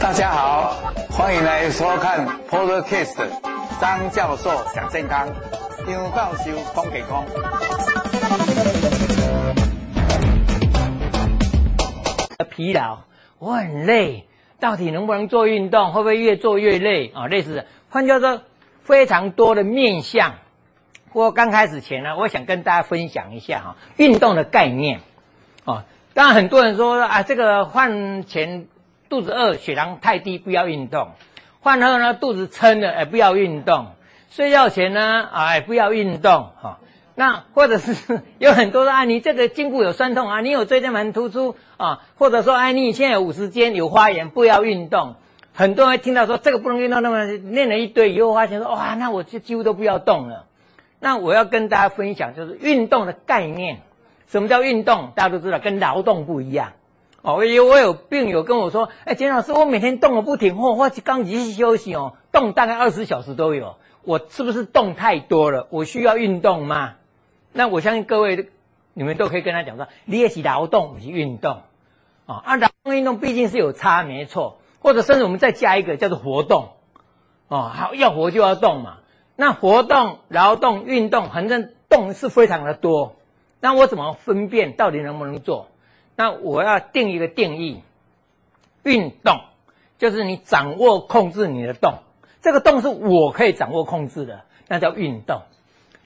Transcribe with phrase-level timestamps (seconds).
[0.00, 0.74] 大家好，
[1.10, 3.14] 欢迎来收看 Podcast
[3.80, 5.28] 张教授讲健康，
[5.86, 7.24] 张教授讲健康。
[12.50, 12.98] 疲劳，
[13.38, 14.26] 我很累，
[14.58, 15.92] 到底能不能做运动？
[15.92, 17.28] 会不会越做越累啊？
[17.28, 18.42] 类似的，换句话说，
[18.82, 20.34] 非常多的面向。
[21.12, 25.00] 不过刚开始前呢，我想跟大家分享一下哈，运动的概念。
[25.64, 28.66] 啊，当然很多人说啊，这个饭前。
[29.06, 31.10] 肚子饿，血糖太低，不要运动；
[31.62, 33.92] 饭后呢，肚子撑了，哎，不要运动；
[34.28, 36.50] 睡觉前呢，哎，不要运动。
[36.60, 36.80] 哈，
[37.14, 45.14] 那或者是 有很多的啊，你这个筋骨有酸痛啊，你有椎间盘突出啊，或者说哎，你现在有五十肩，有发炎，不要运动。
[45.52, 50.46] 很多人听到说这个不能运动，那么念了一堆以后，发现说哇，那我就几乎都不要动了。
[50.98, 53.82] 那我要跟大家分享，就是运动的概念。
[54.26, 55.12] 什么叫运动？
[55.14, 56.72] 大家都知道，跟劳动不一样。
[57.22, 65.66] 哦，我有我有病友跟我说，哎，简老师，我每天动个不停，或或刚一休息哦，动大概二十小时都有，我是不是动太多了？
[65.70, 66.96] 我需要运动吗？
[67.52, 68.50] 那我相信各位，
[68.92, 71.62] 你们都可以跟他讲说，练习劳动与运动，
[72.26, 76.72] 啊，啊，劳动运动毕竟是有差，没错，或者甚至我们再加一个叫做活动，
[77.48, 78.98] 哦，好，要活就要动嘛，
[79.34, 83.16] 那活动、劳动、运动，反正动是非常的多，
[83.64, 85.68] 那我怎么分辨到底能不能做？
[86.16, 87.82] 那我要定一个定义，
[88.82, 89.40] 运动
[89.96, 91.94] 就是你掌握控制你的动，
[92.42, 95.40] 这个动是我可以掌握控制的，那叫运动。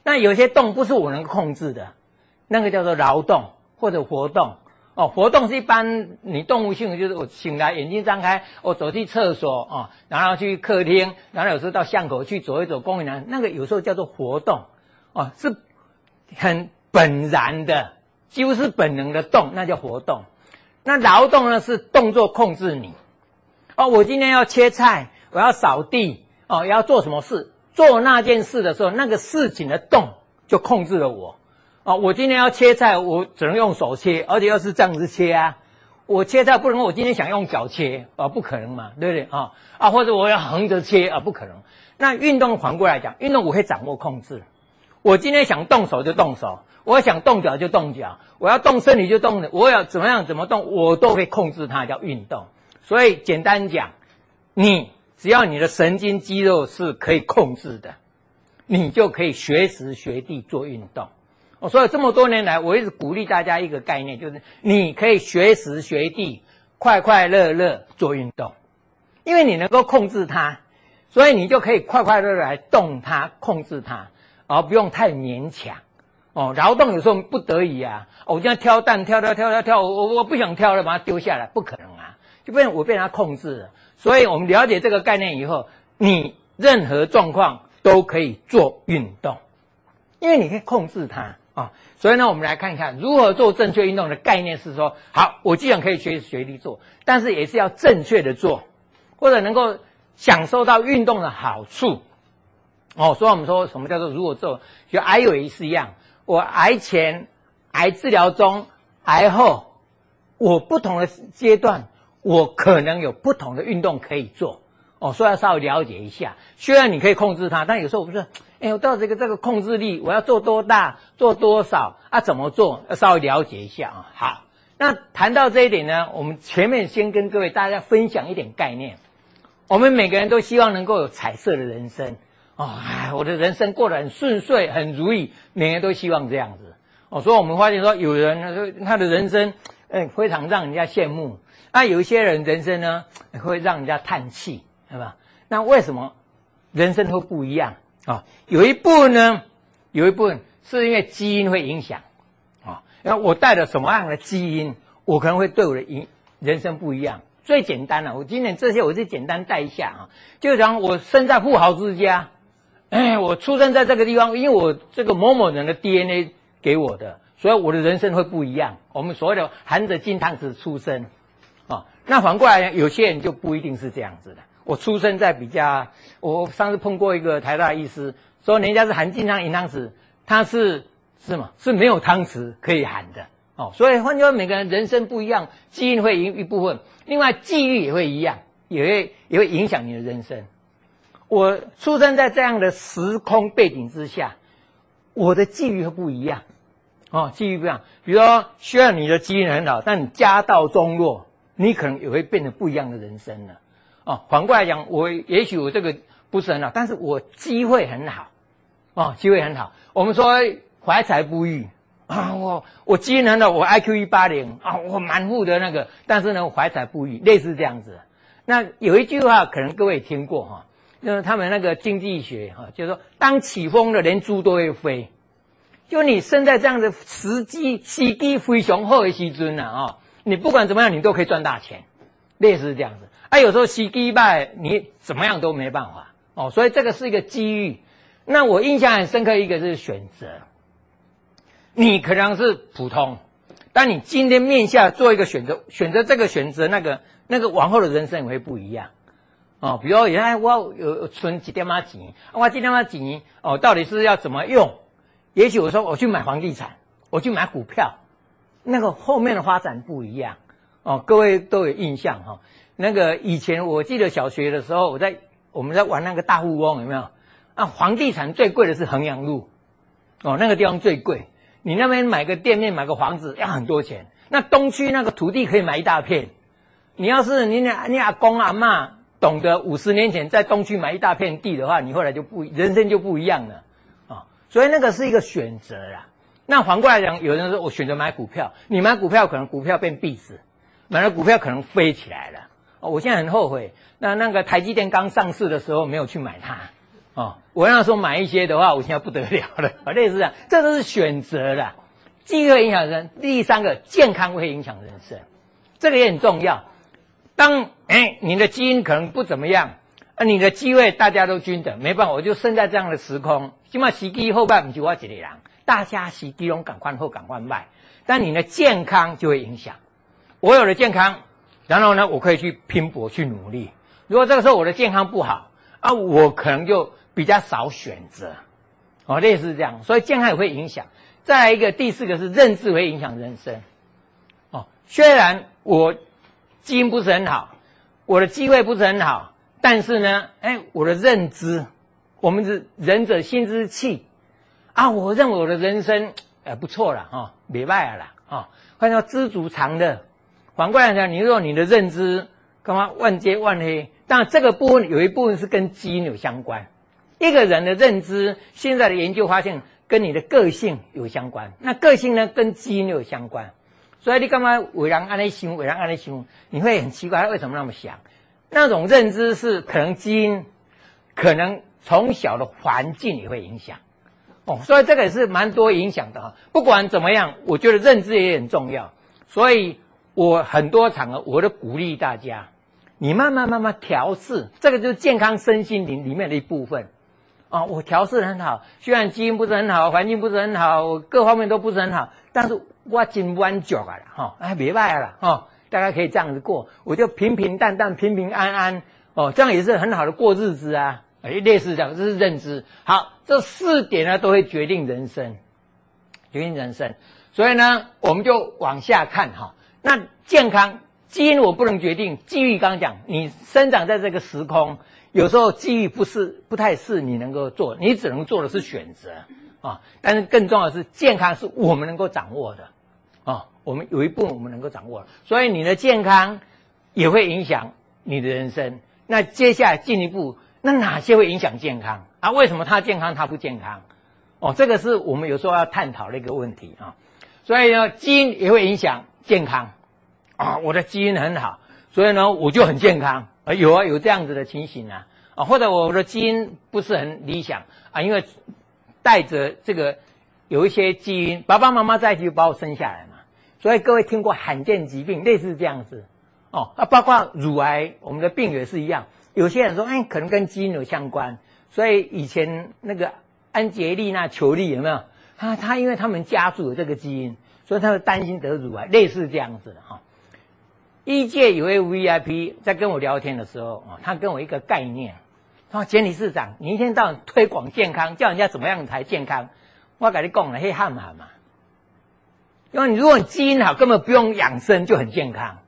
[0.05, 1.95] 那有些动不是我能控制的，
[2.47, 4.55] 那个叫做劳动或者活动。
[4.95, 14.67] 哦，活动是一般你动物性的，就是我醒来眼睛张开，我走去厕所啊、然后去客厅，然后有时候到巷口去走一走公园，那个有时候叫做活动，
[15.12, 15.56] 哦，是
[16.37, 17.92] 很本然的。
[18.28, 20.25] 几乎是本能的动，那叫活动。
[20.84, 21.61] 那劳动呢？
[21.61, 22.92] 是动作控制你。
[23.75, 27.50] 哦，我今天要切菜，我要扫地，哦，要做什么事？
[27.72, 30.10] 做那件事的时候，那个事情的动
[30.47, 31.37] 就控制了我。
[31.84, 35.56] 哦，我今天要切菜，我只能用手切，而且要是这样子切啊。
[36.04, 39.50] 我切菜不能，我今天想用脚切啊、哦，不可能嘛，对不对啊、哦？
[39.78, 41.62] 啊，或者我要横着切啊，不可能。
[41.97, 44.43] 那运动反过来讲，运动我可以掌握控制。
[45.00, 46.60] 我今天想动手就动手。
[46.88, 52.47] 我想动脚就动脚，我要动身体就动，我要怎么样怎么动，我都可以控制它，叫运动。
[52.81, 53.91] 所以简单讲，
[54.54, 57.97] 你只要你的神经肌肉是可以控制的，
[58.65, 61.10] 你就可以随时随地做运动。
[61.59, 66.43] 我，所以这么多年来，我一直鼓励大家一个概念，就是你可以随时随地，
[66.78, 68.54] 快快乐乐做运动，
[69.25, 70.60] 因为你能够控制它，
[71.10, 74.09] 所以你就可以快快乐乐来动它，控制它，
[74.47, 75.77] 而不用太勉强。
[76.38, 83.71] 哦，劳动有时候不得已啊，哦、我这样挑担，挑挑挑挑挑，我我不想挑了，把它丢下来，不可能啊，就变我被它控制了。
[83.97, 85.66] 所以我们了解这个概念以后，
[85.97, 89.38] 你任何状况都可以做运动，
[90.21, 98.62] 因为你可以控制它啊、所以呢，我们来看一看如何做正确运动的概念是说，好，我既然可以学学地做，但是也是要正确的做，
[99.16, 99.78] 或者能够
[100.15, 102.03] 享受到运动的好处。
[102.94, 105.94] 哦，所以我们说什么叫做如果做，就癌友也是一样。
[106.28, 107.27] 我癌前、
[107.71, 108.66] 癌治疗中、
[109.05, 109.72] 癌后，
[110.37, 111.89] 我不同的阶段，
[112.21, 114.61] 我可能有不同的运动可以做
[114.99, 116.37] 哦，所以要稍微了解一下。
[116.59, 118.27] 虽然你可以控制它，但有时候我不是，
[118.61, 122.21] 哎，我到这个这个控制力，我要做多大，做多少啊？
[122.21, 122.84] 怎么做？
[122.91, 124.10] 要稍微了解一下啊。
[124.15, 124.43] 好，
[124.77, 128.99] 那谈到这一点呢，我们前面先跟各位大家分享一点概念。
[129.66, 132.16] 我们每个人都希望能够有彩色的人生。
[132.59, 132.77] 哦，
[133.15, 136.75] 我的人生过得很顺遂，很如意，每个人都希望这样子。
[137.09, 139.53] 哦，所以我们发现说，有人说他的人生，
[139.87, 141.39] 嗯，非常让人家羡慕。
[141.73, 143.05] 那有一些人人生呢，
[143.41, 145.15] 会让人家叹气，对吧？
[145.47, 146.15] 那为什么
[146.73, 147.75] 人生会不一样？
[148.07, 149.43] 啊，有一部分呢，
[149.93, 152.01] 有一部分是因为基因会影响。
[152.65, 156.09] 啊，然后我带了什么样的基因，我可能会对我的人
[156.41, 157.21] 人生不一样。
[157.45, 160.09] 最简单了，我今天这些我就简单带一下啊，
[160.41, 162.31] 就讲我生在富豪之家。
[162.91, 166.33] 哎，我出生在这个地方，因为我这个某某人的 DNA
[166.63, 168.79] 给我的，所以我的人生会不一样。
[168.93, 171.05] 我们所谓的含着金汤匙出生，
[171.69, 174.37] 啊，那反过来有些人就不一定是这样子的。
[174.65, 175.89] 我出生在比较，
[176.21, 178.15] 我上次碰过一个台大医师，
[178.45, 179.91] 说人家是含金汤银汤匙，
[180.27, 180.87] 他是
[181.21, 181.51] 是吗？
[181.59, 183.27] 是没有汤匙可以含的。
[183.57, 188.39] 哦，所以换句话说，每个人人生不一样，基因会一一部分，另外际遇也会一样，
[188.69, 190.45] 也会也会影响你的人生。
[191.28, 194.36] 我出生在这样的时空背景之下，
[195.15, 196.42] 我的际遇会不一样，
[197.10, 197.83] 哦，机遇不一样。
[198.04, 203.60] 比如说，需要你的基因很好，但你家道中落，你可能也会变得不一样的人生了。
[204.04, 205.97] 哦，反过来讲，我也许我这个
[206.30, 208.28] 不是很好，但是我机会很好。
[208.95, 209.72] 哦，机会很好。
[209.92, 210.33] 我们说
[210.83, 211.69] 怀才不遇
[212.07, 218.01] 啊，我我基因很好，我 IQ 一八零啊，我满腹的那个，但是呢，怀才不遇，类似这样子。
[218.47, 220.65] 那有一句话，可能各位听过哈。
[221.03, 225.10] 就是他们那个经济学哈，就是说，当起风了，连猪都会飞。
[225.89, 231.84] 就你生在这样的时机，时机非常好的时阵呐啊，你不管怎么样，你都可以赚大钱，
[232.36, 233.09] 类似这样子。
[233.30, 236.50] 啊，有时候时机败，你怎么样都没办法哦。
[236.50, 237.78] 所以这个是一个机遇。
[238.24, 240.27] 那我印象很深刻，一个是选择。
[241.74, 243.18] 你可能是普通，
[243.72, 248.91] 但你今天面下做一个选择，选择这个选择那个那个往后的人生也会不一样。
[249.60, 254.78] 哦，比如原来我有存几点嘛钱，我几点嘛钱哦，到底是要怎么用？
[255.34, 256.76] 也许我说我去买房地产，
[257.11, 257.95] 我去买股票，
[258.62, 260.37] 那个后面的发展不一样
[260.85, 261.02] 哦。
[261.05, 262.40] 各位都有印象哈、哦，
[262.76, 265.19] 那个以前我记得小学的时候，我在
[265.50, 267.09] 我们在玩那个大富翁，有没有？
[267.57, 269.50] 啊，房地产最贵的是衡阳路，
[270.23, 271.26] 哦，那个地方最贵，
[271.62, 274.07] 你那边买个店面买个房子要很多钱。
[274.28, 276.28] 那东区那个土地可以买一大片，
[276.95, 278.98] 你要是你俩你阿公阿嬷。
[279.20, 283.62] 懂得五十年前在东区买一大片地的话，你后来就不人生就不一样了
[284.09, 286.06] 啊、所以那个是一个选择啦。
[286.47, 290.40] 那反过来讲，有人说我选择买股票，你买股票可能股票变壁纸，
[290.88, 292.49] 买了股票可能飞起来了。
[292.80, 296.59] 哦，我现在很后悔，那那个台积电刚上市的时候没有去买它
[297.14, 297.38] 哦。
[297.52, 299.73] 我要说买一些的话，我现在不得了了。
[299.92, 301.75] 类似这样，这都是选择啦。
[302.25, 305.18] 机会影响人，第三个健康会影响人生，
[305.78, 306.64] 这个也很重要。
[307.38, 309.76] 当哎，你的基因可能不怎么样，
[310.17, 313.52] 啊，你的机会大家都均等，没办法，我就生在这样的时空。
[313.71, 315.31] 起码时机后半不就我一个人，
[315.64, 317.69] 大家时机拢赶快后赶快卖，
[318.07, 319.76] 但你的健康就会影响。
[320.40, 321.21] 我有了健康，
[321.69, 323.71] 然后呢，我可以去拼搏去努力。
[324.09, 328.35] 如果这个时候我的健康不好啊，我可能就比较少选择。
[329.07, 330.87] 哦，类似这样，所以健康也会影响。
[331.23, 333.62] 再来一个，第四个是认知会影响人生。
[334.50, 335.95] 哦，虽然我。
[336.68, 337.54] 基因不是很好，
[338.04, 339.32] 我的机会不是很好，
[339.62, 341.64] 但是呢，哎，我的认知，
[342.20, 344.04] 我们是仁者心之气
[344.75, 346.12] 啊，我认为我的人生
[346.44, 350.04] 哎不错了哈，没败了啦啊，换叫知足常乐。
[350.56, 352.26] 反过来讲，你如果你的认知
[352.62, 356.66] 干嘛万劫万黑，但这个部分有一部分是跟基因有相关。
[357.18, 363.52] 一个人的认知，现在的研究发现跟你的个性有相关，那个性呢跟基因有相关。
[364.00, 367.99] 所以你干嘛为人安尼想，为人安尼想，你会很奇怪他为什么那么想？
[368.50, 370.47] 那种认知是可能基因，
[371.14, 373.78] 可能从小的环境也会影响。
[374.47, 376.35] 哦，所以这个也是蛮多影响的哈。
[376.52, 378.92] 不管怎么样，我觉得认知也很重要。
[379.26, 379.78] 所以
[380.14, 382.49] 我很多场合我都鼓励大家，
[382.97, 386.88] 你慢慢慢慢调试，这个就是健康身心灵里面的一部分。
[387.50, 398.83] 啊、哦，我调试很好，虽然基因不是很好，环境不是很好，各方面都不是很好，但是我真满足啊，哈，哎，没办了，哈，大家可以这样子过，我就平平淡淡、平平安安，
[399.14, 402.64] 哦，这样也是很好的过日子啊，哎，类似这样，这是认知。
[402.85, 405.37] 好，这四点呢都会决定人生，
[406.31, 406.95] 决定人生。
[407.33, 409.57] 所以呢，我们就往下看哈。
[409.83, 414.78] 那健康基因我不能决定，机遇刚讲，你生长在这个时空。
[415.11, 419.11] 有时候机遇不是不太是你能够做，你只能做的是选择
[419.68, 419.80] 啊。
[420.00, 422.68] 但是更重要的是，健康是我们能够掌握的
[423.25, 423.46] 啊。
[423.64, 426.40] 我们有一部分我们能够掌握，所以你的健康
[426.94, 427.72] 也会影响
[428.02, 428.80] 你的人生。
[429.06, 432.30] 那接下来进一步，那哪些会影响健康啊？
[432.30, 433.82] 为什么他健康他不健康？
[434.40, 436.94] 哦，这个是我们有时候要探讨的一个问题啊。
[437.44, 439.72] 所以呢，基因也会影响健康
[440.37, 440.58] 啊。
[440.58, 441.58] 我的基因很好，
[441.90, 443.28] 所以呢，我就很健康。
[443.44, 448.25] 啊，有啊，有这样子的情形啊，啊，或者我的基因不是很理想啊，因为
[449.08, 449.96] 带着这个
[450.48, 453.20] 有一些基因，爸爸妈妈在一起就把我生下来嘛，
[453.58, 456.04] 所以各位听过罕见疾病类似这样子。
[456.50, 461.38] 哦，啊，包括乳癌，我们的病也是一样，有些人说，哎，可能跟基因有相关，
[461.70, 463.14] 所以以前那个
[463.50, 465.00] 安洁莉娜·裘莉有没有？
[465.38, 470.02] 他他因为他们家族有这个基因，所以他们担心得乳癌，类似这样子的哈。
[471.04, 475.14] 一届有位 VIP 在跟我聊天的时候啊，他跟我一个概念，
[475.70, 479.50] 他说：“简理事长，你一天到晚推广健康，叫人家怎么样才健康？
[479.98, 481.26] 我跟你讲了，嘿，喊不喊嘛？
[482.72, 485.58] 因为你如果基因好，根本不用养生就很健康。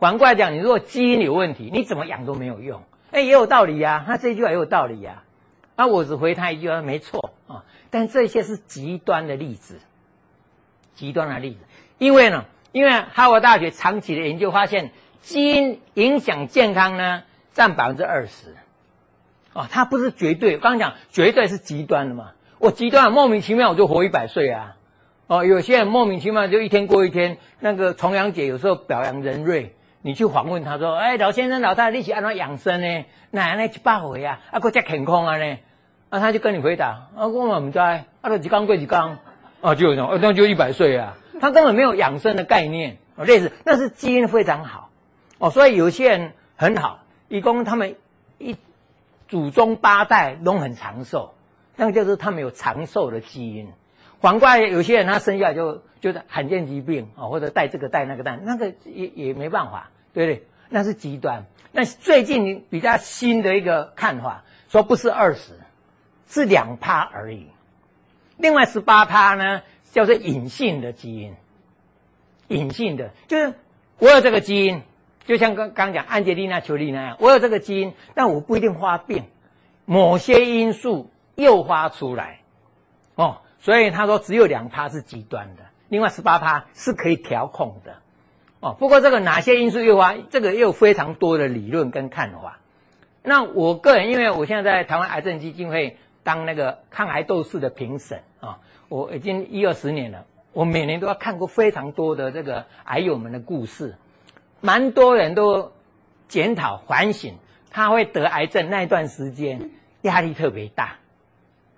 [0.00, 2.82] 反过来讲，你如果基因有问题，你怎么养都没有用。
[3.12, 5.22] 哎，也有道理呀，他这句话也有道理呀。
[5.76, 7.64] 啊，我只回他一句话，没错啊。
[7.90, 9.78] 但这些是极端的例子，
[10.94, 11.58] 极端的例子。
[11.98, 18.56] 因为呢，因为哈佛大学长期的研究发现，基因影响健康呢占百分之二十。
[19.54, 20.58] 啊，它不是绝对。
[20.58, 24.76] 刚刚讲绝对是极端的嘛，我极端莫名其妙我就活一百岁啊。
[25.26, 27.38] 哦，有些人莫名其妙就一天过一天。
[27.60, 33.06] 那个重阳节有时候表扬人瑞，你去访问他说：“哎，老先生、老太太，你是按怎养生呢？
[33.30, 35.56] 奶奶一百回啊，啊，够加健康啊呢？”
[36.10, 39.18] 啊，他就跟你回答：“啊，我们不知，啊，都一缸过一缸，
[39.62, 44.90] 啊，就那种，那就一百岁啊。”他根本没有养生的概念，哦，类似，那是基因非常好，
[45.38, 47.96] 哦，所以有些人很好，一共他们
[48.38, 48.56] 一
[49.34, 51.34] 祖宗八代都很长寿，
[51.74, 53.72] 那个就是他们有长寿的基因。
[54.20, 60.46] 反过来，有些人他生下来就就是罕见疾病啊，或者带这个带那个带，那个也也没办法，对不对？
[60.68, 61.46] 那是极端。
[61.72, 65.54] 那最近比较新的一个看法，说不是二十，
[66.28, 67.48] 是两趴而已。
[68.36, 71.34] 另外十八趴呢，叫做隐性的基因，
[72.46, 73.54] 隐性的就是
[73.98, 74.82] 我有这个基因，
[75.26, 79.24] 就像刚刚讲安吉丽娜·裘丽那样，我有这个基因，但我不一定发病，
[79.84, 82.40] 某些因素诱发出来，
[83.14, 83.38] 哦。
[83.58, 87.96] 所以他说只有两趴是极端的，另外十八趴是可以调控的，
[88.60, 88.76] 哦。
[88.78, 92.58] 不过这个哪些因素诱发，这个也有非常多的理论跟看法。
[93.22, 98.58] 那我个人，因为我现在在台湾癌症基金会当那个抗癌斗士的评审啊，
[98.90, 103.96] 我已经一二十年了，我每年都要看过非常多的这个癌友们的故事，
[104.64, 105.72] 蛮多人都
[106.26, 107.34] 检讨反省，
[107.70, 109.68] 他会得癌症那一段时间
[110.00, 110.96] 压力特别大，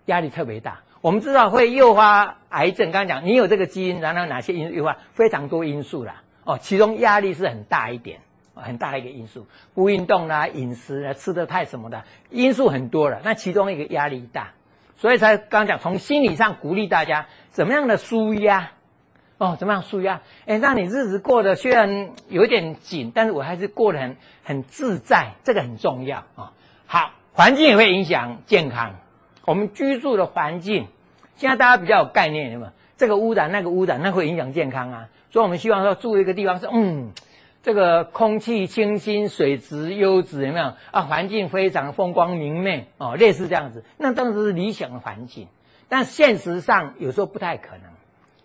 [0.05, 0.83] 压力特别大。
[1.01, 4.99] 我们知道会诱发癌症，刚刚讲你有这个基因，然后哪些因素诱发？
[5.15, 8.21] 非常多因素啦，哦，其中压力是很大一点，
[8.55, 13.21] 很大的一个因素，不运动啦、饮食啦、吃的太什么的，因素很多了。
[13.25, 14.53] 那其中一个压力大，
[14.97, 18.71] 所以才刚刚讲从心理上鼓励大家怎么样的舒压，
[19.39, 20.23] 哦，怎么样舒压？
[20.47, 26.49] 哎，让你日子过得虽然有点紧，但是我还是过得很很自在，这个很重要啊、哦。
[26.87, 28.95] 好，环境也会影响健康，
[29.45, 30.87] 我们居住的环境。
[31.35, 32.73] 现在大家比较有概念，有没有？
[32.97, 35.09] 这个污染，那个污染，那会影响健康啊。
[35.31, 37.13] 所以我们希望说住一个地方是，嗯，
[37.63, 40.73] 这个空气清新，水质优质，有没有？
[40.93, 43.85] 啊，环境非常风光明媚哦，类似这样子。
[43.99, 45.49] 那当然是理想的环境，
[45.91, 47.83] 但现实上有时候不太可能，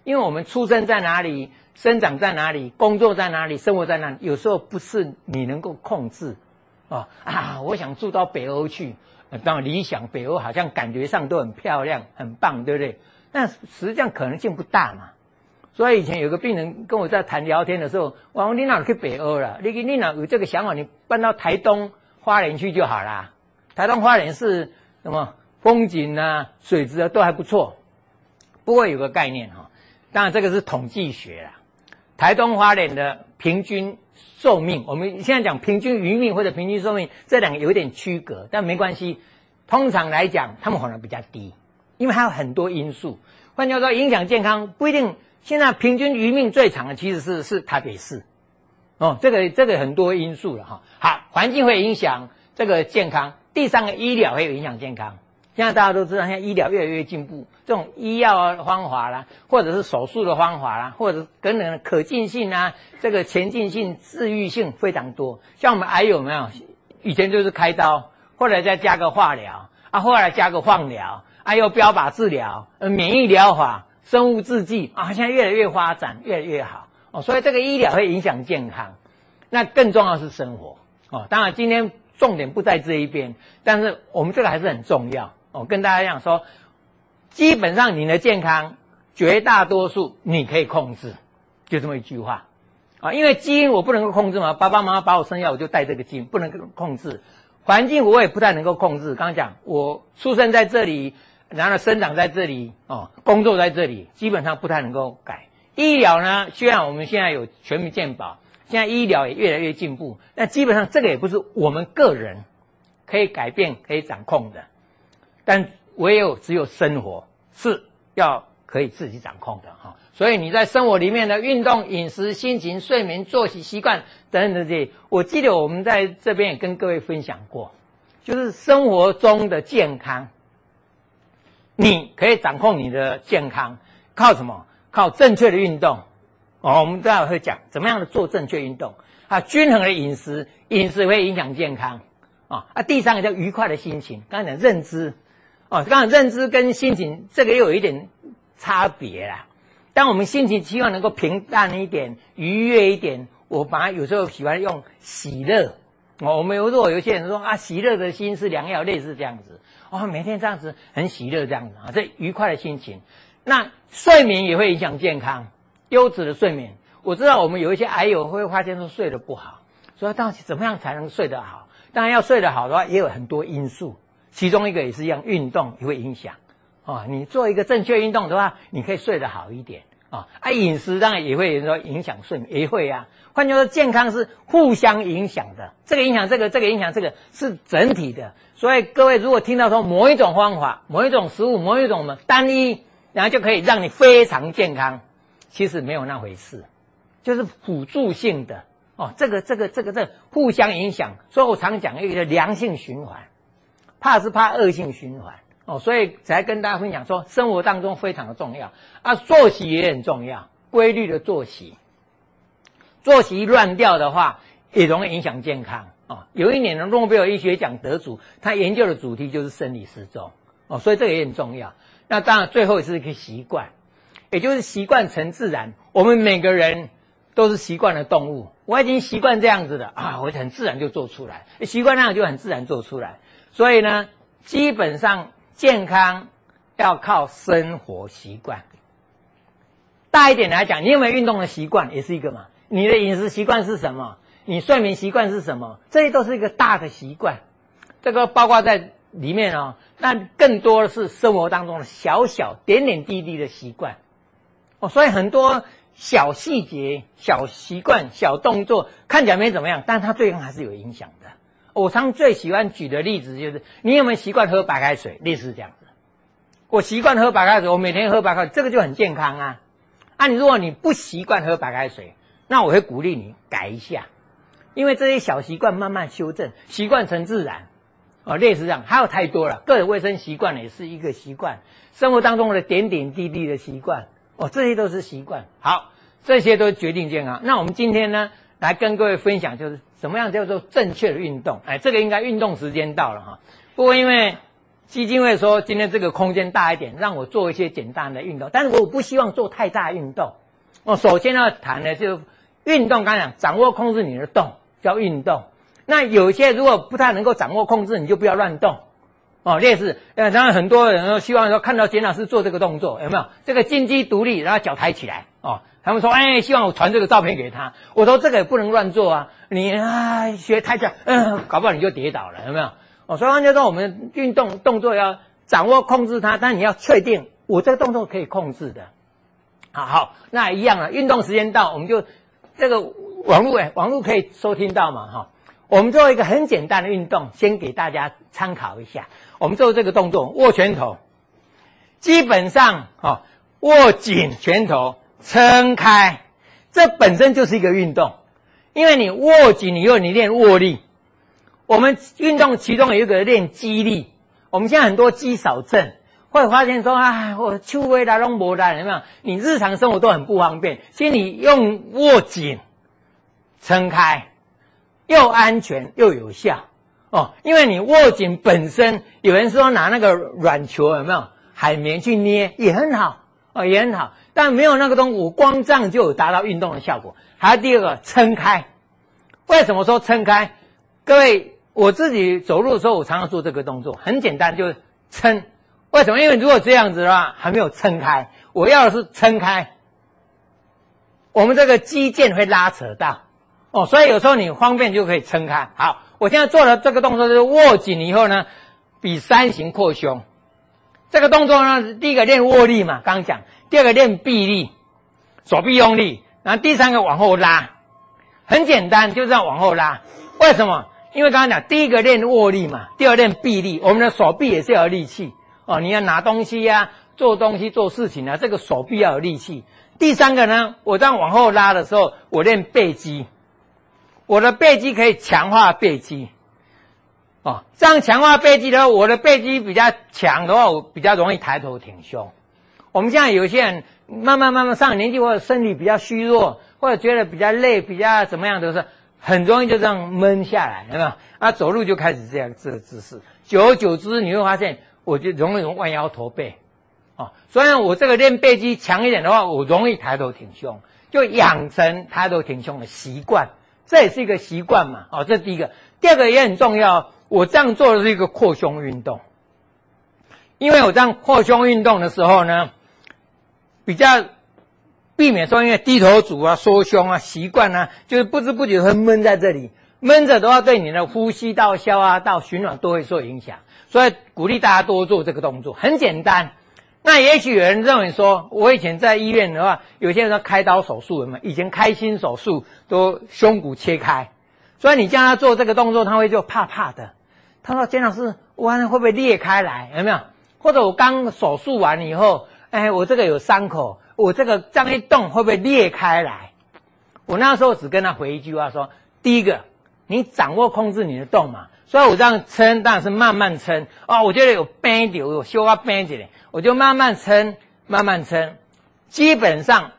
[0.03, 6.35] 因为我们出生在哪里，生长在哪里，工作在哪里，生活在哪里，有时候不是你能够控制。
[6.89, 8.95] 哦啊，我想住到北欧去。
[9.45, 12.99] 当然理想，北欧好像感觉上都很漂亮、很棒，对不对？
[13.31, 15.11] 但实际上可能性不大嘛。
[15.73, 19.61] 所以以前有个病人跟我在谈聊天的时候，我说：“你哪去北欧了？
[19.63, 20.73] 你你哪有这个想法？
[20.73, 23.31] 你搬到台东花莲去就好啦。
[23.73, 27.77] 台东花莲是什么风景啊、水质啊都还不错。
[28.65, 29.70] 不过有个概念哈，
[30.11, 31.51] 当然这个是统计学啦。
[32.17, 33.97] 台东花莲的平均。
[34.37, 39.19] 寿命，我们现在讲平均余命或者平均寿命，这两个有点区隔，但没关系。
[39.67, 41.53] 通常来讲，他们可能比较低，
[41.97, 43.19] 因为还有很多因素。
[43.55, 45.15] 换句话说，影响健康不一定。
[45.43, 48.23] 现在平均余命最长的其实是是台北市，
[48.97, 50.81] 哦，这个这个很多因素了哈。
[50.99, 55.19] 好，环境会影响这个健康，第三个医疗会有影响健康。
[55.61, 65.39] 现在大家都知道，现在医疗越来越进步，这种医药方法啦，或者是手术的方法啦，或者是等等的可进性啊，这个前进性、治愈性非常多。
[65.57, 66.47] 像我们癌有没有？
[67.03, 77.21] 以前就是开刀，后来再加个化疗啊，后来加个放疗，还有标靶治疗、免疫疗法、生物制剂啊，现在越来越发展，越来越好哦。
[77.21, 78.95] 所以这个医疗会影响健康，
[79.51, 80.77] 那更重要是生活
[81.11, 81.27] 哦。
[81.29, 85.33] 当然今天重点不在这一边，但是我们这个还是很重要。
[85.51, 86.43] 我、跟大家讲说，
[87.29, 88.75] 基本上你的健康
[89.15, 91.15] 绝大多数你可以控制，
[91.67, 92.47] 就这么一句话
[92.99, 93.13] 啊。
[93.13, 97.21] 因为基因我不能够控制嘛，爸爸妈妈把我生下我就带这个基因，不能够控制。
[97.63, 99.13] 环境我也不太能够控制。
[99.13, 101.13] 刚刚讲我出生在这里，
[101.49, 105.47] 然后生长在这里，哦，工作在这里，基本上不太能够改。
[105.75, 112.45] 医疗呢，虽然我们现在有全民健保，现在医疗也越来越进步，但基本上这个也不是我们个人
[113.05, 114.63] 可以改变、可以掌控的。
[115.53, 115.67] 但
[115.97, 127.73] 唯有只有生活是要可以自己掌控的哈，所以你在生活里面的运动、饮食、心情、睡眠、作息习惯等等这些，我记得我们在这边也跟各位分享过，
[128.23, 130.29] 就是生活中的健康，
[131.75, 133.77] 你可以掌控你的健康，
[134.15, 134.65] 靠什么？
[134.89, 135.99] 靠正确的运动
[136.61, 136.79] 哦。
[136.79, 138.93] 我们待会会讲怎么样的做正确运动
[139.27, 141.99] 啊，均衡的饮食，饮食会影响健康
[142.47, 142.67] 啊。
[142.73, 145.13] 啊，第三个叫愉快的心情，刚才讲认知。
[145.71, 148.09] 哦，刚刚认知跟心情这个又有一点
[148.57, 149.47] 差别啦。
[149.93, 155.77] 当我们心情希望能够平淡一点、愉悦一点，我反而有时候喜欢用喜乐。
[156.19, 159.61] 哦，我们如果有些人说啊，喜乐的心是良药，类似这样子。
[159.89, 162.99] 哦，每天这样子很喜乐，这样子啊，这愉快的心情。
[163.45, 165.47] 那睡眠也会影响健康，
[165.87, 166.75] 优质的睡眠。
[167.01, 169.61] 我知道我们有一些癌友会发现说睡得不好，
[169.97, 171.69] 说到底怎么样才能睡得好？
[171.93, 173.95] 当然要睡得好的话，也有很多因素，
[174.31, 176.35] 其中一个也是一样，运动也会影响。
[176.83, 180.27] 啊，你做一个正确运动的话，你可以睡得好一点啊。
[180.39, 183.07] 啊，饮食当然也会说影响睡眠，也会啊。
[183.33, 188.33] 换句话说，健康是互相影响的，这个影响这个，这个影响这个，是整体的。
[188.55, 192.83] 所以各位如果听到说某一种方法、某一种食物、某一种什么单一，
[193.13, 195.01] 然后就可以让你非常健康，
[195.49, 196.65] 其实没有那回事，
[197.23, 198.63] 就是辅助性的
[198.95, 199.13] 哦。
[199.15, 201.15] 这个、这个、这个、这个、互相影响。
[201.29, 203.27] 所以我常讲一个良性循环，
[204.01, 205.35] 怕是怕恶性循环。
[205.63, 211.77] 哦，所以才跟大家分享说，生活当中非常的重要啊，作息也很重要，规律的作息，
[213.03, 214.39] 作息乱掉的话，
[214.73, 216.23] 也容易影响健康啊、哦。
[216.33, 220.31] 有一年的诺贝尔医学奖得主，他研究的主题就是生理时钟
[220.67, 221.73] 哦，所以这个也很重要。
[222.07, 223.69] 那当然，最后是一个习惯，
[224.31, 225.73] 也就是习惯成自然。
[225.91, 226.89] 我们每个人
[227.35, 233.19] 都是习惯的动物，我已经习惯这样子的啊，我很自然就做出来，习惯那样就很自然做出来。
[233.51, 234.09] 所以呢，
[234.43, 235.31] 基本上。
[235.53, 236.29] 健康
[236.75, 238.63] 要靠生活习惯。
[240.09, 242.47] 大一点来讲，你有没有运动的习惯，也是一个嘛？
[242.67, 244.17] 你的饮食习惯是什么？
[244.45, 245.77] 你睡眠习惯是什么？
[245.91, 247.41] 这些都是一个大的习惯。
[248.01, 249.75] 这个包括在里面哦。
[249.99, 253.97] 那更多的是生活当中的小小点点滴滴的习惯
[254.79, 254.89] 哦。
[254.89, 261.29] 所以很多小细节、小习惯、小动作看起来没怎么样，但它最终还是有影响的。
[261.73, 265.19] 我常最喜欢举的例子就是，你有没有习惯喝白开水？
[265.23, 265.85] 类似这样子。
[266.69, 269.61] 我习惯喝白开水，我每天喝白开水，这个就很健康啊。
[270.17, 272.13] 啊，你如果你不习惯喝白开水，
[272.47, 274.07] 那我会鼓励你改一下，
[274.73, 277.67] 因为这些小习惯慢慢修正，习惯成自然。
[278.23, 279.63] 哦，类似这样，还有太多了。
[279.65, 281.59] 个人卫生习惯也是一个习惯，
[281.93, 285.45] 生活当中的点点滴滴的习惯，哦，这些都是习惯。
[285.59, 285.91] 好，
[286.23, 287.41] 这些都决定健康。
[287.43, 289.79] 那我们今天呢，来跟各位分享就是。
[290.01, 291.59] 怎么样叫做正确的运动？
[291.63, 293.39] 哎，这个应该运动时间到了哈。
[293.75, 294.35] 不过因为
[294.87, 300.33] 基金会说今天这个空间大一点，让我做一些简单的运动，但是我不希望做太大运动。
[300.83, 302.23] 我，首先要谈的就是
[302.63, 305.43] 运动，刚才讲掌握控制你的动叫运动。
[305.85, 308.79] 那有些如果不太能够掌握控制，你就不要乱动。
[309.43, 313.25] 哦，类似，呃，当然很多人都希望说看到简老师做这个动作，有没有？
[313.45, 315.61] 这个金鸡独立，然后脚抬起来，哦。
[315.83, 319.27] 他们说：“哎，希望我传这个照片给他。”我说：“这个也不能乱做啊！
[319.49, 322.69] 你啊，学太极，嗯，搞不好你就跌倒了，有没有？”
[323.07, 325.17] 哦，所以换句话说，我们运动动作要
[325.47, 328.89] 掌握控制它，但你要确定我这个动作可以控制的。
[329.71, 330.91] 好好，那一样了。
[330.91, 332.03] 运动时间到，我们就
[332.57, 332.81] 这个
[333.25, 335.07] 网络哎，网络可以收听到嘛？
[335.07, 335.29] 哈，
[335.67, 339.07] 我们做一个很简单的运动，先给大家参考一下。
[339.39, 340.97] 我们做这个动作，握拳头，
[341.99, 343.23] 基本上哈，
[343.61, 344.95] 握紧拳头。
[345.23, 346.21] 撑开，
[346.71, 348.15] 这本身就是一个运动，
[348.73, 350.79] 因为你握紧，你又你练握力。
[351.65, 354.11] 我们运动其中有一个练肌力。
[354.49, 355.93] 我们现在很多肌少症，
[356.29, 359.01] 会发现说啊，我秋微来弄不来，有没有？
[359.21, 362.59] 你日常生活都很不方便，其实你用握紧、
[363.61, 364.27] 撑开，
[365.07, 366.65] 又安全又有效
[367.11, 367.31] 哦。
[367.43, 373.20] 因为你握紧本身，有人说拿那个软球有没有海绵去捏也很好
[373.53, 374.13] 哦，也很好。
[374.33, 377.15] 但没有那个东西，我光这样就有达到运动的效果。
[377.37, 378.65] 还有第二个，撑开。
[379.47, 380.55] 为什么说撑开？
[381.03, 384.77] 各位，我自己走路的时候，我常常做这个动作，很简单，就是
[385.09, 385.43] 撑。
[385.89, 386.19] 为什么？
[386.21, 388.31] 因为如果这样子的话，还没有撑开。
[388.53, 389.71] 我要的是撑开，
[391.33, 393.23] 我们这个肌腱会拉扯到
[393.71, 395.69] 哦，所以有时候你方便就可以撑开。
[395.75, 398.45] 好，我现在做的这个动作就是握紧以后呢，
[399.01, 400.23] 比三型扩胸。
[401.11, 403.41] 这个动作呢，第一个练握力嘛，刚刚讲。
[403.69, 404.71] 第二个练臂力，
[405.45, 407.71] 手臂用力，然后第三个往后拉，
[408.45, 410.01] 很简单，就这样往后拉。
[410.39, 410.85] 为什么？
[411.13, 415.33] 因为刚刚讲第一个练握力嘛，第二练臂力，我们的手臂也是要有力气
[415.65, 415.81] 哦。
[415.81, 419.65] 你要拿东西呀、做东西、做事情啊，这个手臂要有力气。
[419.99, 423.25] 第三个呢，我这样往后拉的时候，我练背肌，
[424.25, 426.29] 我的背肌可以强化背肌
[427.43, 427.63] 哦。
[427.77, 432.31] 这样强化背肌的话，我的背肌比较强的话，我比较容易抬头挺胸。
[432.91, 438.85] 我们现在有些人慢慢慢慢上年纪，或者身体比较虚弱，或者觉得比较累，比较怎么样都是
[439.19, 441.11] 很容易就这样闷下来，有没有？
[441.39, 446.57] 啊，走路就开始这样这个姿势，久而久之你会发现，我就容易容易弯腰驼背，
[447.15, 453.49] 哦，所以，我这个练背肌强一点的话，我容易抬头挺胸，就养成抬头挺胸的习惯，
[453.87, 455.05] 这也是一个习惯嘛。
[455.11, 455.71] 哦，这第一个。
[456.01, 459.21] 第二个也很重要，我这样做的是一个扩胸运动，
[460.57, 462.71] 因为我这样扩胸运动的时候呢，
[463.85, 464.25] 比较
[465.15, 476.51] 避免说因为低头族啊、缩胸啊、习惯啊，就是不知不觉会闷在这里，闷着的话对你的呼吸道、消化道、循环都会受影响，所以鼓励大家多做这个动作，很简单。
[477.01, 484.31] 那也许有人认为说，我以前在医院的话，有些人开刀手术的嘛，以前开心手术都胸骨切开，
[484.79, 487.13] 所以你叫他做这个动作，他会就怕怕的。
[487.63, 489.91] 他说：“简老师，弯会不会裂开来？
[489.97, 490.19] 有没有？
[490.59, 496.51] 或者我刚手术完以后，哎，我这个有伤口，我这个这样一动会不会裂开来？”
[497.25, 498.89] 我那时候只跟他回一句话说
[499.23, 499.61] ：“第一个，
[500.07, 504.23] 你掌握控制你的动嘛。”所以我这样撑，当然是慢慢撑哦。
[504.23, 508.55] 我觉得有绷一点，有修啊绷一点，我就慢慢撑，慢慢撑，
[509.09, 509.91] 基本上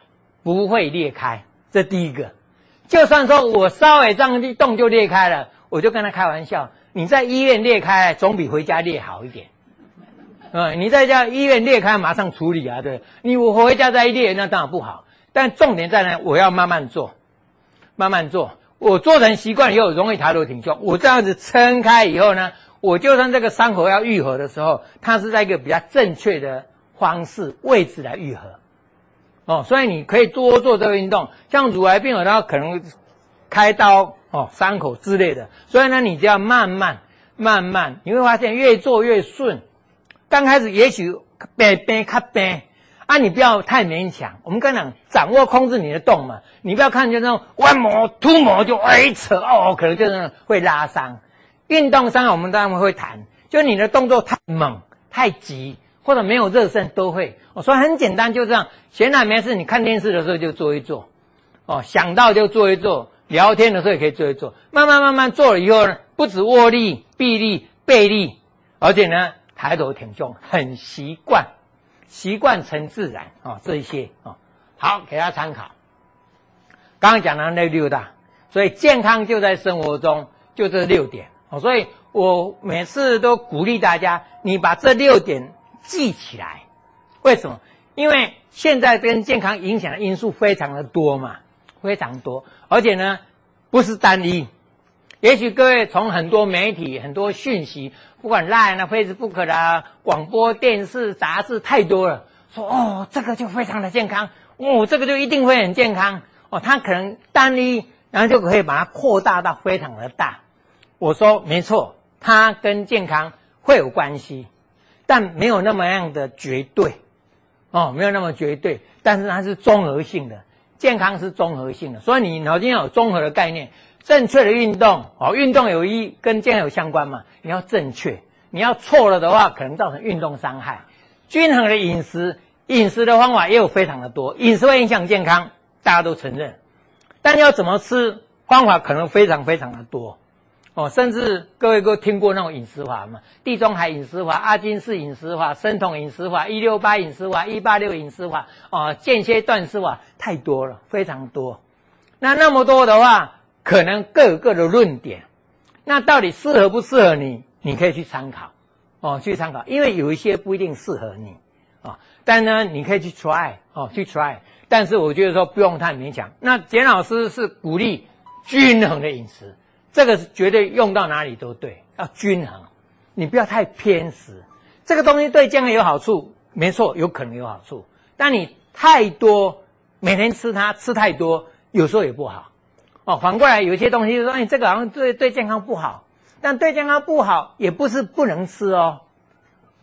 [0.42, 1.44] 不会裂开。
[1.70, 2.32] 这第一个，
[2.88, 9.46] 就算说我稍微这样一动就裂开了，我就跟他开玩笑：你在医院裂开，总比回家裂好一点。
[10.52, 13.02] 嗯，你在家医院裂开，马上处理啊，对。
[13.22, 15.04] 你我回家再裂，那当然不好。
[15.32, 17.14] 但重点在呢，我要慢慢做，
[17.96, 18.58] 慢慢做。
[18.78, 20.78] 我做成习惯以后，容易抬头挺胸。
[20.82, 26.66] 我这样子撑开以后呢，我就算这个伤口要愈合的时候，它是在一个比较正确的
[26.98, 28.42] 方式位置来愈合。
[29.46, 31.30] 哦，所以你可以多做这个运动。
[31.50, 32.82] 像乳癌病人他可能
[33.48, 36.98] 开刀哦，伤口之类的，所以呢，你只要慢慢
[37.36, 39.62] 慢慢，你会发现越做越顺。
[40.28, 41.14] 刚开始也许
[41.54, 42.62] 变变卡变。
[43.04, 44.38] 啊，你不要太勉强。
[44.42, 51.18] 我们刚讲掌握控制你的动嘛，你不要看见那种弯磨、突磨就哎扯哦，可能就是会拉伤。
[51.66, 57.38] 运动伤我们当然会谈，就你的动作太猛、太急或者没有热身都会。
[57.52, 61.10] 我说很简单，就这样，闲来没事，你看电视的时候就做一做，
[61.66, 68.38] 哦，想到就做一做，聊天的时候也可以做一做，慢慢慢慢做了以后呢，不止握力、臂力、背力，
[68.78, 71.46] 而且呢，抬头挺胸，很习惯。
[72.08, 74.36] 习惯成自然啊、哦，这一些啊、哦，
[74.76, 75.70] 好，给大家参考。
[77.00, 78.10] 刚刚讲的那六大，
[78.50, 81.58] 所以健康就在生活中，就这六点哦。
[81.58, 86.64] 所以我每次都鼓励大家，你把这六点记起来。
[87.22, 87.60] 为什么？
[87.94, 91.38] 因为现在跟健康影响的因素非常的多嘛，
[91.80, 93.18] 非常多，而且呢，
[93.68, 94.48] 不是单一。
[95.20, 110.40] 也许各位从很多媒体、很多讯息，不管 Line 啊、Facebook 啦、广播电视、杂志太多了，说哦，这个就非常的健康，哦，这个就一定会很健康，哦，它可能单一，然后就可以把它扩大到非常的大。
[110.98, 114.46] 我说没错，它跟健康会有关系，
[115.04, 116.94] 但没有那么样的绝对，
[117.70, 120.44] 哦，没有那么绝对，但是它是综合性的，
[120.82, 123.70] 健康是综合性的，所以你脑筋要有综合的概念。
[124.02, 127.22] 正确的运动哦，运动有益跟健康有相关嘛？
[127.40, 130.80] 你要正确，你要错了的话，可能造成运动伤害。
[131.28, 135.50] 均衡的饮食，饮食的方法也有非常的多，饮食会影响健康，
[135.84, 136.58] 大家都承认。
[137.22, 140.18] 但要怎么吃，方法可能非常非常的多
[140.74, 140.88] 哦。
[140.88, 143.20] 甚至各位都听过那种饮食法嘛？
[143.44, 151.60] 地中海饮食法、阿金氏饮食法、生酮饮食法、一六八饮食法、一八六饮食法哦，间歇断食法太多了，非常多。
[152.18, 153.38] 那那么多的话。
[153.64, 155.22] 可能各有各的论点，
[155.84, 157.44] 那到底适合不适合你？
[157.60, 158.50] 你可以去参考，
[158.98, 161.36] 哦，去参考，因为有一些不一定适合你，
[161.80, 166.32] 啊、哦，但呢，你可以去 try，哦，去 try，但是我觉得说不用太勉强。
[166.40, 168.08] 那简老师是鼓励
[168.44, 169.54] 均衡的饮食，
[169.92, 172.64] 这个是绝对用到哪里都对，要均衡，
[173.14, 174.42] 你不要太偏食。
[174.84, 177.84] 这个东西对健康有好处，没错，有可能有好处，
[178.16, 179.62] 但你太多，
[180.00, 182.50] 每天吃它，吃太多，有时候也不好。
[183.04, 186.04] 哦，反过来有些东西就说，哎，这个好像对对健康不好，
[186.40, 189.00] 但对健康不好也不是不能吃哦。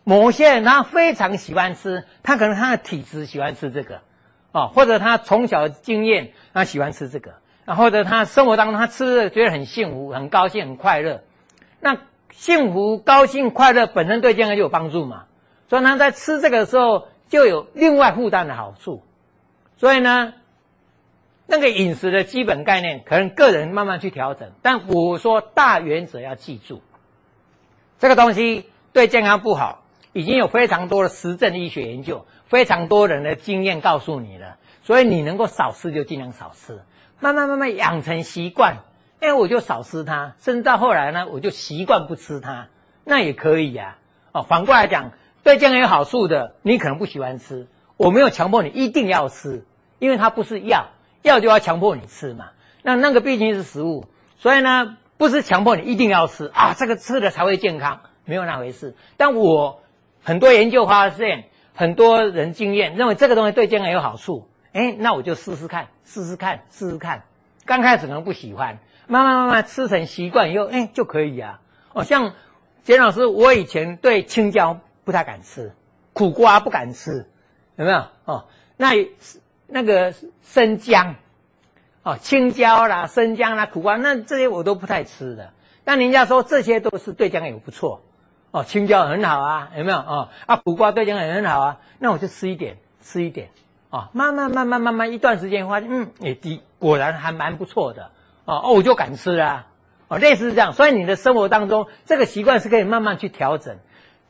[0.04, 4.00] 某些人他非常喜欢吃，他可能他的体质喜欢吃这个，
[4.52, 7.34] 哦，或者他从小经验他喜欢吃这个，
[7.70, 11.22] 啊，或者他生活当中他吃的觉得很幸福、很高兴、很快乐。
[11.78, 11.98] 那
[12.32, 15.26] 幸福、高兴、快乐本身对健康就有帮助嘛，
[15.68, 19.02] 所以他在吃这个时候就有另外负担的好处。
[19.76, 20.34] 所以呢。
[21.52, 24.52] 那个饮食的基本概念，可能个人慢慢去调整。
[24.62, 26.80] 但我说大原则要记住，
[27.98, 34.58] 这个东西对健康不好，已经有非常多的实证医学研究，非常多人的经验告诉你了。
[34.84, 36.82] 所以你能够少吃就尽量少吃，
[37.20, 38.78] 慢慢慢慢养成习惯。
[39.20, 42.68] 哎，我就少吃它，甚至到后来呢，我就习惯不吃它，
[43.04, 43.98] 那也可以呀。
[44.32, 47.68] 哦，反过来讲，对健康有好处的，你可能不喜欢吃。
[47.98, 49.66] 我没有强迫你一定要吃，
[49.98, 50.86] 因为它不是药，
[51.22, 52.46] 药就要强迫你吃嘛。
[52.82, 54.06] 那那个毕竟是食物，
[54.38, 58.94] 所以呢，不是强迫你一定要吃啊，这个吃了才会健康，没有那回事。
[59.18, 59.82] 但我
[60.22, 67.22] 很多研究发现，很多人经验认为这个东西对健康有好处，哎，那我就试试看，试试看，试试看。
[67.64, 71.60] 刚开始可能不喜欢，慢慢慢慢吃成习惯以后，哎，就可以啊。
[71.92, 72.34] 哦，像
[72.82, 75.72] 简老师，我以前对青椒不太敢吃，
[76.12, 77.28] 苦瓜不敢吃，
[77.76, 78.04] 有没有？
[78.24, 78.90] 哦，那
[79.66, 81.16] 那个生姜，
[82.02, 85.52] 哦，青椒啦、生姜啦、苦瓜，那这些我都不太吃的。
[85.84, 88.02] 但人家说这些都是对姜有不错，
[88.52, 89.98] 哦，青椒很好啊，有没有？
[89.98, 93.50] 哦，啊，苦瓜对姜也很好啊，那我就吃一点，吃一点，
[93.90, 98.10] 啊、慢慢慢慢慢慢一段时间发现，嗯，也的果然还蛮不错的，
[98.44, 99.66] 哦，哦，我就敢吃啊。
[100.08, 103.78] 哦，类似是这样，所以你的生活当中这个习惯是可以慢慢去调整。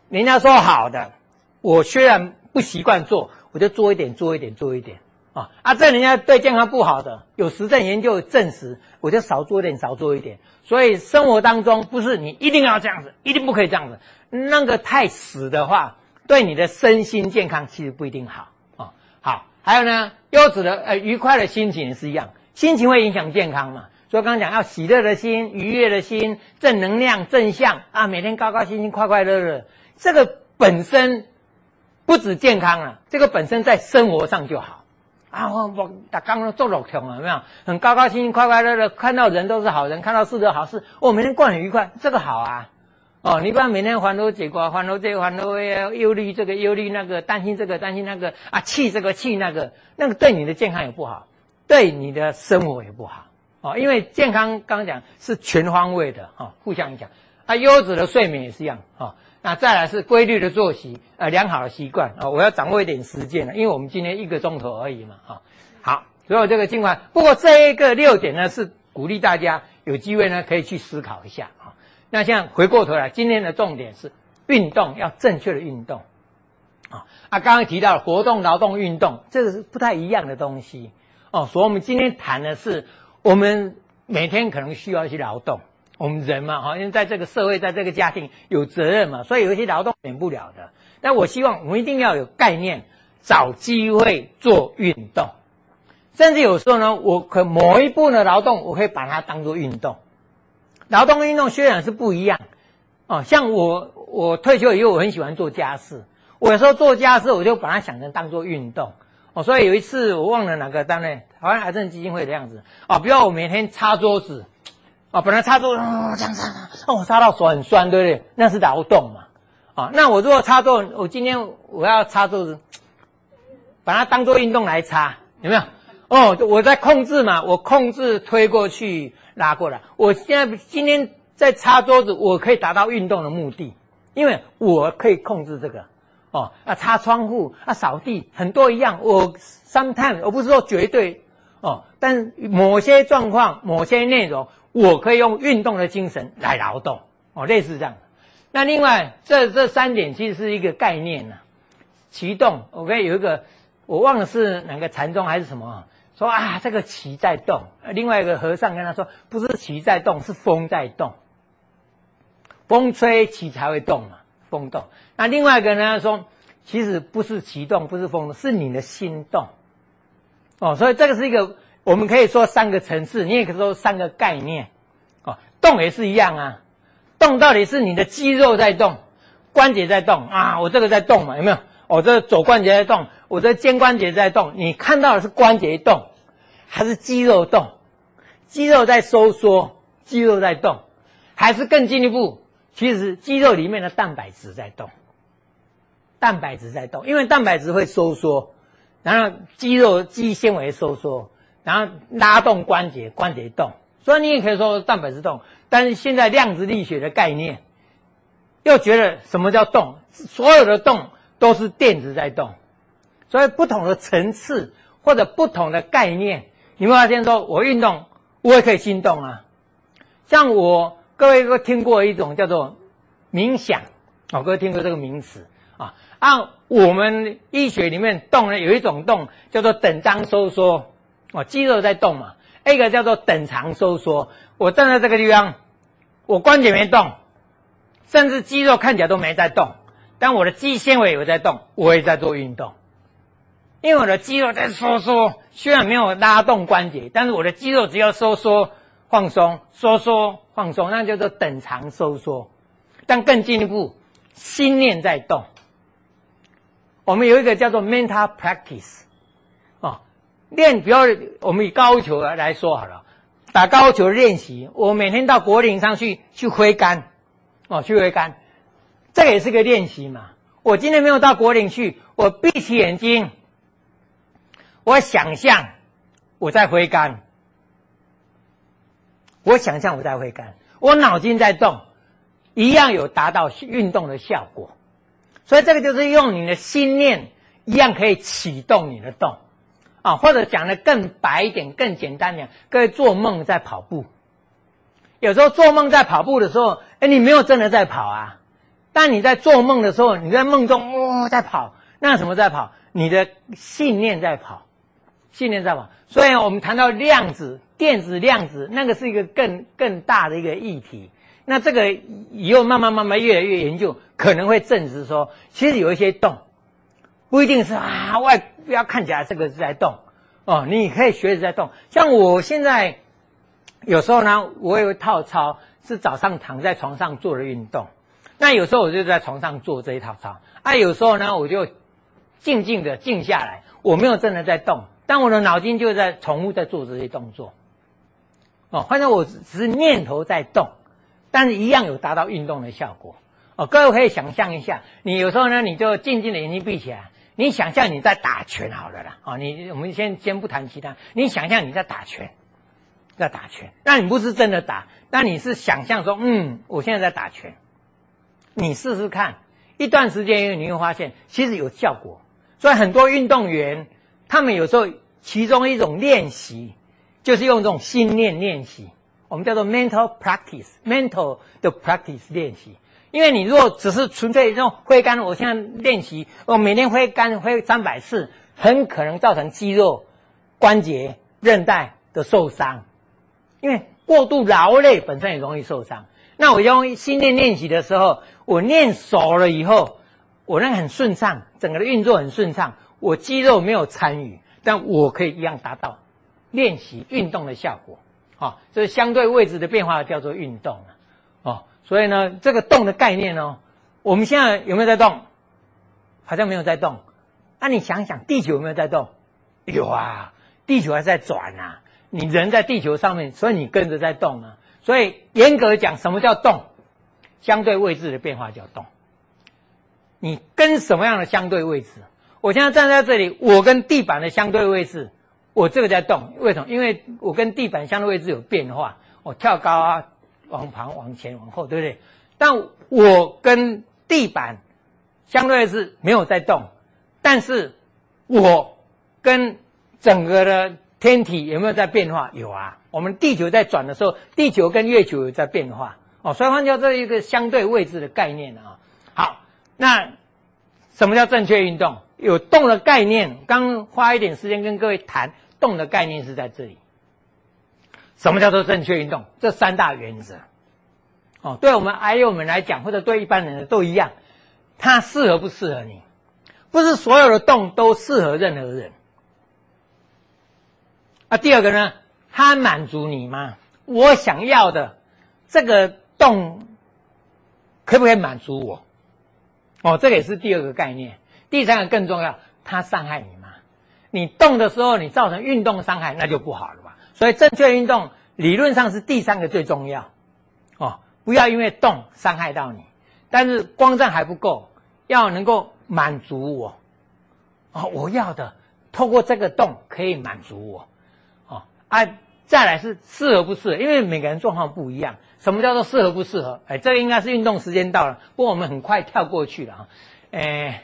[0.09, 1.13] 人家说好的，
[1.61, 4.99] 我虽然不习惯做，我就做一点，做一点，做一点。
[5.33, 10.39] 啊啊，这人家对健康不好的，有实证研究证实，我就少做一点，少做一点。
[10.65, 14.01] 所以生活当中不是你一定要这样子，一定不可以这样子。
[14.29, 15.97] 那个太死的话，
[16.27, 18.27] 对你的身心健康其实不一定。
[18.27, 18.50] 好，
[19.63, 23.85] 还有呢，优质的呃愉快的心情也是一样，心情会影响健康嘛。
[24.11, 29.65] 所以刚刚讲要喜乐的心、愉悦的心、正能量、正向啊，每天高高兴兴、快快乐乐，
[29.97, 31.27] 这个本身
[32.07, 34.83] 不止健康了，这个本身在生活上就好
[35.31, 35.53] 啊。
[35.53, 37.43] 我我打刚刚做老穷了，有没有？
[37.65, 42.69] 很高高兴兴、快快乐乐，看到人都是好人，看到事都好事，我、每天过很愉快，这个好啊。
[43.23, 45.45] 哦，你不要每天烦恼结果，烦恼这个，烦恼
[45.91, 51.27] 忧虑这个，忧虑那个，担心这个，担心那个啊，气这个，气那个，那个对你的健康也不好，
[51.69, 53.27] 对你的生活也不好。
[53.61, 57.11] 哦，因为健康刚刚讲是全方位的哈、哦，互相影响。
[57.45, 59.15] 啊，优质的睡眠也是一样哈、哦。
[59.43, 62.31] 那再来是规律的作息，呃，良好的习惯啊、哦。
[62.31, 65.41] 我要掌握一点时间了，因为我们今天一个钟头而已嘛哈、哦。
[65.83, 66.95] 好，所以我这个精华。
[67.13, 71.51] 不过这一个六点呢，是鼓励大家有机会呢可以去思考一下、
[72.11, 74.13] 那现在回过头来，今天的重点是
[74.47, 76.03] 运动要正确的运动
[76.91, 77.07] 啊。
[77.31, 80.91] 啊，刚刚提到活动、劳动、运动，这个是不太一样的东西
[81.31, 81.47] 哦。
[81.47, 82.87] 所以我们今天谈的是。
[83.23, 85.61] 我们每天可能需要一些劳动，
[85.99, 90.71] 我们人嘛，哈，因为在这个社会，在这个家庭有责任嘛，所以有一些劳动免不了的。
[91.03, 92.85] 但我希望我们一定要有概念，
[93.21, 95.29] 找机会做运动，
[96.15, 99.99] 甚至有时候呢，我可某一部的劳动，我可以把它当做运动。
[100.91, 102.41] 劳动运动虽然是不一样，
[103.07, 106.05] 哦，像我我退休以后，我很喜欢做家事，
[106.41, 108.93] 我有时候做家事，我就把它想成当做运动。
[109.33, 112.99] 哦，所以有一次我忘了哪个单位，好像癌症基金会的样子啊。
[112.99, 114.47] 比如我每天擦桌子，
[115.13, 116.49] 哦，本来擦桌子，哦，这样擦，
[116.89, 118.25] 哦，我擦到手很酸，对不对？
[118.35, 119.27] 那是劳动嘛。
[119.77, 122.59] 啊，那我如果擦桌子，我今天我要擦桌子，
[123.85, 125.63] 把它当做运动来擦，有没有？
[126.11, 129.81] 哦，我在控制嘛，我控制推过去，拉过来。
[129.97, 133.75] 我现在今天在擦桌子，我可以达到运动的目的，
[134.15, 135.85] 因为我可以控制这个。
[136.33, 138.99] 哦，啊，擦窗户，啊，扫地，很多一样。
[139.03, 141.23] 我 sometimes 我不是说绝对，
[141.61, 147.03] 哦，但某些状况、某些内容，我可以用运动的精神来劳动，
[147.35, 147.95] 哦，类似这样。
[148.51, 151.43] 那另外，这这三点其实是一个概念呢、啊。
[152.11, 153.45] 启动，OK，有一个
[153.87, 155.85] 我忘了是哪个禅宗还是什么，
[156.21, 157.63] 说啊，这个旗在动。
[157.95, 161.15] 另外一个和尚跟他说，不是旗在动，是风在动。
[162.69, 164.19] 风吹，旗才会动嘛。
[164.51, 164.85] 风动，
[165.17, 165.99] 那另外一个呢？
[165.99, 166.27] 说
[166.65, 169.47] 其实不是旗动，不是风动，是你的心动。
[170.59, 174.69] 哦，所以这个是一个，我们可以说三个层次，你也可以说三个概念。
[175.23, 176.61] 哦，动也是一样啊，
[177.19, 178.99] 动到底是你的肌肉在动，
[179.55, 181.57] 关节在动啊，我这个在动嘛，有没有？
[181.87, 186.10] 我这肘关节在动，我这肩关节在动，你看到的是关节动，
[186.71, 187.73] 还是肌肉动？
[188.47, 190.83] 肌肉在收缩，肌肉在动，
[191.35, 192.41] 还是更进一步？
[192.73, 194.89] 其实肌肉里面的蛋白质在动，
[196.21, 198.55] 蛋白质在动，因为蛋白质会收缩，
[199.03, 201.31] 然后肌肉肌纤维收缩，
[201.65, 203.73] 然后拉动关节，关节动。
[204.03, 207.63] 所以你也可以说蛋白质动，但是现在量子力学的概念
[208.63, 209.97] 又觉得什么叫动？
[210.13, 212.55] 所有的动都是电子在动，
[213.29, 216.47] 所以不同的层次或者不同的概念，
[216.81, 218.07] 你会发现说，我运动
[218.41, 219.45] 我也可以心动啊，
[220.27, 220.97] 像我。
[221.17, 222.79] 各位都听过一种叫做
[223.31, 223.83] 冥想，
[224.33, 225.93] 哦，各位听过这个名词啊？
[226.19, 230.91] 按我们医学里面动呢，有一种动叫做等张收缩，
[231.35, 232.37] 哦，肌肉在动嘛。
[232.65, 235.57] 一个叫做等长收缩，我站在这个地方，
[236.25, 237.13] 我关节没动，
[238.09, 239.75] 甚至肌肉看起来都没在动，
[240.19, 242.73] 但我的肌纤维有在动，我也在做运动。
[243.83, 248.73] 因为我的肌肉在收缩，虽然没有拉动关节，但是我的肌肉只要收缩、
[249.09, 252.51] 放松、收缩、放松，那叫做等长收缩。
[253.07, 253.97] 但更进一步，
[254.35, 255.45] 心念在动。
[257.05, 259.01] 我们有一个叫做 mental practice，
[259.81, 260.03] 哦，
[260.51, 260.97] 练，比如
[261.41, 263.03] 我们以高球来说好了，
[263.53, 267.05] 打高球练习，我每天到果岭上去去挥杆，
[267.67, 268.37] 哦，去挥杆，
[269.15, 270.33] 这也是个练习嘛。
[270.63, 273.31] 我今天没有到果岭去，我闭起眼睛。
[274.85, 275.69] 我想象
[276.39, 277.23] 我在挥杆，
[279.43, 281.81] 我想象我在挥杆，我脑筋在动，
[282.55, 284.71] 一样有达到运动的效果。
[285.45, 287.31] 所以这个就是用你的心念，
[287.65, 289.39] 一样可以启动你的动
[290.03, 290.17] 啊。
[290.17, 294.07] 或者讲的更白一点、更简单点，各位做梦在跑步，
[295.19, 298.39] 有时候做梦在跑步的时候，哎，你没有真的在跑啊。
[298.93, 302.73] 但你在做梦的时候，你在梦中哦在跑，那什么在跑？
[302.93, 304.67] 你的信念在跑。
[305.33, 311.11] 信念在跑，所以我们谈到量子、电子量子，那个是一个更更大的一个议题。
[311.45, 311.93] 那这个
[312.33, 316.39] 以后慢慢慢慢越来越研究，可能会证实说，其实有一些动，
[317.29, 319.99] 不一定是啊外不要看起来这个是在动
[320.45, 321.71] 哦，你可以学着在动。
[321.91, 322.99] 像我现在
[323.85, 327.87] 有时候呢，我有一套操是早上躺在床上做的运动，
[328.39, 331.67] 那有时候我就在床上做这一套操，啊，有时候呢我就
[332.39, 334.85] 静静的静下来，我没有真的在动。
[335.11, 337.53] 但我的脑筋就在重复在做这些动作，
[338.69, 340.71] 哦，反正我只是念头在动，
[341.33, 343.17] 但是一样有达到运动的效果，
[343.57, 352.31] 哦，各位可以想象一下，你有时候呢，你就静静的眼睛闭起来，你想象你在打拳好了啦，哦，你我们先先不谈其他，你想象你在打拳，
[353.17, 357.57] 在打拳，那你不是真的打，那你是想象说，嗯，我现在在打拳，
[358.55, 359.39] 你试试看，
[359.77, 362.21] 一段时间以后你会发现其实有效果，
[362.61, 363.89] 所以很多运动员。
[364.31, 364.87] 他们有时候
[365.23, 366.73] 其中一种练习，
[367.25, 368.89] 就是用这种心念练习，
[369.27, 372.77] 我们叫做 mental practice，mental 的 practice 练习。
[373.11, 380.05] 因为你如果只是纯粹这种挥杆，我现在练习，我每天挥杆挥三百次，很可能造成肌肉、
[380.61, 382.85] 关节、韧带的受伤。
[383.61, 386.07] 因为过度劳累本身也容易受伤。
[386.37, 389.99] 那我用心念练习的时候，我练熟了以后，
[390.47, 392.77] 我那很顺畅，整个的运作很顺畅。
[393.01, 395.99] 我肌肉没有参与，但我可以一样达到
[396.53, 397.99] 练习运动的效果。
[398.39, 400.91] 啊，这是相对位置的变化叫做运动啊
[401.43, 403.59] 哦，所以呢，这个动的概念呢，
[404.03, 405.21] 我们现在有没有在动？
[406.25, 407.01] 好像没有在动。
[407.59, 409.09] 那你想想，地球有没有在动？
[409.67, 410.33] 有啊，
[410.67, 411.81] 地球还在转啊。
[412.09, 414.57] 你人在地球上面，所以你跟着在动啊。
[414.83, 416.65] 所以严格讲，什么叫动？
[417.43, 418.87] 相对位置的变化叫动。
[420.19, 421.91] 你跟什么样的相对位置？
[422.41, 425.11] 我现在站在这里，我跟地板的相对位置，
[425.53, 426.69] 我这个在动，为什么？
[426.69, 430.07] 因为我跟地板相对位置有变化，我跳高啊，
[430.49, 431.99] 往旁、往前、往后，对不对？
[432.39, 434.59] 但我跟地板
[435.27, 436.69] 相对位置没有在动，
[437.21, 437.75] 但是
[438.27, 438.79] 我
[439.21, 439.59] 跟
[440.01, 442.31] 整个的天体有没有在变化？
[442.33, 448.79] 有啊，我们地球在转的时候，地球跟月球有在变化哦，所以换叫这一个相对位置的概念啊。
[449.13, 449.41] 好，
[449.77, 450.13] 那
[450.93, 451.99] 什么叫正确运动？
[452.21, 456.79] 有动的概念，刚花一点时间跟各位谈动的概念是在这里。
[458.17, 459.25] 什么叫做正确运动？
[459.41, 460.37] 这三大原则，
[461.41, 464.13] 哦，对我们癌友们来讲，或者对一般人都一样，
[464.77, 466.03] 它适合不适合你？
[466.71, 468.93] 不是所有的动都适合任何人。
[471.29, 471.95] 啊，第二个呢，
[472.31, 473.57] 它满足你吗？
[473.87, 474.99] 我想要的
[475.49, 476.67] 这个动，
[477.87, 478.85] 可不可以满足我？
[479.83, 481.20] 哦，这个也是第二个概念。
[481.51, 483.49] 第三个更重要，它伤害你吗？
[484.13, 486.93] 你动的时候，你造成运动伤害，那就不好了嘛？
[487.15, 490.11] 所以正确运动理论上是第三个最重要
[490.79, 492.85] 哦，不要因为动伤害到你。
[493.31, 494.71] 但是光这样还不够，
[495.07, 496.77] 要能够满足我
[497.73, 498.55] 哦，我要的
[498.91, 500.89] 透过这个动可以满足我
[501.47, 502.07] 哦啊，
[502.47, 505.17] 再来是适合不适合，因为每个人状况不一样。
[505.39, 506.61] 什么叫做适合不适合？
[506.67, 509.89] 哎，这个应该是运动时间到了，不过我们很快跳过去了啊，
[510.33, 510.83] 哎。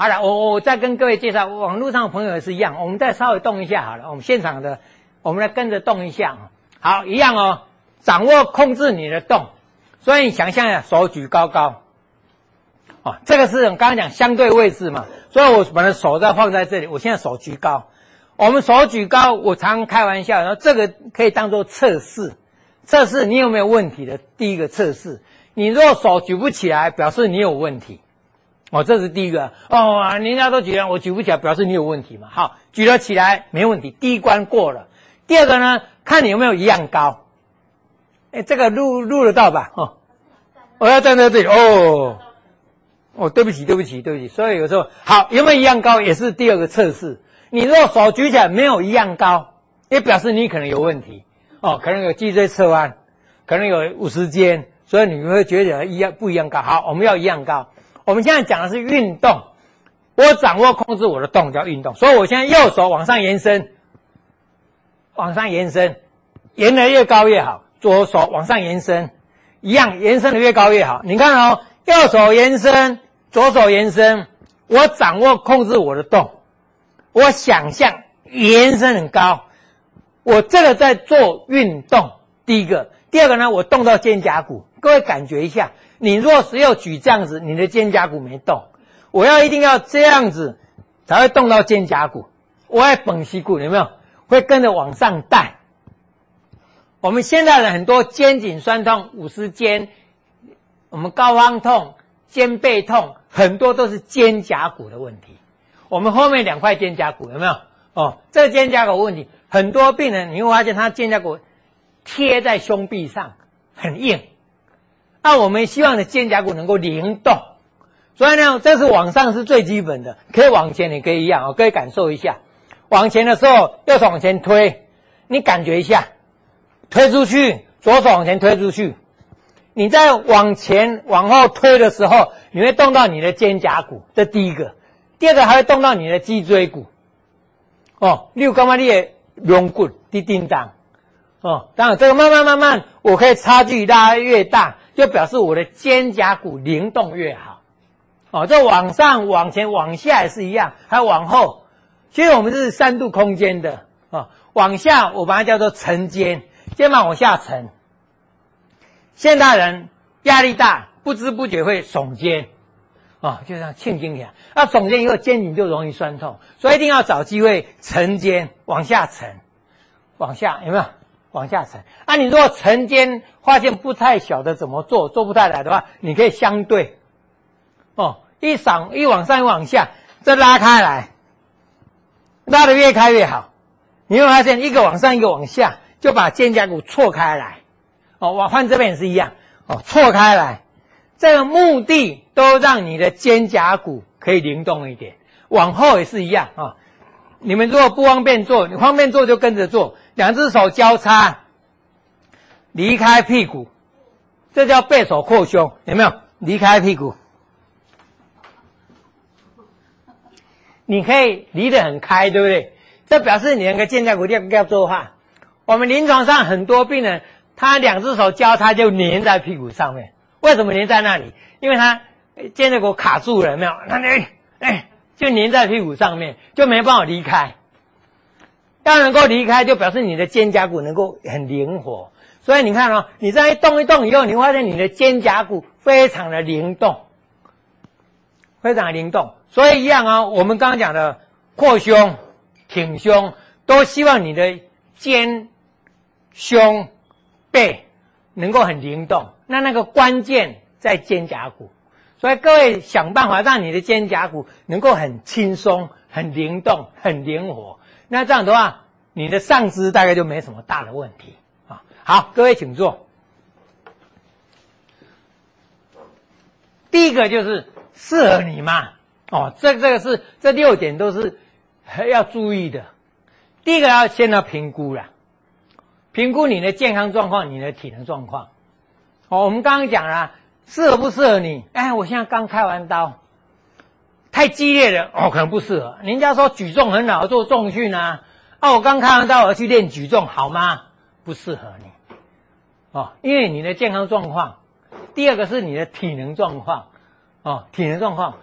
[0.00, 4.08] 好了，我我再跟各位介绍，网络上的朋友也是一样，我们再稍微动一下好了。
[4.08, 4.78] 我们现场的，
[5.20, 6.38] 我们来跟着动一下。
[6.80, 7.62] 好，一样哦，
[8.00, 9.48] 掌握控制你的动。
[10.00, 11.82] 所以你想象一下，手举高高。
[13.02, 16.86] 哦，这个是我刚刚讲相对位置嘛，所以我把的手再放在这里。
[16.86, 17.88] 我现在手举高，
[18.36, 22.32] 我们手举高，我常常开玩笑，然后这个可以当做测试，
[22.84, 25.20] 测试你有没有问题的第一个测试。
[25.52, 28.00] 你如果手举不起来，表示你有问题。
[28.70, 32.28] 哦，这是第一个哦，人家都举了，我举不起来，表示你有问题嘛。
[32.30, 34.86] 好，举了起来没问题，第一关过了。
[35.26, 37.26] 第二个呢，看你有没有一样高。
[38.30, 39.72] 哎，这个录录得到吧？
[39.74, 39.94] 哦，
[40.78, 42.18] 我要站在这里哦。
[43.16, 44.28] 哦，对不起，对不起，对不起。
[44.28, 47.20] 所以有时候好，有没有一样高也是第二个测试。
[47.50, 49.54] 你如果手举起来没有一样高，
[49.88, 51.24] 也表示你可能有问题
[51.60, 52.98] 哦，可能有脊椎侧弯，
[53.46, 56.62] 可能有五十肩，所以你会觉得一样不一样高。
[56.62, 57.69] 好，我们要一样高。
[58.10, 59.44] 我们现在讲的是运动，
[60.16, 63.70] 我掌握控制我的动叫运动，所以我现在右手往上延伸，
[65.14, 66.00] 往上延伸，
[66.56, 67.62] 延得越高越好。
[67.80, 69.10] 左手往上延伸，
[69.60, 71.02] 一样延伸的越高越好。
[71.04, 72.98] 你看哦，右手延伸，
[73.30, 74.26] 左手延伸，
[74.66, 76.32] 我掌握控制我的动，
[77.12, 79.44] 我想象延伸很高，
[80.24, 82.10] 我这个在做运动。
[82.44, 85.70] 第一个，第二个呢，我动到肩胛骨，各位感觉一下。
[86.02, 88.64] 你若是要举这样子，你的肩胛骨没动，
[89.10, 90.58] 我要一定要这样子
[91.04, 92.26] 才会动到肩胛骨。
[92.68, 93.90] 我要绷膝骨，有没有？
[94.26, 95.58] 会跟着往上带。
[97.00, 99.88] 我们现在的很多肩颈酸痛、五十肩，
[100.88, 101.94] 我们高方痛、
[102.28, 105.36] 肩背痛，很多都是肩胛骨的问题。
[105.88, 107.56] 我们后面两块肩胛骨有没有？
[107.92, 111.40] 哦，这肩胛骨问题，很多病人你会发现他肩胛骨
[112.04, 113.34] 贴在胸壁上，
[113.74, 114.22] 很硬。
[115.22, 117.38] 那我们希望的肩胛骨能够灵动，
[118.16, 122.38] 所以呢，这是往上是最基本的，可以往前也可以一样哦，可以感受一下。
[122.88, 124.86] 往前的时候，右手往前推，
[125.28, 126.08] 你感觉一下，
[126.88, 128.96] 推出去，左手往前推出去。
[129.72, 134.74] 你在往前往后推的时候，你会动到你的肩胛骨，这第一个。
[135.18, 136.86] 第二个还会动到你的脊椎骨。
[137.98, 138.76] 哦，你有干嘛？
[138.76, 140.72] 你也龙骨滴叮当。
[141.42, 144.76] 哦，当然这个慢慢慢慢，我可以差距拉越大。
[145.00, 147.62] 就表示我的肩胛骨灵动越好，
[148.30, 151.64] 哦，这往上、往前、往下也是一样，还有往后。
[152.10, 156.42] 其实我们是三度空间的啊、哦，往下我把它叫做沉肩，
[156.76, 157.70] 肩膀往下沉。
[159.14, 159.88] 现代人
[160.24, 162.48] 压力大，不知不觉会耸肩，
[163.22, 164.34] 啊、哦，就这样庆幸一下。
[164.54, 169.40] 那耸肩以后肩颈就容易酸痛，所以一定要找机会沉肩，往下沉，
[170.18, 170.84] 往下有没有？
[171.32, 172.16] 往下沉啊！
[172.16, 176.98] 你如果沉肩发现不太晓得怎么做，做不太来的话，你可以相对
[177.94, 179.90] 哦，一上一往上一往下，
[180.22, 181.10] 再拉开来，
[182.44, 183.50] 拉得越开越好。
[184.08, 187.58] 你会发现一个往上一个往下，就把肩胛骨错开来
[188.18, 188.32] 哦。
[188.32, 189.32] 往换这边也是一样
[189.66, 190.62] 哦，错开来，
[191.16, 195.14] 这个目的都让你的肩胛骨可以灵动一点。
[195.48, 196.62] 往后也是一样啊。
[196.64, 196.76] 哦
[197.42, 199.96] 你们如果不方便做，你方便做就跟着做。
[200.14, 201.40] 两只手交叉，
[202.72, 203.68] 离开屁股，
[204.52, 206.12] 这叫背手扩胸，有没有？
[206.38, 207.14] 离开屁股，
[210.86, 212.72] 你可以离得很开，对不对？
[213.06, 215.12] 这表示你那个肩胛骨要要做话。
[215.64, 217.22] 我们临床上很多病人，
[217.56, 220.12] 他两只手交叉就粘在屁股上面。
[220.40, 221.32] 为什么粘在那里？
[221.60, 222.02] 因为他
[222.54, 223.72] 肩胛骨卡住了，有没有？
[223.88, 224.86] 那哎哎。
[225.16, 227.56] 就粘在屁股上面，就没办法离开。
[228.90, 232.10] 要能够离开，就表示你的肩胛骨能够很灵活。
[232.42, 237.00] 所以你看哦，你这样一动一动以后，你发现你的肩胛骨非常的灵动，
[238.62, 239.34] 非常的灵动。
[239.50, 241.20] 所以一样啊、哦，我们刚刚讲的
[241.56, 242.16] 扩胸、
[242.68, 243.34] 挺胸，
[243.66, 244.60] 都希望你的
[244.96, 245.48] 肩、
[246.32, 246.88] 胸、
[247.50, 247.86] 背
[248.34, 249.28] 能够很灵动。
[249.46, 251.70] 那那个关键在肩胛骨。
[252.18, 257.79] 所以各位想办法让你的肩胛骨能够很轻松、很灵动、很灵活。
[258.12, 258.80] 那这样的话，
[259.12, 261.36] 你的上肢大概就没什么大的问题
[261.68, 261.84] 啊。
[262.02, 263.06] 好，各位请坐。
[266.90, 268.88] 第一个就是适合你吗？
[269.30, 271.38] 哦，这这个是这六点都是
[272.08, 272.86] 要注意的。
[273.62, 275.10] 第一个要先要评估了，
[276.10, 278.48] 评估你的健康状况、你的体能状况。
[279.28, 280.32] 哦，我们刚刚讲了。
[280.66, 281.64] 适合不适合你？
[281.72, 283.19] 哎，我现在刚开完刀，
[284.32, 285.96] 太激烈了哦，可能不适合。
[286.02, 288.22] 人家说举重很好做重训啊，
[288.60, 290.82] 啊，我刚看完刀，我去练举重好吗？
[291.24, 292.16] 不适合你
[292.92, 294.56] 哦，因为你的健康状况。
[295.14, 296.86] 第二个是你的体能状况
[297.42, 298.38] 哦，体能状况，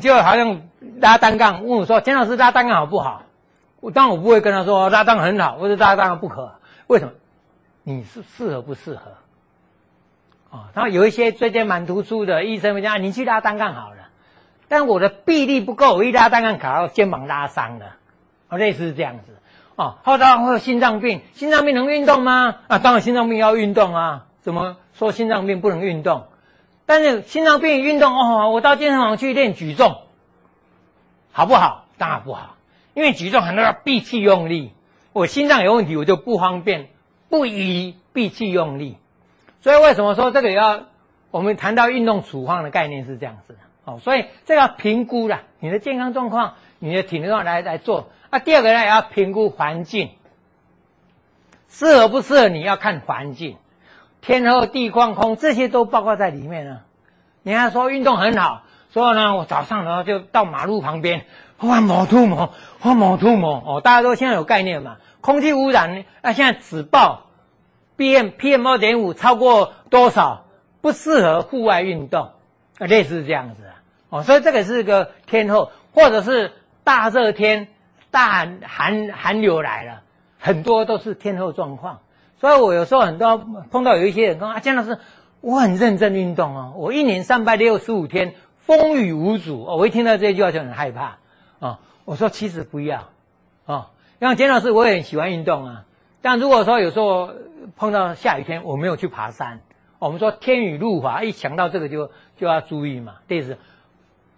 [0.00, 0.62] 就好像
[1.00, 3.22] 拉单杠，问我说：“钱老师拉单杠好不好？”
[3.80, 6.54] 我当然我不会跟他说拉单杠很好，或者拉单杠不可。
[6.86, 7.12] 为什么？
[7.82, 9.12] 你是适合不适合？
[10.50, 13.96] 哦，然后有一些椎间盘突出的医生会讲：“你去拉单杠好了。”
[14.70, 17.96] 但我的臂力不够，我一拉单杠卡到肩膀拉伤了。
[18.48, 19.36] 哦，类似是这样子。
[19.74, 22.54] 哦，后头会有心脏病，心脏病能运动吗？
[22.68, 24.26] 啊，当然心脏病要运动啊。
[24.42, 26.28] 怎么说心脏病不能运动？
[26.86, 30.02] 但是心脏病运动哦，我到健身房去练举重，
[31.32, 31.86] 好不好？
[31.98, 32.54] 当然不好，
[32.94, 34.72] 因为举重很多要闭气用力，
[35.12, 36.90] 我心脏有问题，我就不方便，
[37.28, 38.98] 不宜闭气用力。
[39.62, 40.84] 所以为什么说这个要
[41.32, 43.58] 我们谈到运动处方的概念是这样子的？
[43.84, 48.10] 哦，所以这个评估了你的健康状况，你的体能状况来来做。
[48.30, 50.10] 啊，第二个呢，也要评估环境，
[51.68, 53.56] 适合不适合你要看环境，
[54.20, 56.82] 天候、地况、空这些都包括在里面呢。
[57.42, 61.24] 你还说运动很好，所以呢，我早上然后就到马路旁边，
[61.60, 62.52] 哇，某吐某，
[62.84, 64.98] 哇，某吐某，哦，大家都现在有概念嘛？
[65.20, 67.26] 空气污染，啊，现在只报
[67.96, 70.44] B M P M 二点五超过多少
[70.80, 72.30] 不适合户外运动，
[72.80, 73.78] 啊类似这样子啊，
[74.08, 76.50] 哦，所以这个是个天候，或者是
[76.82, 77.68] 大热天。
[78.12, 80.02] 大寒寒流来了，
[80.40, 82.00] 很多都是天候状况，
[82.40, 83.38] 所以我有时候很多
[83.70, 84.98] 碰到有一些人说啊，江老师，
[85.40, 91.18] 我很认真运动哦，我一年三百六十五天风雨无阻哦，我一听到这句话就很害怕啊、
[91.60, 91.78] 哦。
[92.04, 93.06] 我说其实不要啊、
[93.66, 93.86] 哦，
[94.18, 95.84] 像江老师我也很喜欢运动啊，
[96.20, 97.30] 但如果说有时候
[97.76, 99.60] 碰到下雨天我没有去爬山，
[100.00, 103.56] 我们说天雨路滑，一想到这个就就要注意嘛，这是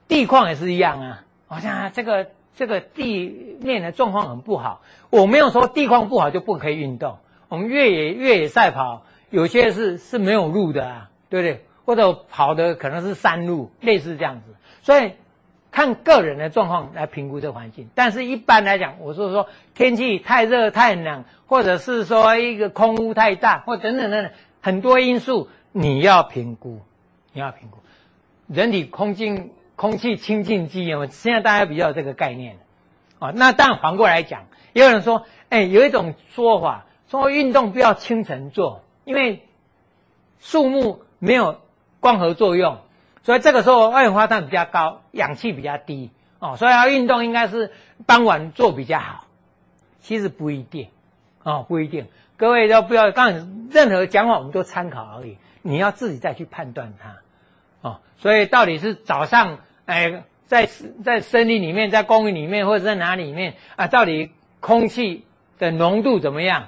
[0.08, 2.26] 地况也是一样啊，好像这个。
[2.54, 7.16] 这个地面的状况很不好，我没有说地况不好就不可以运动。
[7.48, 11.64] 我们越野越野赛跑，有些是是没有路的啊，对不对？
[11.86, 14.54] 或者跑的可能是山路，类似这样子。
[14.82, 15.12] 所以
[15.70, 17.88] 看个人的状况来评估这环境。
[17.94, 24.32] 但是一般来讲，我是说天气太热太冷，或者是说一个空污太大，或等等等等
[24.62, 26.80] 很多因素，你要评估，
[27.34, 27.76] 你要评估
[28.46, 29.50] 人体空净。
[29.74, 32.58] 空气清净机，我现在大家比较有这个概念，
[33.18, 34.44] 啊，那当然反过来讲，
[34.74, 39.44] 也有人说，哎，有一种说法，说运动不要清晨做，因为
[40.38, 41.58] 树木没有
[41.98, 42.78] 光合作用，
[43.24, 47.72] 所以这个时候二氧化碳比较高，氧气比较低，哦，所以要运动应该是
[48.06, 49.26] 傍晚做比较好。
[50.00, 50.90] 其实不一定，
[51.42, 52.06] 哦，不一定，
[52.42, 57.18] 各位都不要，当然任何讲法我们都参考而已，你要自己再去判断它。
[57.88, 60.68] 哦，所以到底是早上，哎，在
[61.04, 63.86] 在森林里面，在公园里面，或者在哪里面啊？
[63.86, 65.24] 到底空气
[65.60, 66.66] 的浓度怎么样？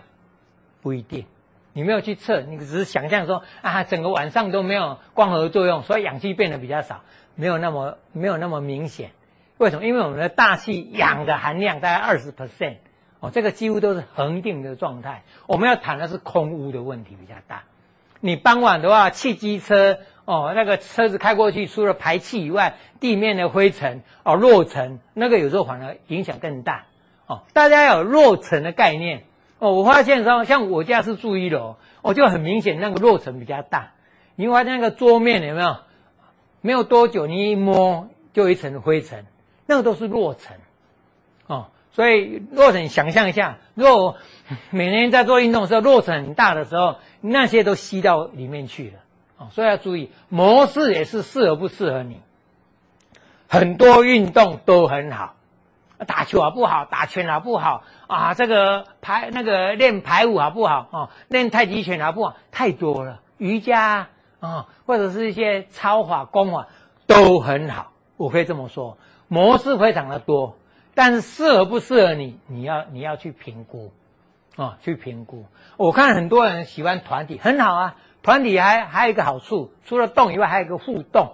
[0.81, 1.27] 不一定，
[1.73, 7.03] 你没有去测，你只是想象说啊，整个晚上都没有光合作用，所以氧气变得比较少，
[7.35, 9.11] 没有那么没有那么明显。
[9.59, 9.85] 为什么？
[9.85, 12.77] 因为我们的大气氧的含量大概二十 percent，
[13.25, 15.23] 哦，这个几乎都是恒定的状态。
[15.47, 17.63] 我们要谈的是空污的问题比较大。
[18.21, 19.99] 你傍晚的话，汽机车。
[20.27, 26.85] 哦，那个车子开过去，除了排气以外，地面的灰尘哦，落尘，那个有时候反而影响更大。
[27.27, 29.25] 哦，大家要有落尘的概念。
[29.59, 33.93] 哦，我发现说，像我家是住一楼，我、就很明显那个落尘比较大。
[34.35, 35.77] 你会发现那个桌面有没有？
[36.63, 39.27] 没有多久，你一摸就一层灰尘，
[39.67, 40.57] 那个都是落尘。
[41.95, 44.17] 所以落尘，想象一下，如果
[44.71, 49.49] 每年在做运动的时候，落尘很大的时候，那些都吸到里面去了。
[49.51, 52.21] 所以要注意，模式也是适合不适合你。
[53.49, 55.37] 很多运动都很好，
[56.07, 56.85] 打球好不好？
[56.85, 57.85] 打拳好不好？
[58.09, 60.89] 啊，这个排那个练排舞好不好？
[60.91, 62.35] 哦，练太极拳好不好？
[62.51, 64.09] 太多了，瑜伽
[64.41, 66.67] 啊，或者是一些操法、功法
[67.07, 67.93] 都很好。
[68.17, 70.57] 我可以这么说，模式非常的多，
[70.95, 73.93] 但是适合不适合你，你要你要去评估
[74.57, 75.45] 啊，去评估。
[75.77, 77.97] 我看很多人喜欢团体，很好啊。
[78.23, 81.33] 团体还还有一个好处，除了动以外，还有一个互动。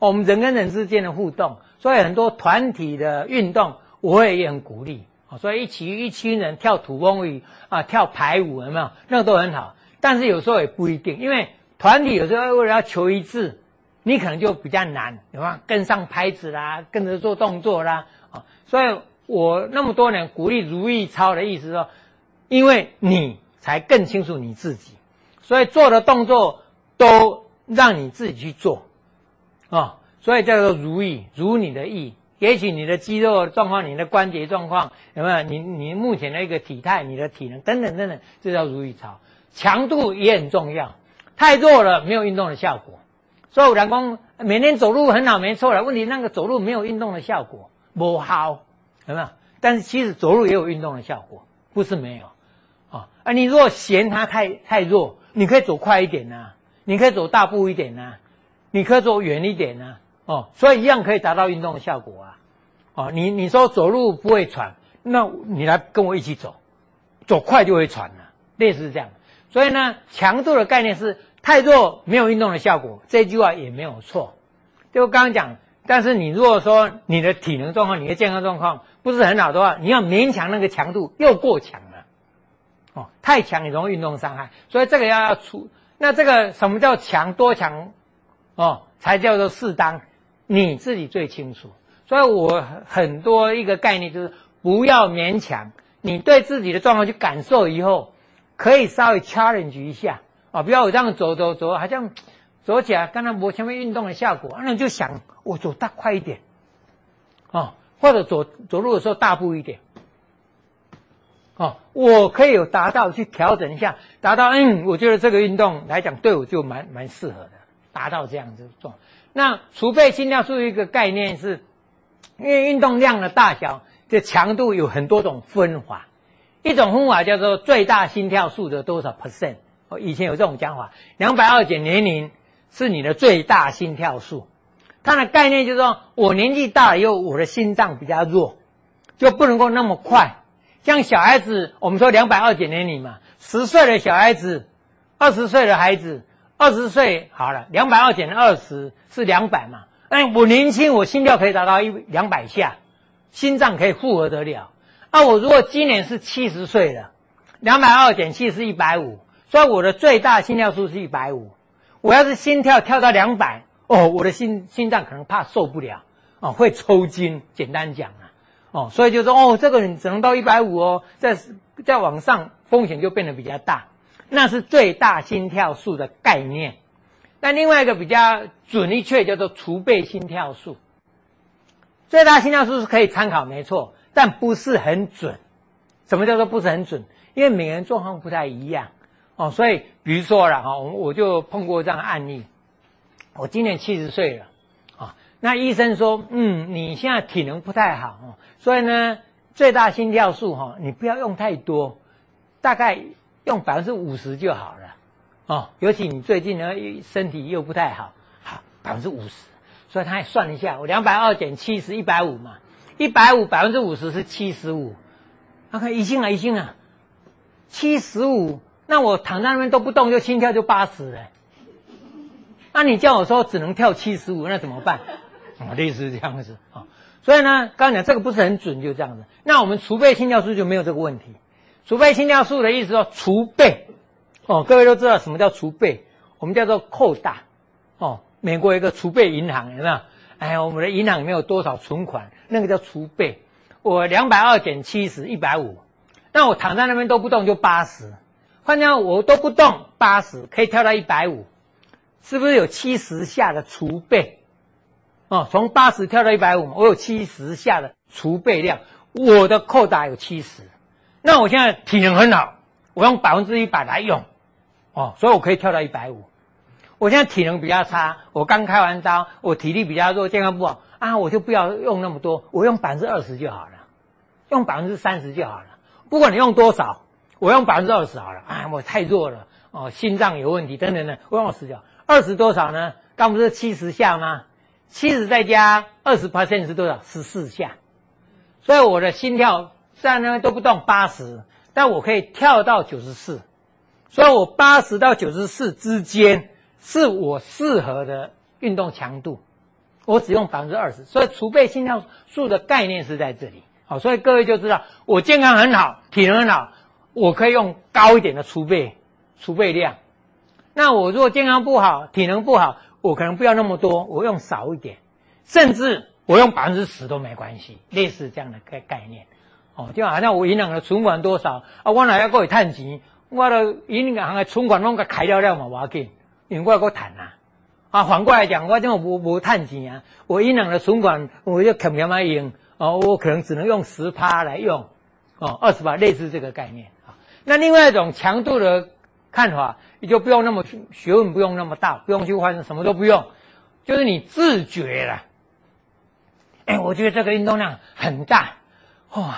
[0.00, 5.04] 我们人跟人之间的互动，所以很多团体的运动，我也也很鼓励。
[5.38, 8.90] 所以一起一群人跳土风舞啊，跳排舞有没有？
[9.08, 9.74] 那个都很好。
[10.00, 13.60] 但是有时候也不一定，因为团体有时候为了要求一致，
[14.02, 15.54] 你可能就比较难，有没有？
[15.66, 18.06] 跟上拍子啦，跟着做动作啦。
[18.30, 21.88] 啊，所以我那么多年鼓励如意操的意思说，
[22.48, 24.94] 因为你才更清楚你自己。
[25.42, 26.62] 所以做的动作
[26.96, 28.82] 都让你自己去做，
[29.70, 32.14] 啊、所以叫做如意，如你的意。
[32.38, 35.42] 也许你的肌肉状况、你的关节状况有没有？
[35.42, 39.18] 你你目前的一个体态、你的体能等等等等，这叫如意操。
[39.52, 40.94] 强度也很重要，
[41.36, 43.00] 太弱了没有运动的效果。
[43.50, 45.82] 所以有人说每天走路很好，没错了。
[45.82, 48.62] 问题那个走路没有运动的效果，不好，
[49.06, 49.28] 有没有？
[49.60, 51.44] 但是其实走路也有运动的效果，
[51.74, 52.26] 不是没有，
[52.96, 55.16] 啊、啊，你如果嫌它太太弱。
[55.34, 58.14] 你可以走快一点呐、你可以走大步一点呐、
[58.72, 62.38] 你可以走远一点呐、哦，所以一样可以达到运动的效果啊，
[62.94, 64.74] 哦，你你说走路不会喘，
[65.04, 66.56] 那你来跟我一起走，
[67.26, 69.10] 走快就会喘了，类似这样。
[69.50, 74.34] 所以呢，强度的概念是太弱没有运动的效果，这句话也没有错。
[74.92, 75.56] 就刚刚讲，
[75.88, 82.04] 但是你如果说你的体能状况、你的健康状况不是很好的话，你要勉强那个强度又过强了，
[82.92, 85.70] 哦，太强也容易运动伤害，所以这个要要出。
[85.96, 87.92] 那这个什么叫强多强，
[88.54, 90.02] 哦，才叫做适当，
[90.46, 91.70] 你自己最清楚。
[92.06, 95.72] 所以我很多一个概念就是不要勉强，
[96.02, 98.12] 你对自己的状况去感受以后，
[98.56, 100.20] 可以稍微 challenge 一下。
[100.50, 102.10] 啊，不要我这样走走走，好像
[102.64, 106.40] 走起来刚刚我前面运动的效果，那就想我走大快一点，
[107.50, 109.78] 啊，或者走走路的时候大步一点，
[111.56, 117.50] 哦，我可以有达到去调整一下，达到嗯，我觉得这个运动来讲对我就蛮蛮适合的，
[117.92, 118.94] 达到这样子做。
[119.32, 121.64] 那储备心跳数一个概念是，
[122.38, 126.06] 因为运动量的大小的强度有很多种分法，
[126.62, 129.56] 一种分法叫做最大心跳数的多少 percent。
[129.88, 132.30] 哦，以前有这种讲法，两百二减年龄
[132.70, 134.46] 是你的最大心跳数。
[135.02, 138.56] 它的概念就是说，我年纪大了以后，我的心脏比较弱，
[139.16, 140.36] 就不能够那么快。
[140.82, 144.68] 像小孩子，我们说两百二减年龄嘛，十岁的小孩子，
[145.18, 146.24] 二十岁的孩子，
[146.56, 149.84] 二十岁好了，两百二减二十是两百嘛。
[150.08, 152.76] 哎，我年轻，我心跳可以达到一两百下，
[153.30, 154.70] 心脏可以负荷得了。
[155.10, 157.10] 那我如果今年是七十岁了，
[157.60, 159.18] 两百二减七是一百五。
[159.50, 161.52] 所以我的最大心跳数是一百五，
[162.00, 166.04] 我要是心跳跳到两百，哦，我的心心脏可能怕受不了，
[166.40, 167.42] 哦，会抽筋。
[167.54, 168.32] 简单讲啊，
[168.70, 171.36] 哦，所以就说哦，这个人只能到一百五哦，再
[171.84, 173.88] 再往上风险就变得比较大。
[174.28, 176.76] 那是最大心跳数的概念。
[177.40, 180.76] 那另外一个比较准一确叫做储备心跳数。
[182.08, 185.38] 最大心跳数是可以参考没错，但不是很准。
[186.06, 187.04] 什么叫做不是很准？
[187.34, 188.88] 因为每个人状况不太一样。
[189.38, 192.44] 哦，所以比如说了哈，我我就碰过这样的案例。
[193.34, 194.46] 我今年七十岁了，
[194.96, 199.18] 啊，那医生说，嗯，你现在体能不太好哦，所以呢，
[199.54, 202.00] 最大心跳数哈，你不要用太多，
[202.60, 202.98] 大概
[203.44, 204.96] 用百分之五十就好了，
[205.46, 206.72] 哦，尤其你最近呢
[207.04, 208.12] 身体又不太好，
[208.42, 209.30] 好百分之五十，
[209.88, 212.56] 所以他还算一下，我两百二减七十，一百五嘛，
[212.96, 214.96] 一百五百分之五十是七十五，
[215.70, 216.74] 他看一星啊一星啊，
[217.68, 218.58] 七十五。
[218.90, 221.18] 那我躺在那边都不动，就心跳就八十了。
[222.72, 225.00] 那你叫我说只能跳七十五，那怎么办？
[225.68, 226.86] 我的意思是这样子啊。
[227.22, 229.24] 所以呢，刚刚讲这个不是很准，就这样子。
[229.44, 231.34] 那我们储备心跳数就没有这个问题。
[231.84, 233.88] 储备心跳数的意思说储备
[234.46, 236.06] 哦，各位都知道什么叫储备？
[236.38, 237.42] 我们叫做扣打
[237.98, 238.20] 哦。
[238.40, 240.00] 美国一个储备银行有没有？
[240.38, 242.30] 哎，我们的银行里面有多少存款？
[242.48, 243.42] 那个叫储备。
[243.82, 245.76] 我两百二减七十，一百五。
[246.32, 248.14] 那我躺在那边都不动就八十。
[248.68, 251.46] 换掉我都不动，八十可以跳到一百五，
[252.22, 254.40] 是不是有七十下的储备？
[255.28, 258.80] 哦，从八十跳到一百五，我有七十下的储备量，
[259.12, 260.64] 我的扣打有七十，
[261.22, 262.56] 那我现在体能很好，
[262.92, 264.24] 我用百分之一百来用，
[264.92, 266.24] 哦，所以我可以跳到一百五。
[266.98, 273.86] 我现在体能比较差，我刚开完刀，我体力比较弱，健康不好啊，我就不要用那么多，我用百分之二十就好了，
[274.50, 275.78] 用百分之三十就好了，
[276.10, 277.00] 不管你用多少。
[277.38, 281.82] 我用百分之二十好了，啊，我太弱了哦，心脏有问题等等的，我用十就好。
[282.06, 282.94] 二十多少呢？
[283.16, 284.44] 刚不是七十下吗？
[284.88, 287.00] 七十再加二十%，是多少？
[287.02, 287.72] 十四下。
[288.62, 291.42] 所以我的心跳虽然呢都不动八十，
[291.74, 293.42] 但我可以跳到九十四。
[294.08, 299.42] 所以我八十到九十四之间是我适合的运动强度。
[300.06, 303.62] 我只用百分之二十，所以储备心跳数的概念是在这里。
[303.84, 306.72] 好，所以各位就知道我健康很好，体能很好。
[307.18, 308.96] 我可以用高一点的储备
[309.40, 309.96] 储备量，
[310.74, 314.98] 那我如果健康不好、体能不好，我可能不要那么多，我用少一点，
[315.44, 319.26] 甚至我用百分之十都没关系，类似这样的概概念。
[319.74, 326.10] 哦，就好像我银行的存款多少啊，我哪要过去探钱，我的银行的存款弄个开掉了嘛，我要紧，
[326.48, 327.34] 因为我要过谈啊。
[327.90, 334.88] 啊，反过来讲，我这种无无探钱啊，我银行的存款我就肯不用，哦，我可能只能用十趴来用，
[335.38, 336.88] 哦，二十趴，类似这个概念。
[337.48, 338.90] 那另外一种强度的
[339.32, 343.26] 看法，你就不用那么学问，不用那么大，不用去换，什么都不用，
[343.86, 345.22] 就是你自觉了。
[346.66, 348.56] 哎，我觉得这个运动量很大，
[349.14, 349.36] 哇，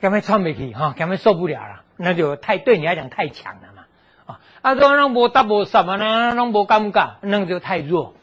[0.00, 3.84] 根本喘不起哈，根本受不了了，那就太对你来讲太强了嘛。
[4.24, 8.14] 啊，啊，说那无大无什么呢，那无尴尬，那个就太弱。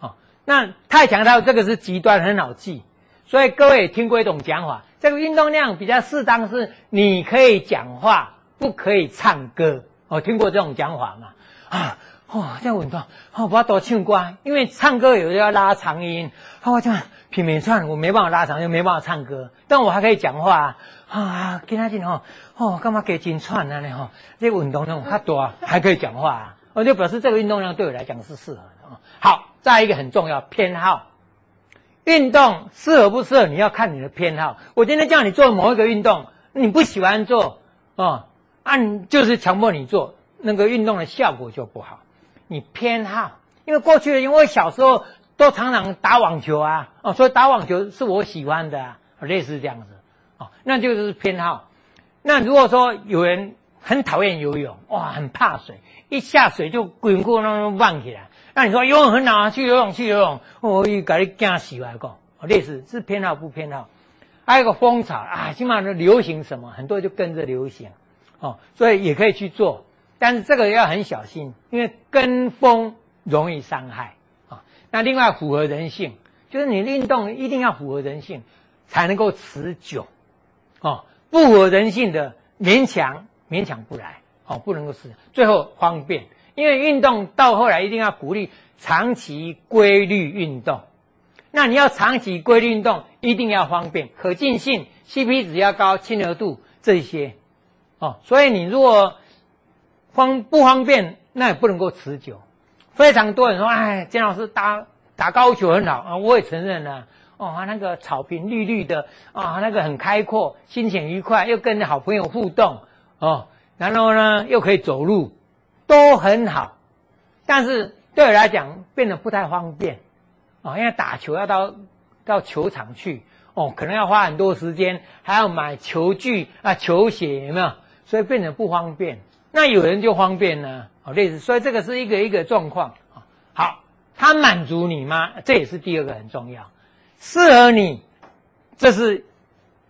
[0.00, 2.82] 啊，那太强到这个是极端，很好记。
[3.26, 8.34] 所以各位也听过一种讲法，这个运动量比较适当是你可以讲话。
[8.62, 11.30] 不可以唱歌，我听过这种讲法嘛？
[11.68, 11.98] 啊，
[12.28, 13.02] 哦，这样运动，
[13.34, 16.30] 哦，不要多唱歌，因为唱歌有时候要拉长音，
[16.62, 20.76] 哦，我这样拼命唱，我没办法拉长又，没办法唱歌，但我还可以讲话
[21.08, 22.22] 啊，啊，跟他讲哦，
[22.56, 23.82] 哦，干嘛给金串呢？
[23.90, 28.62] 哈，这运动量很多，还可以讲话，啊，我就表示这个运动量对我来讲是适合的。
[29.18, 31.08] 好，再一个很重要，偏好，
[32.04, 34.58] 运动适合不适合，你要看你的偏好。
[34.74, 37.58] 我今天叫你做某一个运动，你不喜欢做，
[37.96, 38.26] 哦，
[38.62, 42.00] 按就是强迫你做，那个运动的效果就不好。
[42.46, 45.04] 你偏好，因为过去，因为小时候
[45.36, 49.86] 都常常打网球啊，哦，所以打网球是我喜欢的啊，类似这样子，
[50.38, 51.68] 哦，那就是偏好。
[52.22, 63.88] 那如果说有人很讨厌游泳，哇，很怕水，一下水就滚过那种忘起来，那你说游泳很好啊，去游泳去游泳，我一给你惊死来个，类似是偏好不偏好。
[64.44, 67.90] 还有个风潮啊，起码流行什么，很多就跟着流行，
[68.42, 69.84] 哦，所以也可以去做。
[70.18, 74.16] 但是这个要很小心，因为跟风容易伤害
[74.48, 74.64] 啊。
[74.90, 76.14] 那另外符合人性，
[76.50, 78.42] 就是你运动一定要符合人性，
[78.88, 80.08] 才能够持久。
[80.80, 85.12] 哦，不符合人性的勉强勉强不来，哦，不能够持。
[85.32, 86.24] 最后方便，
[86.56, 90.80] 因为运动到后来一定要鼓励长期规律运动。
[91.52, 97.34] 那你要长期规律运动，一定要方便、可进性、CP 值要高、亲和度这些。
[98.02, 99.14] 哦，所以你如果
[100.10, 102.40] 方不方便，那也不能够持久。
[102.90, 107.06] 非常多人说：“哎，金老师打打高球很好啊！”我也承认啊。
[107.36, 112.80] 哦，那个草坪绿绿的啊，那个很开阔，心情愉快，又跟好朋友互动
[113.20, 113.46] 哦，
[113.78, 115.32] 然后呢又可以走路，
[115.86, 116.78] 都很好。
[117.46, 120.00] 但是对我来讲，变得不太方便
[120.62, 121.72] 啊，因为打球要到
[122.24, 123.22] 到球场去
[123.54, 127.72] 哦，可能要花很多时间，还要买球具啊、球鞋，有没有？
[128.04, 129.20] 所以变得不方便。
[129.50, 133.26] 那有人就方便呢，好类似，所以这个是一个一个状况啊。
[133.52, 133.80] 好，
[134.16, 135.32] 它满足你吗？
[135.44, 136.70] 这也是第二个很重要，
[137.18, 138.02] 适合你，
[138.78, 139.26] 这是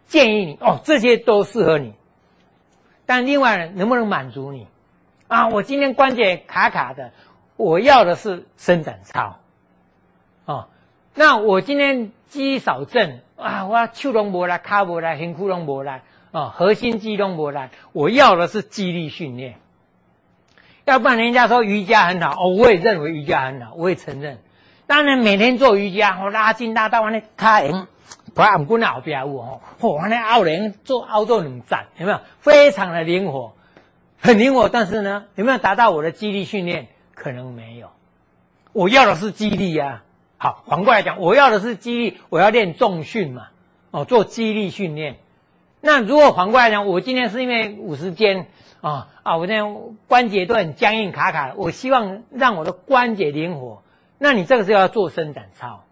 [0.07, 1.95] 建议你哦，这些都适合你。
[3.07, 4.67] 但另外呢，能不能满足你
[5.29, 5.49] 啊？
[5.49, 7.13] 我今天关节卡卡的，
[7.57, 9.39] 我要的是伸展操，
[10.45, 10.69] 哦，
[11.15, 15.91] 那我今天肌少症啊，我手拢无力，脚无力，身躯拢无力。
[16.33, 19.57] 啊，核心肌动不来，我要的是肌力训练。
[20.85, 24.41] 要不然人家说瑜伽很好哦，我也认为瑜伽很好，我也承认。
[24.87, 27.87] 当然每天做瑜伽，我拉筋拉到完了，卡人
[28.35, 32.21] 不按棍后边舞哦，我那奥人做奥做两站，有没有？
[32.41, 33.53] 非常的灵活，
[34.19, 34.69] 很灵活。
[34.69, 36.89] 但是呢，有没有达到我的肌力训练？
[37.15, 37.91] 可能没有。
[38.73, 40.03] 我要的是肌力呀。
[40.39, 43.49] 好，反过来讲，我要的是肌力，我要练重训嘛。
[43.93, 45.19] 哦，做肌力训练。
[45.85, 48.47] 那如果反过来讲，我今天是因为五十肩
[48.81, 53.83] 啊啊，我这样关节都很僵硬卡卡，我希望让我的关节灵活。
[54.17, 55.83] 那你这个是要做伸展操。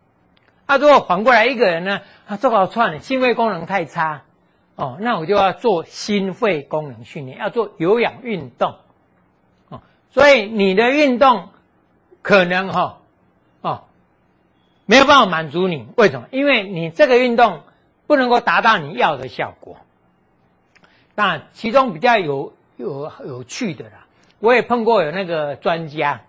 [0.67, 4.23] 啊，如果反过来一个人呢，他做好串，心肺功能太差
[4.77, 8.77] 哦，那我就要做心肺功能训练，要做有氧运动
[9.71, 9.81] 哦。
[10.11, 11.49] 所以你的运动
[12.23, 12.99] 可能哈
[13.61, 13.83] 哦
[14.87, 16.29] 没有办法满足你，为什么？
[16.31, 17.63] 因为你这个运动。
[18.11, 19.77] 不能够达到你要的效果。
[21.15, 24.09] 那其中比较有有有趣的啦，
[24.41, 26.23] 我也碰过有那个专家，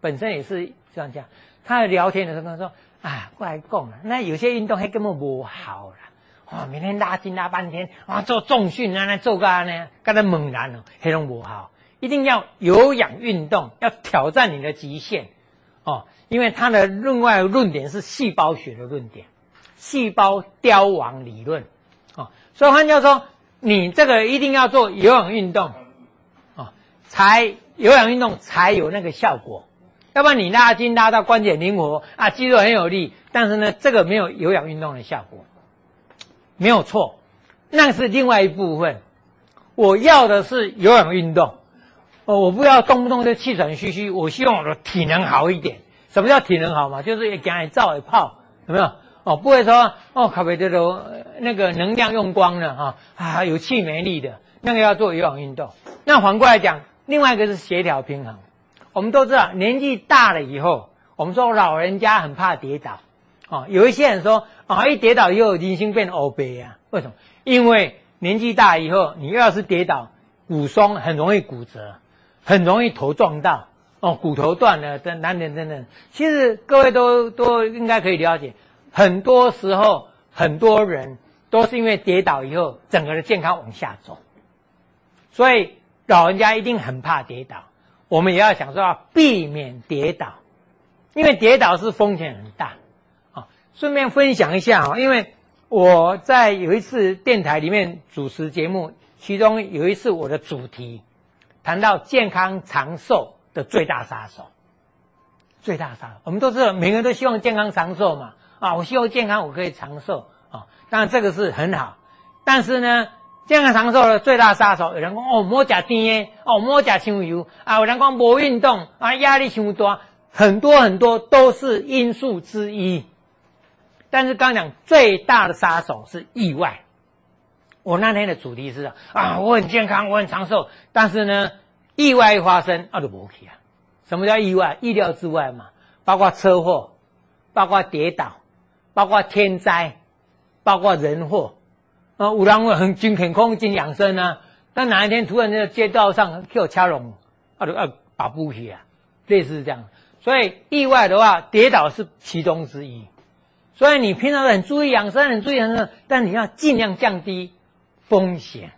[0.00, 1.26] 本身也是专家，
[1.64, 6.10] 他在聊天的时候跟他说：“啊，过来讲了，那有些运动还根本不好啦，
[6.50, 15.28] 哇，每天拉筋拉半天，啊，做重训啊，那做干呢，干得猛然哦，黑龙不好，一定要有氧运动，要挑战你的极限
[15.84, 19.26] 哦，因为他的另外论点是细胞学的论点。”
[19.84, 21.64] 细胞凋亡理论，
[22.16, 23.22] 啊，所以换句话说，
[23.60, 25.72] 你这个一定要做有氧运动，
[26.56, 26.72] 啊，
[27.06, 29.68] 才有氧运动才有那个效果，
[30.14, 35.44] 要不然你拉筋拉到关节灵活啊，肌肉很有力，但是呢，这个没有有氧运动的效果，
[36.56, 37.18] 没有错，
[37.68, 39.02] 那是另外一部分。
[39.74, 41.56] 我要的是有氧运动，
[42.24, 45.80] 哦，我不要动不动就气喘吁吁，我希望我的体能好一点。
[46.08, 47.02] 什么叫体能好嘛？
[47.02, 48.92] 就是也赶紧造一炮，有没有？
[49.24, 51.02] 哦，不会说哦，咖啡这种
[51.40, 55.70] 那个能量用光了哈啊，有气没力的，那个要做有氧运动。
[56.04, 58.36] 那反过来讲，另外一个是协调平衡。
[58.92, 63.00] 我们都知道，年纪大了以后，我们说老人家很怕跌倒。
[63.48, 66.78] 哦，有一些人说啊，一跌倒以后人生变欧背啊？
[66.90, 67.14] 为什么？
[67.44, 70.10] 因为年纪大以后，你要是跌倒，
[70.48, 71.94] 骨松很容易骨折，
[72.44, 73.68] 很容易头撞到
[74.00, 75.86] 哦，骨头断了等等等等。
[76.12, 78.52] 其实各位都都应该可以了解。
[78.96, 81.18] 很多时候，很多人
[81.50, 84.18] 都是因为跌倒以后，整个的健康往下走。
[85.32, 87.64] 所以老人家一定很怕跌倒。
[88.06, 90.34] 我们也要想说要避免跌倒，
[91.12, 92.74] 因为跌倒是风险很大。
[93.32, 95.34] 啊，顺便分享一下啊，因为
[95.68, 101.02] 我在有一次电台里面主持节目，其中有一次我的主题
[101.64, 104.46] 谈到健康长寿的最大杀手。
[105.62, 108.34] 最大杀手，我们都知道，每个人都希望健康长寿嘛。
[108.64, 110.64] 啊，我希望健康，我可以长寿啊。
[110.88, 111.98] 当然这个是很好，
[112.44, 113.08] 但是呢，
[113.46, 120.00] 健康长寿的最大杀手，有人说哦，莫吃甜的，哦，莫吃香油啊，有人讲无运动啊，压力太大，
[120.32, 123.04] 很多很多都是因素之一。
[124.08, 126.80] 但是刚讲最大的杀手是意外。
[127.82, 131.50] 我那天的主题是啊，我很健康，我很长寿，但是呢，
[131.96, 133.52] 意外一发生，啊，就没去啊。
[134.08, 134.78] 什么叫意外？
[134.80, 135.66] 意料之外嘛，
[136.06, 136.92] 包括车祸，
[137.52, 138.36] 包括跌倒，
[138.94, 139.96] 包括天灾，
[140.62, 141.56] 包括人祸。
[142.16, 144.40] 啊，有人会很真健康、真养生啊，
[144.72, 147.14] 但哪一天突然在街道上就掐拢，
[147.58, 148.84] 啊，就啊把不起啊，
[149.26, 149.86] 类似这样。
[150.20, 153.08] 所以意外的话，跌倒是其中之一。
[153.74, 157.52] 所以你平常很注意养生，很注意养生，但你要尽量降低
[158.02, 158.70] 风险。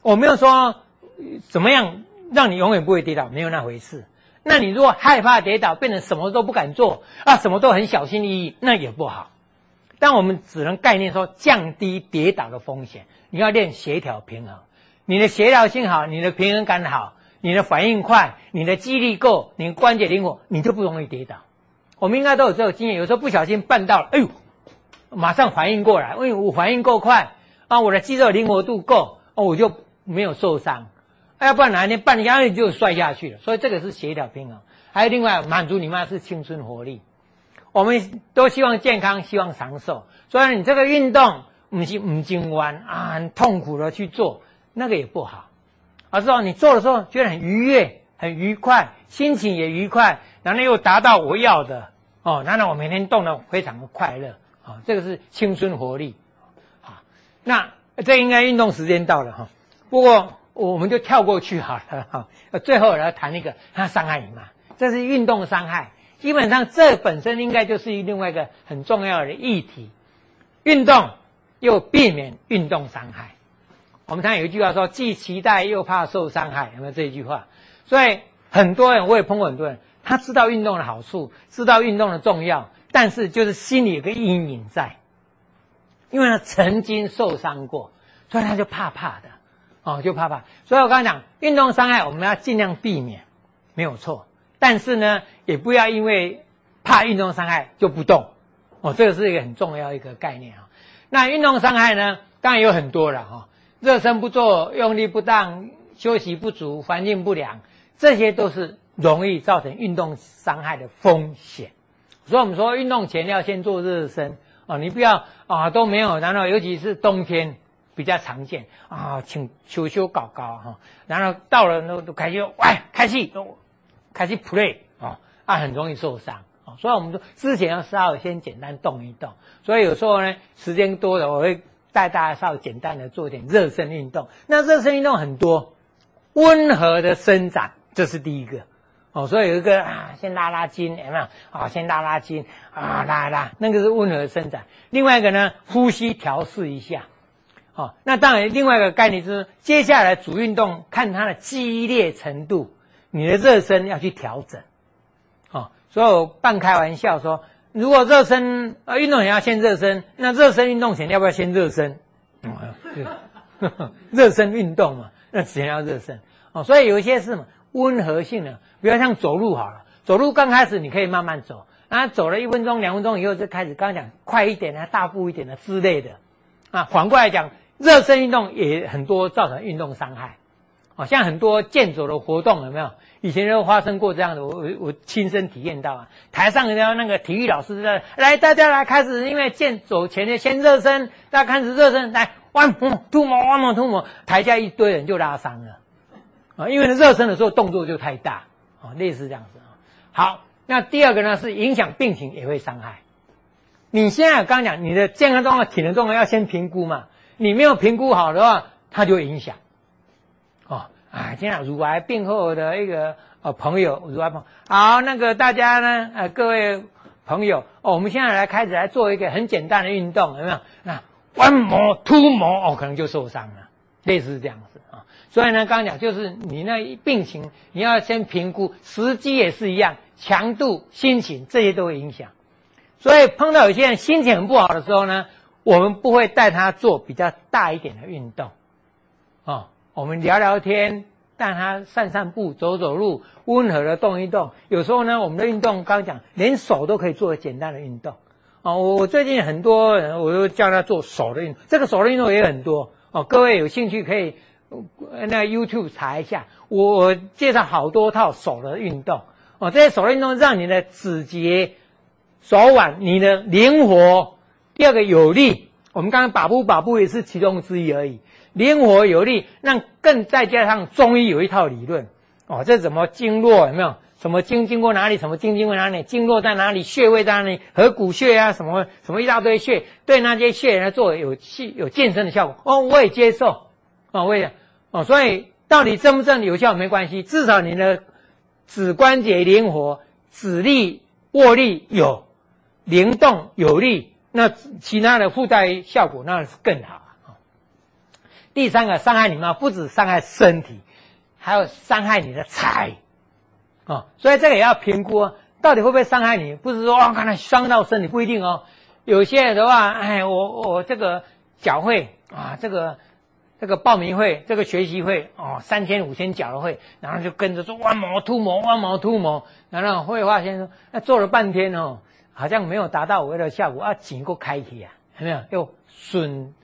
[0.00, 0.76] 我没有说
[1.50, 2.02] 怎么样
[2.32, 4.06] 让你永远不会跌倒，没有那回事。
[4.42, 9.30] 那你如果害怕跌倒，变成什么都不敢做啊，什么都很小心翼翼，那也不好。
[10.00, 13.04] 但我们只能概念说降低跌倒的风险。
[13.30, 14.58] 你要练协调平衡，
[15.04, 21.36] 你的协调性好，你的平衡感好，你的反应快，你的肌力够，你关节灵活，你就不容易跌倒。
[22.00, 24.28] 我们应该都有这种经验，有时候不小心绊到了，哎呦，
[25.10, 27.34] 马上反应过来，因为我反应够快
[27.68, 29.70] 啊，我的肌肉灵活度够，哦，我就
[30.04, 30.88] 没有受伤。
[31.38, 34.60] 要不然哪一天半压力就摔下去了，所以这个是协调平衡。
[34.92, 37.00] 还有另外满足你妈是青春活力，
[37.72, 40.06] 我们都希望健康，希望长寿。
[40.28, 44.42] 所以你这个运动不是不经弯啊，很痛苦的去做，
[44.72, 45.46] 那个也不好。
[46.10, 51.88] 而是说你做的时候觉得很愉悦、很愉快，心情也愉快，然后又达到我要的
[52.22, 56.16] 哦，然后我每天动的非常的快乐啊，这个是青春活力。
[56.80, 56.94] 好，
[57.44, 57.70] 那
[58.04, 59.48] 这应该运动时间到了哈，
[59.88, 60.34] 不过。
[60.52, 62.28] 我们就跳过去好了哈，
[62.64, 64.42] 最后来谈一个它伤害你嘛，
[64.76, 65.92] 这是运动伤害。
[66.20, 69.90] 基本上这本身应该就是另外一个很重要的议题，
[70.62, 71.10] 运动
[71.58, 73.34] 又避免运动伤害。
[74.06, 77.46] 我们常有一句话说，既期待又怕受伤害，有没有这一句话？
[77.86, 84.96] 所以很多人我也碰过很多人，他知道运动的好处，知道运动的重要，但是就是心里有个阴影在，
[86.10, 87.90] 因为他曾经受伤过，
[88.28, 89.28] 所以他就怕怕的。
[89.82, 93.22] 哦，就怕怕，所以我刚才讲运动伤害，我们要尽量避免，
[93.74, 94.26] 没有错。
[94.60, 96.44] 但是呢，也不要因为
[96.84, 98.28] 怕运动伤害就不动。
[98.80, 100.68] 哦，这个是一个很重要一个概念啊。
[101.08, 103.48] 那运动伤害呢，当然有很多了哈。
[103.80, 107.60] 热身不做，用力不当，休息不足，环境不良，
[107.98, 111.72] 这些都是容易造成运动伤害的风险。
[112.26, 117.56] 所以我们说，运动前要先做热身哦，你不要啊都没有，然后尤其是冬天。
[117.96, 123.28] 比较常见啊，请修修搞搞哈，然后到了那都开始喂开始
[124.20, 134.28] 开始 play 啊，啊很容易受伤啊，所以我们说之前要稍微先简单动一动，所以有时候呢时间多了，我会带大家稍微简单的做一点热身运动。
[134.46, 135.72] 那热身运动很多，
[136.34, 138.58] 温和的伸展这是第一个
[139.12, 141.68] 哦，所以有一个啊先拉拉筋有没有啊？
[141.68, 142.44] 先拉拉筋
[142.74, 144.66] 啊拉拉，那个是温和的伸展。
[144.90, 147.04] 另外一个呢，呼吸调试一下。
[147.74, 152.74] 哦，那当然，另外一个概念就是，接下来主运动看它的激烈程度，
[153.10, 154.62] 你的热身要去调整。
[155.50, 161.98] 哦，所以我半开玩笑说，如果热身呃运动员要先热身，那热身运动前要不要先热身？
[162.42, 162.52] 嗯，
[164.10, 166.20] 热身运动嘛，那之前要热身。
[166.52, 176.10] 哦，所以有一些是嘛温和性的，比如像走路好了，走路刚开始你可以慢慢走，然后走了一分钟、两分钟以后就开始刚刚讲快一点的、大步一点的之类的。
[176.70, 177.50] 啊，反过来讲。
[177.82, 180.36] 热身运动也很多造成运动伤害，
[180.94, 182.90] 好像很多健走的活动有没有？
[183.22, 186.08] 以前都发生过这样的，我我我亲身体验到啊。
[186.32, 195.76] 台上人家那个体育老师在来，大家来开始，因为健走前的先热身，大家开始热身，来弯摩、吐摩、弯摩、吐摩，台下一堆人就拉伤了
[196.56, 198.44] 啊，因为热身的时候动作就太大
[198.82, 199.76] 啊，类似这样子啊。
[200.12, 203.00] 好，那第二个呢是影响病情也会伤害。
[203.90, 207.06] 你现在刚讲你的健康状况、体能状况要先评估嘛。
[207.36, 209.56] 你没有评估好的话，它就影响。
[211.10, 216.84] 啊，这样乳癌病后的一个呃朋友，乳癌朋友，好，那个大家呢，呃，各位
[217.26, 220.60] 朋友，哦，我们现在来开始来做一个很简单的运动，有没有？
[220.82, 221.02] 那
[221.36, 223.68] 弯摩、突摩，哦，可能就受伤了，
[224.04, 225.04] 类似这样子啊。
[225.30, 232.30] 所以呢，刚刚讲就是你那病情，你要先评估，时机也是一样，强度、心情这些都会影响。
[232.98, 235.26] 所以碰到有些人心情很不好的时候呢，
[235.62, 238.50] 我们不会带他做比较大一点的运动，
[239.44, 239.68] 哦，
[240.00, 241.04] 我们聊聊天，
[241.36, 244.52] 带他散散步、走走路，温和的动一动。
[244.68, 248.14] 有时候呢，我们的运动刚刚讲，连手都可以做简单的运动。
[248.62, 252.92] 哦，我最近很多人，我都叫他做手的运动，这个手的运动也很多。
[253.12, 254.36] 哦，各位有兴趣可以
[255.28, 259.20] 那 YouTube 查一下，我介绍好多套手的运动。
[259.58, 261.72] 哦，这些手的运动让你的指节。
[262.40, 264.38] 手腕你的灵活，
[264.72, 265.68] 第二个有力。
[265.92, 268.20] 我们刚刚把步把步也是其中之一而已。
[268.52, 272.08] 灵活有力，那更再加上中医有一套理论
[272.46, 273.96] 哦，这怎么经络有没有？
[274.20, 275.16] 什么经经过哪里？
[275.16, 276.02] 什么经经过哪里？
[276.02, 276.82] 经络在哪里？
[276.82, 277.60] 穴位在哪里？
[277.74, 283.68] 合谷穴啊，什么什么一大堆穴，对那些穴来做有气有健身的效果哦，我也接受
[284.12, 284.52] 哦，我也
[284.90, 288.02] 哦，所以到底真不真有效没关系，至少你的
[288.66, 292.24] 指关节灵活，指力握力有。
[292.86, 296.99] 灵动有力，那其他的附带效果那是更好。
[298.60, 300.80] 第三个伤害你嘛，不止伤害身体，
[301.38, 302.98] 还有伤害你的财
[303.86, 304.08] 哦。
[304.18, 305.32] 所以这个也要评估啊，
[305.62, 306.56] 到底会不会伤害你？
[306.56, 308.64] 不是说哇，看来伤到身体不一定哦。
[309.06, 311.24] 有些人的话，哎，我我这个
[311.56, 312.98] 缴会啊，这个
[313.58, 322.00] 这个报名会，这个学习会哦，三千五千缴了会，然后就跟着说弯摩突摩，弯摩突摩，然后会发现说，那做了半天哦。
[322.34, 325.40] 好像没有达到我的效果啊，钱够开起啊，有没有？
[325.50, 326.54] 又损，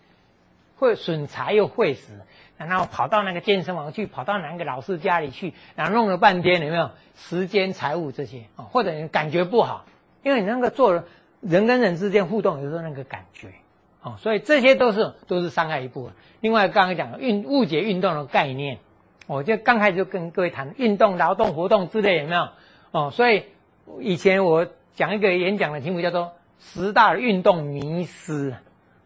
[0.77, 2.13] 会损财又会死，
[2.57, 6.91] 然后跑到那个健身房去，跑到哪个老师家里去，然后弄了半天，有没有？
[7.17, 9.85] 时间、财务这些啊，或者你感觉不好，
[10.23, 11.05] 因为你那个做
[11.41, 13.49] 人跟人之间互动，有时候那个感觉，
[14.03, 16.13] 哦，所以这些都是都是伤害一部分。
[16.41, 18.79] 另外刚刚讲的运误解运动的概念，
[19.27, 22.49] 我就刚开始就跟各位谈运动、劳动、活动之类，有没有？
[22.91, 23.45] 哦，所以
[24.01, 24.67] 以前我。
[24.97, 28.55] 讲一个演讲的题目叫做“十大运动迷思”，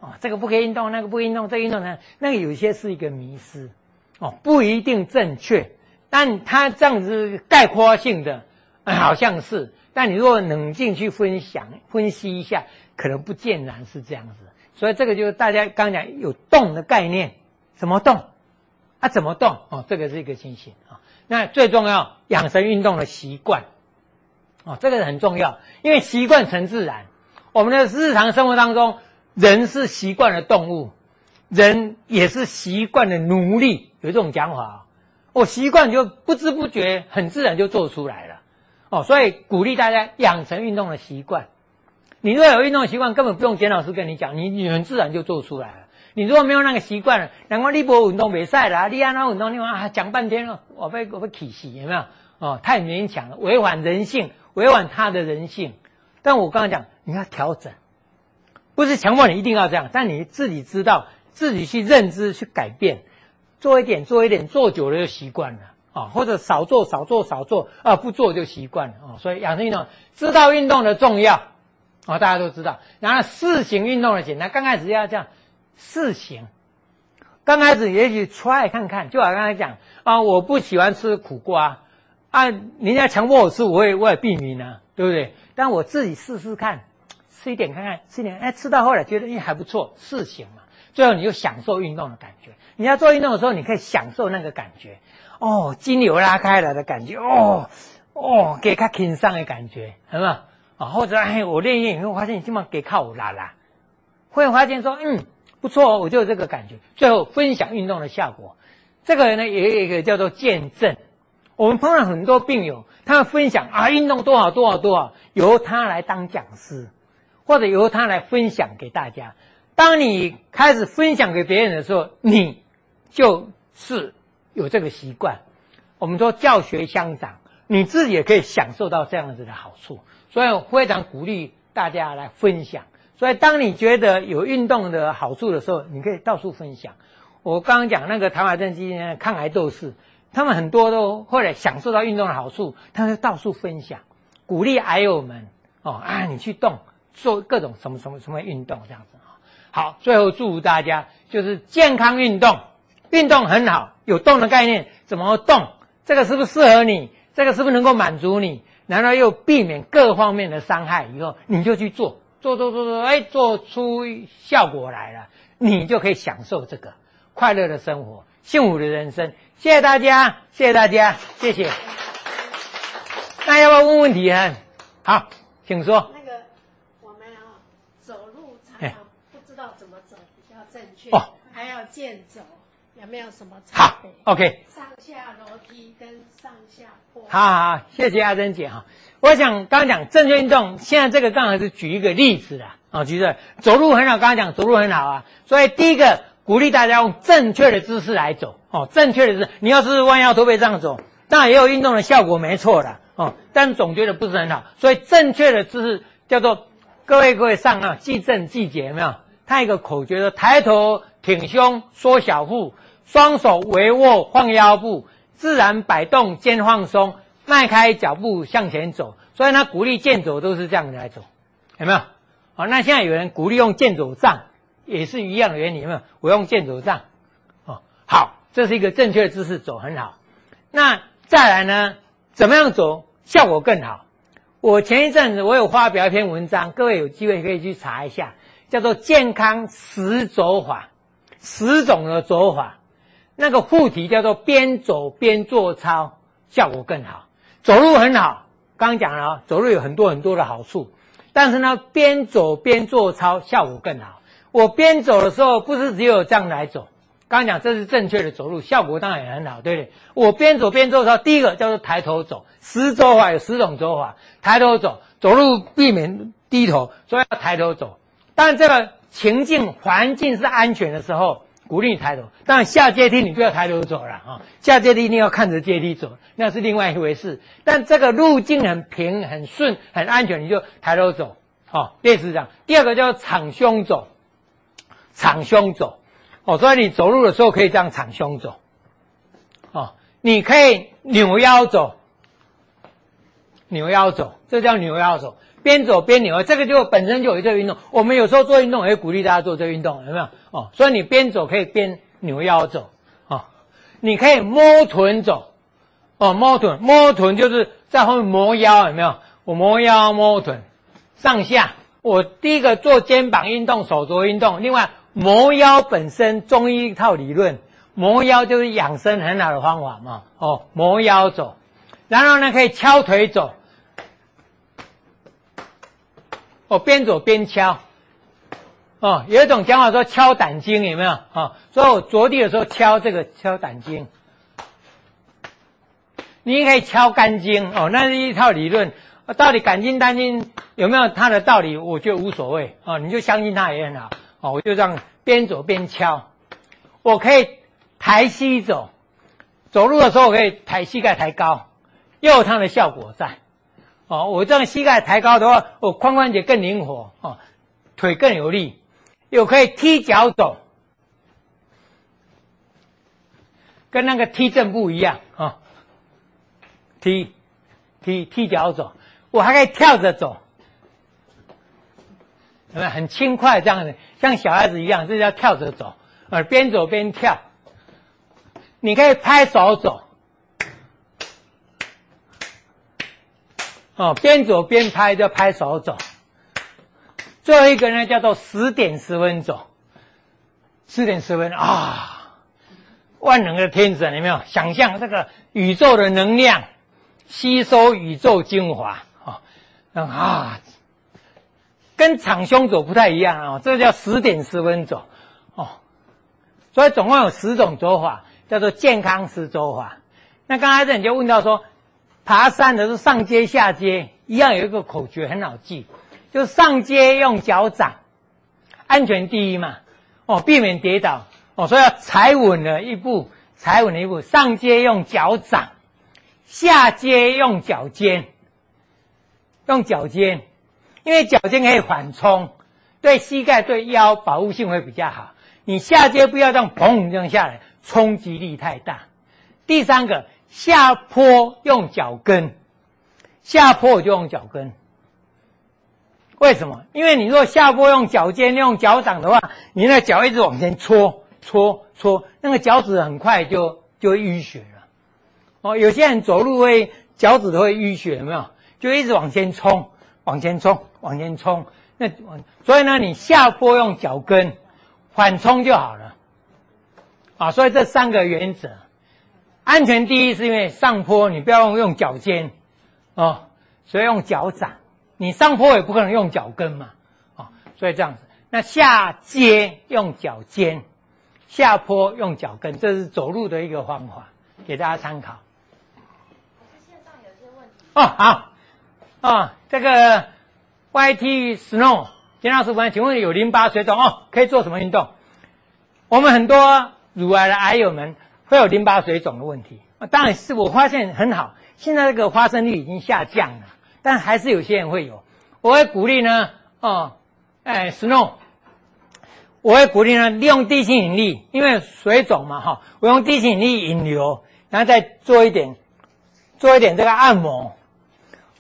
[0.01, 3.70] 哦，这个不可以运动，那个不运动，这运动呢，那个有些是一个迷思，
[4.18, 5.70] 哦，不一定正确，
[6.09, 8.44] 但他这样子概括性的，
[8.84, 12.64] 好像是，但你如果冷静去分享、分析一下，
[12.96, 14.34] 可能不见然是这样子。
[14.74, 17.32] 所以这个就是大家刚讲有动的概念，
[17.74, 18.24] 怎么动？
[19.01, 19.59] 啊，怎么动？
[19.68, 21.01] 哦，这个是一个情形啊。
[21.26, 23.64] 那最重要，养成运动的习惯。
[24.64, 27.07] 哦，这个很重要，因为习惯成自然。
[27.53, 28.98] 我们的日常生活当中，
[29.35, 30.91] 人是习惯的动物，
[31.49, 33.91] 人也是习惯的奴隶。
[34.01, 34.87] 有这种讲法，
[35.33, 38.41] 我习惯就不知不觉，很自然就做出来了。
[38.91, 41.49] 哦，所以鼓励大家养成运动的习惯。
[42.20, 45.74] 你如果有运动习惯，根本不用简老师跟你讲，你你很自然就做出来了。
[46.14, 52.05] 你如果没有那个习惯了，难怪你不运动比赛了，你按那运动，你啊讲半天了，我被我被气死，有没有？
[52.39, 54.31] 哦，太勉强了，违反人性。
[54.55, 55.74] 违反他的人性，
[56.22, 57.72] 但我刚刚讲，你要调整，
[58.81, 63.03] 不是强迫你一定要这样，但你自己知道，自己去认知去改变，
[63.61, 65.59] 做一点做一点，做久了就习惯了
[65.93, 69.09] 啊，或者少做少做少做啊，不做就习惯了啊。
[69.18, 71.43] 所以养成运动，知道运动的重要
[72.07, 72.78] 啊，大家都知道。
[73.01, 75.26] 然后试行运动的简单，刚开始要这样
[75.76, 76.47] 试行，
[77.45, 81.81] 刚开始也许 try 看看，就好刚才讲啊，我不喜欢吃苦瓜。
[82.31, 85.35] 啊，人家强迫我吃，我也我也避免啊，对不对？
[85.55, 86.85] 但我自己试试看，
[87.43, 90.62] 吃一点看看，吃一点，哎，吃到后来觉得哎还不错，试行嘛。
[90.93, 92.51] 最后你就享受运动的感觉。
[92.76, 94.99] 你要做运动的时候，你可以享受那个感觉，
[95.38, 97.70] 哦，筋流拉开了的感觉，哦
[98.12, 100.45] 哦，给他挺上的感觉，是吧？
[100.76, 103.55] 啊，或者哎，我练一练，你会发现你基本上给靠我拉拉，
[104.30, 105.24] 会发现说嗯
[105.62, 106.76] 不错，我就有这个感觉。
[106.97, 108.57] 最后分享运动的效果，
[109.05, 110.97] 这个呢也有一个叫做见证。
[111.57, 116.88] 我们碰到很多病友，他分享啊，运动多好多好多好，由他来当讲师，
[117.51, 119.34] 或者由他来分享给大家。
[119.74, 122.62] 当你开始分享给别人的时候，你
[123.11, 124.14] 就是
[124.55, 125.40] 有这个习惯。
[125.98, 129.98] 我们说教学相长，你自己也可以享受到这样子的好处。
[130.28, 132.84] 所以我非常鼓励大家来分享。
[133.16, 136.92] 所以当你觉得有运动的好处的时候，你可以到处分享。
[137.42, 139.94] 我刚刚讲那个唐华正基金抗癌斗士。
[140.32, 144.03] 他们很多都后来享受到运动的好处，他们就到处分享，
[144.46, 145.48] 鼓励癌友们
[145.82, 146.78] 哦啊，你去动，
[147.15, 149.39] 做各种什么什么什么运动这样子啊。
[149.71, 152.61] 好，最后祝福大家就是健康运动，
[153.11, 155.69] 运动很好，有动的概念，怎么动？
[156.05, 157.11] 这个是不是适合你？
[157.35, 158.63] 这个是不是能够满足你？
[158.87, 161.07] 然后又避免各方面的伤害？
[161.07, 164.05] 以后你就去做，做做做做，哎，做出
[164.41, 166.95] 效果来了，你就可以享受这个
[167.33, 169.33] 快乐的生活，幸福的人生。
[169.59, 171.71] 谢谢大家，谢谢大家，谢谢。
[173.47, 174.55] 那要不要问问题啊？
[175.05, 175.29] 好，
[175.67, 176.11] 请说。
[176.13, 176.43] 那个
[177.01, 177.63] 我们啊，
[178.01, 178.99] 走路常常
[179.33, 182.41] 不知道怎么走比较正确，哦，还要健走，
[183.01, 184.11] 有没有什么差别？
[184.25, 184.65] 好，OK。
[184.69, 186.09] 上下楼梯跟
[186.41, 187.25] 上下坡。
[187.29, 188.85] 好好好，谢谢阿珍姐哈。
[189.21, 192.77] 我想刚刚讲正确运动，现在这个刚好是举一个例子啦。
[192.91, 206.67] 啊，举个走路很好，刚刚讲走路很好啊，所以第一个鼓励大家用正确的姿势来走哦，正确的姿势，你要是弯腰驼背这样走，当然也有运动的效果，没错的哦，但总觉得不是很好，所以正确的姿势叫做
[207.05, 209.15] 各位各位上啊，记正记节有没有？
[209.51, 212.72] 它一个口诀说：抬头挺胸，缩小腹，
[213.05, 219.16] 双手微握晃腰部，自然摆动肩放松，迈开脚步向前走。
[219.34, 221.22] 所以他鼓励健走都是这样来走，
[221.78, 221.98] 有没有？
[222.55, 224.42] 好，那现在有人鼓励用健走杖，
[224.86, 226.03] 也是一样的原理，有没有？
[226.20, 227.01] 我用健走杖，
[227.64, 230.16] 哦，好，这是一个正确的姿势，走很好。
[230.70, 231.96] 那再来呢？
[232.34, 234.05] 怎么样走效果更好？
[234.61, 238.34] 我前一阵子我有发表一篇文章，各位有机会可以去查一下，
[238.71, 240.89] 叫做《健康十走法》，
[241.41, 242.79] 十种的走法。
[243.37, 246.18] 那个副题叫做“边走边做操，
[246.49, 247.27] 效果更好”。
[247.62, 248.47] 走路很好，
[248.77, 250.91] 刚刚讲了啊，走路有很多很多的好处。
[251.33, 254.21] 但是呢，边走边做操效果更好。
[254.53, 256.89] 我边走的时候，不是只有这样来走。
[257.29, 259.93] 刚刚讲这是正确的走路，效果当然也很好，对不对？
[260.14, 267.99] 我边走边做操，第一个叫做抬头走，十走法有十种走法，抬头走，走路避免低头，所以要抬头走。
[268.41, 272.22] 当这个情境环境是安全的时候，鼓励你抬头。
[272.47, 277.43] 当然下阶梯你就要抬头走了啊，下阶梯一定要看着阶梯走，那是另外一回事。
[277.64, 281.36] 但这个路径很平、很顺、很安全，你就抬头走。
[281.66, 282.49] 好，类似这样。
[282.66, 284.09] 第二个叫敞胸走，
[285.12, 285.99] 敞胸走。
[286.45, 288.59] 哦，所以你走路的时候可以这样敞胸走。
[289.72, 291.97] 哦，你可以扭腰走，
[293.68, 295.36] 扭腰走，这叫扭腰走。
[295.63, 297.77] 边走边扭，这个就本身就有一个运动。
[297.91, 300.29] 我们有时候做运动也会鼓励大家做这个运动，有没有？
[300.51, 302.91] 哦，所以你边走可以边扭腰走。
[303.29, 303.43] 哦，
[304.01, 305.47] 你可以摸臀走。
[306.19, 309.17] 哦，摸臀，摸臀就是在后面磨腰，有没有？
[309.45, 310.63] 我磨腰摸臀，
[311.17, 311.73] 上下。
[312.03, 317.59] 我第一个做肩膀运动、手肘运动，另外磨腰本身中医一套理论，
[317.95, 320.23] 磨腰就是养生很好的方法嘛。
[320.39, 321.57] 哦，磨腰走，
[322.09, 323.55] 然后呢可以敲腿走。
[326.71, 327.81] 哦，边走边敲，
[329.01, 331.18] 哦，有一种讲法说敲胆经有没有？
[331.33, 334.07] 哦，所以我着地的时候敲这个敲胆经，
[336.45, 338.93] 你也可以敲肝经哦，那是一套理论。
[339.37, 341.77] 到底肝经胆经有没有它的道理？
[341.77, 344.11] 我觉得无所谓哦，你就相信它也很好
[344.41, 344.53] 哦。
[344.53, 346.31] 我就这样边走边敲，
[347.03, 347.49] 我可以
[347.99, 348.91] 抬膝走，
[349.73, 351.66] 走路的时候我可以抬膝盖抬高，
[352.21, 353.39] 又有它的效果在。
[354.11, 357.39] 哦，我这样膝盖抬高的话，我髋关节更灵活，哦，
[357.95, 358.77] 腿更有力，
[359.29, 360.57] 又可以踢脚走，
[363.89, 365.55] 跟那个踢正步一样啊，哦，
[367.01, 367.33] 踢
[368.03, 368.95] 踢踢脚走，
[369.31, 370.39] 我还可以跳着走，
[372.75, 375.95] 有没有很轻快这样的，像小孩子一样，这叫跳着走，
[376.31, 377.39] 而，边走边跳，
[378.81, 380.03] 你可以拍手走。
[384.01, 385.98] 哦，边走边拍就拍手走。
[387.43, 389.66] 最后一个呢，叫做十点十分走。
[390.89, 392.39] 十点十分啊，
[393.18, 394.40] 万能的天神有没有？
[394.47, 396.64] 想象这个宇宙的能量，
[397.27, 399.43] 吸收宇宙精华啊
[399.93, 400.60] 啊，
[401.94, 405.05] 跟敞胸走不太一样啊，这叫十点十分走
[405.55, 405.68] 哦。
[406.72, 409.98] 所以总共有十种走法，叫做健康十走法。
[410.47, 411.64] 那刚才这你就问到说。
[412.31, 415.86] 爬山的是上阶下阶，一样有一个口诀很好记，
[416.31, 417.97] 就上阶用脚掌，
[418.86, 419.78] 安全第一嘛，
[420.27, 421.27] 哦，避免跌倒，
[421.57, 424.20] 哦，所以要踩稳了一步，踩稳了一步。
[424.20, 425.70] 上阶用脚掌，
[426.44, 428.27] 下阶用脚尖，
[429.66, 430.43] 用脚尖，
[431.02, 432.52] 因为脚尖可以缓冲，
[433.01, 435.32] 对膝盖对腰保护性会比较好。
[435.65, 439.01] 你下阶不要这样砰这样下来，冲击力太大。
[439.66, 440.27] 第三个。
[440.51, 442.55] 下坡用脚跟，
[443.43, 444.72] 下坡我就用脚跟。
[446.39, 446.85] 为什么？
[446.93, 454.85] 因为你如果下坡用脚尖、用脚掌的话，你那脚一直往前搓、搓、搓，那个脚趾很快就就淤血了。
[455.60, 458.47] 哦，有些人走路会脚趾都会淤血，有没有？
[458.81, 459.90] 就一直往前冲、
[460.24, 461.66] 往前冲、往前冲。
[461.98, 462.10] 那
[462.64, 464.56] 所以呢，你下坡用脚跟
[465.12, 466.14] 缓冲就好了。
[467.36, 468.70] 啊，所以这三个原则。
[469.70, 472.51] 安全第一是因为上坡你不要用用脚尖，
[473.14, 473.47] 哦，
[473.84, 474.72] 所以用脚掌。
[475.16, 476.90] 你上坡也不可能用脚跟嘛，
[477.36, 478.22] 哦，所以这样子。
[478.51, 480.82] 那下阶用脚尖，
[481.47, 484.26] 下坡用脚跟，这是走路的一个方法，
[484.66, 485.36] 给大家参考。
[486.84, 487.84] 线上有些问题。
[487.94, 488.51] 哦，好，
[489.20, 490.24] 哦，这个
[490.92, 492.09] YT Snow，
[492.40, 495.10] 金老师问，请问有淋巴水肿哦，可以做什么运动？
[496.09, 498.16] 我们很多乳癌的癌友们
[498.51, 503.66] 会有淋巴水肿的问题，当然是我发现很好，现在这个发生率已经下降了，
[504.02, 505.22] 但还是有些人会有。
[505.60, 506.51] 我会鼓励呢，
[506.81, 507.12] 哦，
[507.62, 508.32] 哎，Snow，
[509.62, 515.77] 我会鼓励呢，利用地心引力，因为水肿嘛，哈，我用地心引力引流，然后再做一点，
[516.59, 517.77] 做一点这个按摩，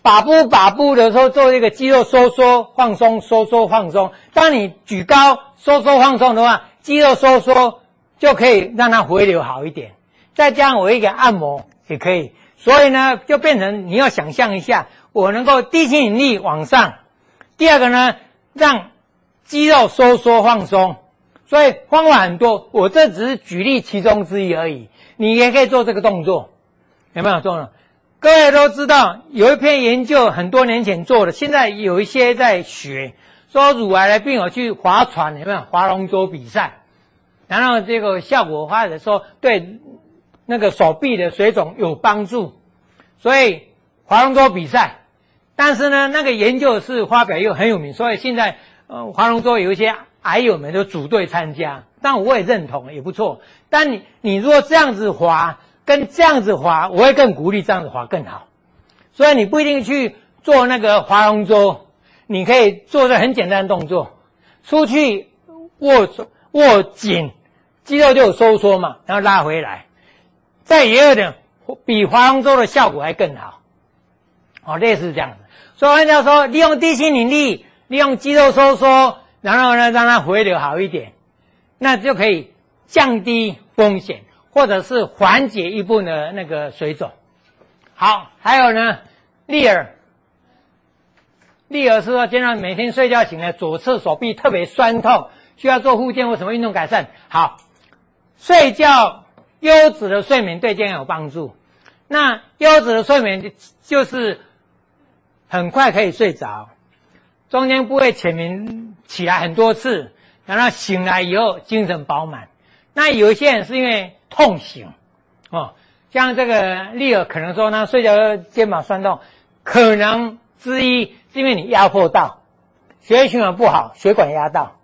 [0.02, 4.12] 把步把步的时候做一个肌肉收缩放松，收缩放松。
[4.32, 6.62] 当你举高收缩放松的话。
[6.82, 7.82] 肌肉收缩
[8.20, 9.92] 就可以让它回流好一点，
[10.34, 16.94] 再加上我一个按摩也可以，所以呢，就变成你要想象一下，我能够地心引力往上。
[17.56, 18.14] 第二个呢，
[18.52, 18.90] 让
[19.42, 20.96] 肌肉收缩放松，
[21.46, 24.88] 所以方法很多，我这只是举例其中之一而已。
[25.16, 26.50] 你也可以做这个动作，
[27.14, 27.70] 有没有做呢？
[28.18, 33.14] 各位都知道，有一篇研究很多年前做的，现在有一些在学。
[33.50, 36.79] 说乳癌的病友去划船，有没有划龙舟比赛？
[37.58, 39.80] 然后这个效果发的说对
[40.46, 42.52] 那个手臂的水肿有帮助，
[43.18, 43.62] 所以
[44.04, 44.98] 划龙舟比赛。
[45.56, 51.82] 但是呢，那个研究是发表又很有名，所以现在呃划龙舟有一些矮友们都组队参加。
[52.00, 53.40] 但我也认同，也不错。
[53.68, 58.46] 但你你如果这样子划跟这样子划，我会更鼓励这样子划更好。
[59.10, 61.88] 所以你不一定去做那个划龙舟。
[62.26, 64.12] 你可以做个很简单的动作，
[64.62, 65.30] 出去
[65.80, 66.08] 握
[66.52, 67.32] 握紧，
[67.90, 69.86] 肌肉就有收缩嘛，然后拉回来，
[70.62, 71.34] 再也有点
[71.84, 73.60] 比划龙舟的效果还更好，
[74.64, 75.36] 哦，类似这样子。
[75.74, 81.14] 所以人家说，利用地心引力，利用肌肉收缩，然后呢让它回流好一点，
[81.78, 82.52] 那就可以
[82.86, 84.22] 降低风险，
[84.52, 87.10] 或者是缓解一部分的那个水肿。
[87.96, 89.00] 好，还有呢，
[89.46, 89.96] 利尔。
[91.66, 97.08] 利尔是说，经常每天睡觉醒来，左侧手臂特别酸痛，需要做复健或什么运动改善。
[97.28, 97.58] 好，
[98.40, 99.24] 睡觉
[99.60, 101.54] 优质的睡眠对健康有帮助。
[102.08, 103.50] 那优质的睡眠就
[103.82, 104.40] 就是
[105.48, 106.70] 很快可以睡着，
[107.50, 110.12] 中间不会浅眠起来很多次，
[110.46, 112.48] 然后醒来以后精神饱满。
[112.94, 114.92] 那有一些人是因为痛醒，
[115.50, 115.74] 哦，
[116.10, 119.20] 像这个利尔可能说他睡觉肩膀酸痛，
[119.62, 121.14] 可能之一。
[121.32, 122.40] 是因为你压迫到，
[123.02, 124.78] 血液循环不好，血管压到，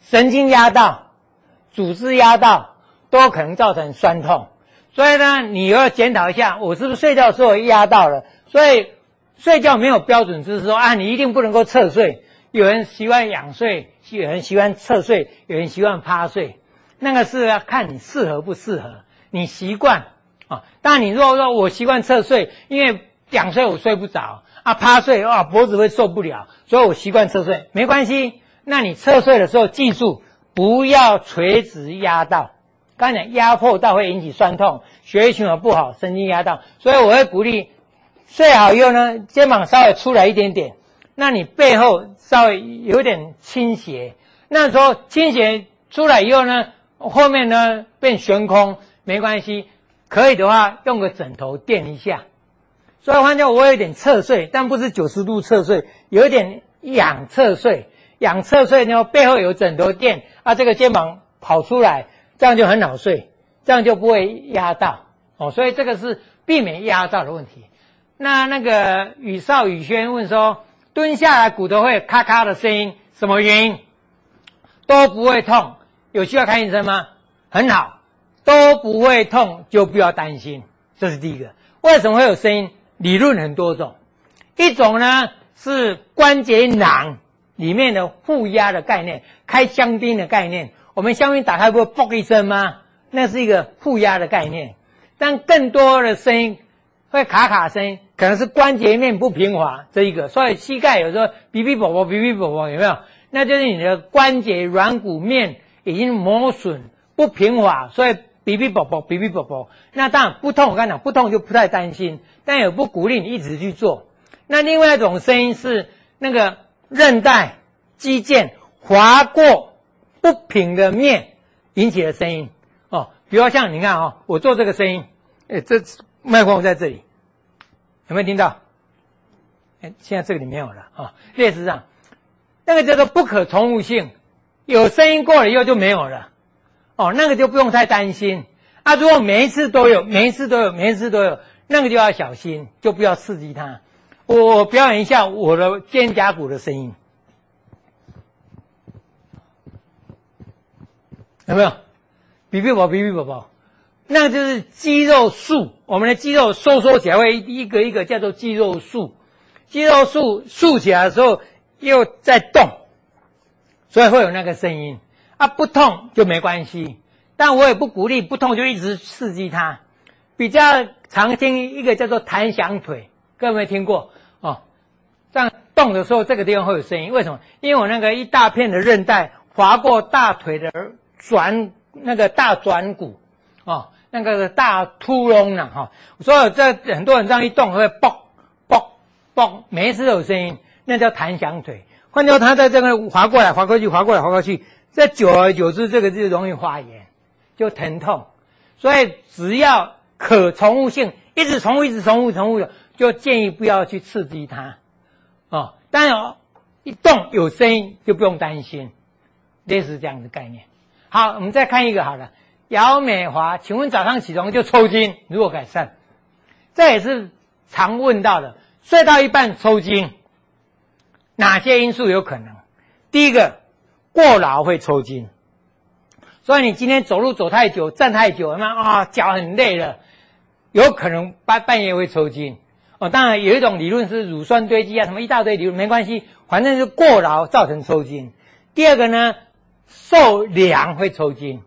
[0.00, 1.12] 神经压到，
[1.70, 2.71] 组织压到，
[3.12, 4.48] 都可能造成酸痛。
[4.90, 8.24] 所以呢，你要检讨一下，我是不是睡觉的时候压到了？
[8.46, 8.88] 所以
[9.38, 12.24] 睡觉没有标准，就是说啊，你一定不能够侧睡。
[12.50, 16.58] 有人喜欢仰睡，有人喜欢侧睡，有人喜欢趴睡，
[16.98, 20.06] 那个是要看你适合不适合，你习惯
[20.48, 20.64] 啊。
[20.80, 24.42] 但你如果说我习惯侧睡，因为仰睡我睡不着。
[24.62, 28.40] 啊，趴睡啊，脖子会受不了，所以我习惯侧睡，没关系。
[28.64, 30.22] 那你侧睡的时候，记住
[30.54, 32.51] 不要垂直压到，
[33.02, 37.68] 刚才压迫到会引起酸痛，血液循环不好，神经压到，所以我会鼓励
[38.28, 40.76] 睡好以后呢，肩膀稍微出来一点点，
[41.16, 44.14] 那你背后稍微有点倾斜，
[44.46, 46.66] 那时候倾斜出来以后呢，
[46.98, 49.66] 后面呢变悬空，没关系，
[50.06, 52.22] 可以的话用个枕头垫一下。
[53.00, 57.88] 所以换句话，我有点侧睡，但不是九十度侧睡，有点仰侧睡。
[58.20, 62.06] 仰侧睡呢，背后有枕头垫，啊，这个肩膀跑出来，
[62.42, 63.30] 这样就很好睡，
[63.64, 65.04] 这样就不会压到
[65.36, 65.52] 哦。
[65.52, 67.66] 所以这个是避免压到的问题。
[68.16, 73.78] 那那个宇少宇轩问说，蹲下来骨头会咔咔的声音，什么原因？
[74.88, 75.76] 都不会痛，
[76.10, 77.10] 有需要看医生吗？
[77.48, 78.00] 很好，
[78.42, 80.64] 都不会痛就不要担心，
[80.98, 81.52] 这是第一个。
[81.80, 82.70] 为什么会有声音？
[82.96, 83.94] 理论很多种，
[84.56, 87.18] 一种呢是关节囊
[87.54, 90.72] 里面的负压的概念，开香槟的概念。
[90.94, 92.78] 我们香槟打开不会嘣一声吗？
[93.10, 94.74] 那是一个负压的概念。
[95.18, 96.58] 但更多的声音
[97.10, 100.28] 会卡卡声音，可能是关节面不平滑这一个。
[100.28, 102.98] 所以膝盖有时候哔哔啵啵，哔哔啵啵，有没有？
[103.30, 108.14] 那就是你的关节软骨面已经磨损不平滑，所以
[108.44, 109.70] 哔哔啵啵，哔哔啵啵。
[109.92, 112.20] 那当然不痛，我跟你讲，不痛就不太担心。
[112.44, 114.06] 但也不鼓励你一直去做。
[114.46, 115.88] 那另外一种声音是
[116.18, 116.58] 那个
[116.88, 117.54] 韧带、
[117.96, 118.50] 肌腱
[118.80, 119.71] 划过
[120.22, 121.34] 不平的面
[121.74, 122.48] 引起的声音
[122.88, 123.10] 哦。
[123.28, 125.04] 比如像你看哦，我做这个声音，
[125.48, 125.82] 哎，这
[126.22, 127.02] 麦克风在这里，
[128.08, 128.60] 有没有听到？
[129.82, 131.14] 哎，现在这个里没有了啊。
[131.34, 131.82] 类似上，
[132.64, 134.10] 那个叫做不可重复性，
[134.64, 136.30] 有声音过了以后就没有了。
[136.96, 138.44] 哦，那个就不用太担心。
[138.84, 143.80] 啊，如果每一次都有，每一次都有，每一次都有，那个就要小心，就不要刺激它。
[144.26, 146.94] 我表演一下我的肩胛骨的声音，
[151.46, 151.72] 有没有？
[152.50, 153.50] 比比宝，比比宝宝，
[154.06, 155.72] 那个就是肌肉束。
[155.86, 159.14] 我们的肌肉收缩起来会一个一个叫做肌肉束，
[159.68, 161.40] 肌肉束竖起来的时候
[161.80, 162.68] 又在动，
[163.88, 164.98] 所以会有那个声音。
[165.38, 166.98] 啊，不痛就没关系。
[167.36, 169.80] 但我也不鼓励不痛就一直刺激它，
[170.36, 170.60] 比较
[171.08, 174.60] 常听一个叫做弹响腿，各位没听过哦？
[175.32, 177.40] 这样动的时候，这个地方会有声音，为什么？
[177.60, 180.70] 因为我那个一大片的韧带划过大腿的
[181.28, 183.18] 转那个大转骨
[183.64, 188.16] 哦，那个大突隆呢哈，所以这很多人这样一动会嘣
[188.68, 188.84] 嘣
[189.34, 191.84] 嘣，每一次都有声音，那叫弹响腿。
[192.10, 197.06] 换掉，它在这个划过来、划过去、划过来、划过去，这久而久之，这个就容易发炎。
[197.54, 198.26] 就疼痛，
[198.78, 204.78] 所以只要可重复性，一直重复，一直重复，重复，就建议不要去刺激它，
[205.50, 205.74] 哦。
[205.90, 206.34] 当然，
[206.82, 208.90] 一动有声音就不用担心，
[209.64, 210.64] 类似这样的概念。
[211.14, 212.30] 好，我们再看一个好了，
[212.68, 215.90] 姚美华，请问早上起床就抽筋，如何改善？
[216.74, 217.28] 这也是
[217.68, 220.10] 常问到的，睡到一半抽筋，
[221.36, 222.56] 哪些因素有可能？
[223.10, 223.58] 第一个，
[224.12, 225.28] 过劳会抽筋。
[226.44, 229.98] 所以你今天走路走太久，站太久，那啊脚很累了，
[230.70, 232.56] 有可能半半夜会抽筋。
[232.98, 238.32] 哦，当然有一种理论是乳酸堆积啊，什么一大堆理论没关系，反正是过劳造成抽筋。
[238.74, 239.34] 第二个呢，
[239.86, 241.62] 受凉会抽筋，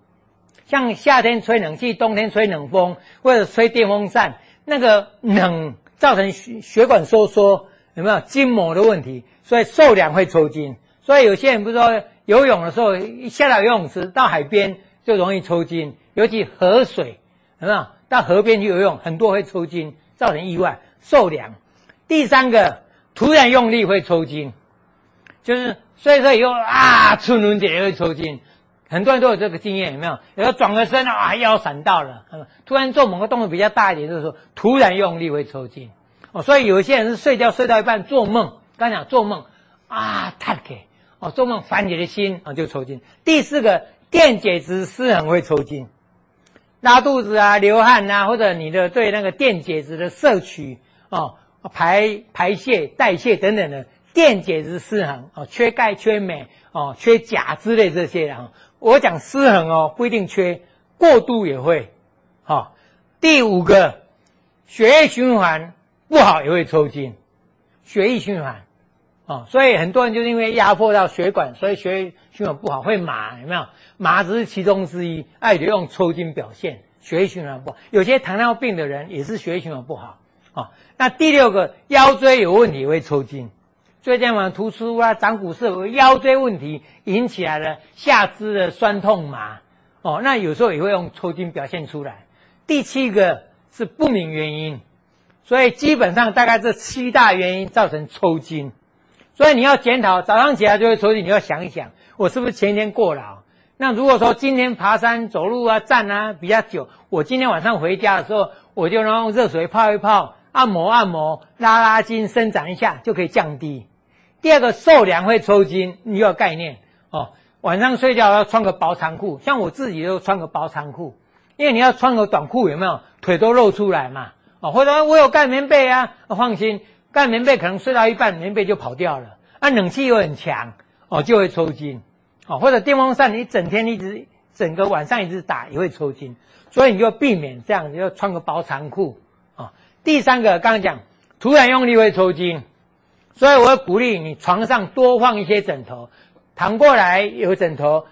[0.65, 9.23] 像夏天吹冷气，冬天吹冷风或者吹电风扇，那个冷造成血管收缩，有没有筋膜的问题？
[9.43, 10.75] 所以受凉会抽筋。
[11.01, 12.03] 所以有些人不是说。
[12.25, 17.19] 游泳的时候，一下到游泳池到海边就容易抽筋，尤其河水，
[17.59, 17.85] 有没有？
[18.09, 21.53] 到河边去游泳，很多会抽筋，造成意外、受凉。
[22.07, 22.81] 第三个，
[23.13, 24.53] 突然用力会抽筋，
[25.43, 28.39] 就是所以说以后啊，出轮姐也会抽筋，
[28.89, 30.19] 很多人都有这个经验，有没有？
[30.35, 32.26] 有时候转个身啊，腰闪到了，
[32.65, 35.89] 突然做某个动作比较大一点的时候，突然用力会抽筋。
[36.31, 39.45] 哦，所以有一些人是睡觉睡到一半做梦，刚讲做梦
[39.88, 40.81] 啊，太给。
[41.19, 43.01] 哦，做梦烦你的心啊，就抽筋。
[43.23, 45.88] 第四个，电解质失衡会抽筋，
[46.81, 50.77] 拉肚子啊、流汗啊，或者你的对那个电解质的摄取
[51.09, 51.35] 哦、
[51.73, 53.85] 排排泄、代谢等等的
[54.15, 58.51] 电解质失衡哦，缺钙、缺镁哦、缺钾之类这些的哈。
[58.79, 60.61] 我讲失衡哦，不一定缺，
[60.97, 61.91] 过度也会。
[62.43, 62.75] 好、
[63.19, 63.99] 第五个，
[64.67, 65.73] 血液循环
[66.07, 67.13] 不好也会抽筋，
[67.83, 68.63] 血液循环。
[69.25, 73.65] 哦，所以很多人就是因为压迫到血管，所以血液循环不好，会麻，有没有？
[73.97, 77.77] 麻只是其中之一，爱就用抽筋表现，血液循环不好。
[77.91, 80.19] 有些糖尿病的人也是血液循环不好。
[80.53, 83.49] 哦，那第六个腰椎有问题会抽筋，
[84.06, 89.61] 椎间盘突出啊，长骨刺，腰椎问题引起来的下肢的酸痛麻。
[90.03, 92.26] 哦，那有时候也会用抽筋表现出来。
[92.68, 94.80] 第七个是不明原因，
[95.44, 98.73] 所以基本上大概这七大原因造成抽筋。
[99.34, 103.40] 所以你要检讨，早上起来就会抽筋，你要想一想，我是不是前一天过劳？
[103.76, 113.88] 那如果说今天爬山、走路啊、站啊比较久，我今天晚上回家的时候，我就用热水泡一泡，按摩按摩，拉拉筋，伸展一下，就可以降低。
[114.45, 116.77] 第二个，受凉会抽筋，你有概念
[117.09, 117.30] 哦。
[117.61, 121.17] 晚上睡觉要穿个薄长裤，像我自己都穿个薄长裤，
[121.57, 122.99] 因为你要穿个短裤，有没有？
[123.22, 124.34] 腿都露出来嘛。
[124.59, 126.81] 哦，或者我有盖棉被啊，放心。
[127.11, 129.38] 盖棉被可能睡到一半，棉被就跑掉了。
[129.57, 130.73] 啊，冷气又很强，
[131.09, 132.03] 哦，就会抽筋，
[132.45, 136.35] 哦，或者电风扇你整天一直整个晚上一直打也会抽筋，
[136.69, 139.17] 所以你就避免这样，你就穿个薄长裤，
[139.55, 139.69] 啊、哦。
[140.03, 140.99] 第三个刚刚讲，
[141.39, 142.61] 突然用力会抽筋，
[143.36, 146.10] 所以我鼓励你床上多放一些枕头，
[146.56, 148.06] 躺过来有枕头，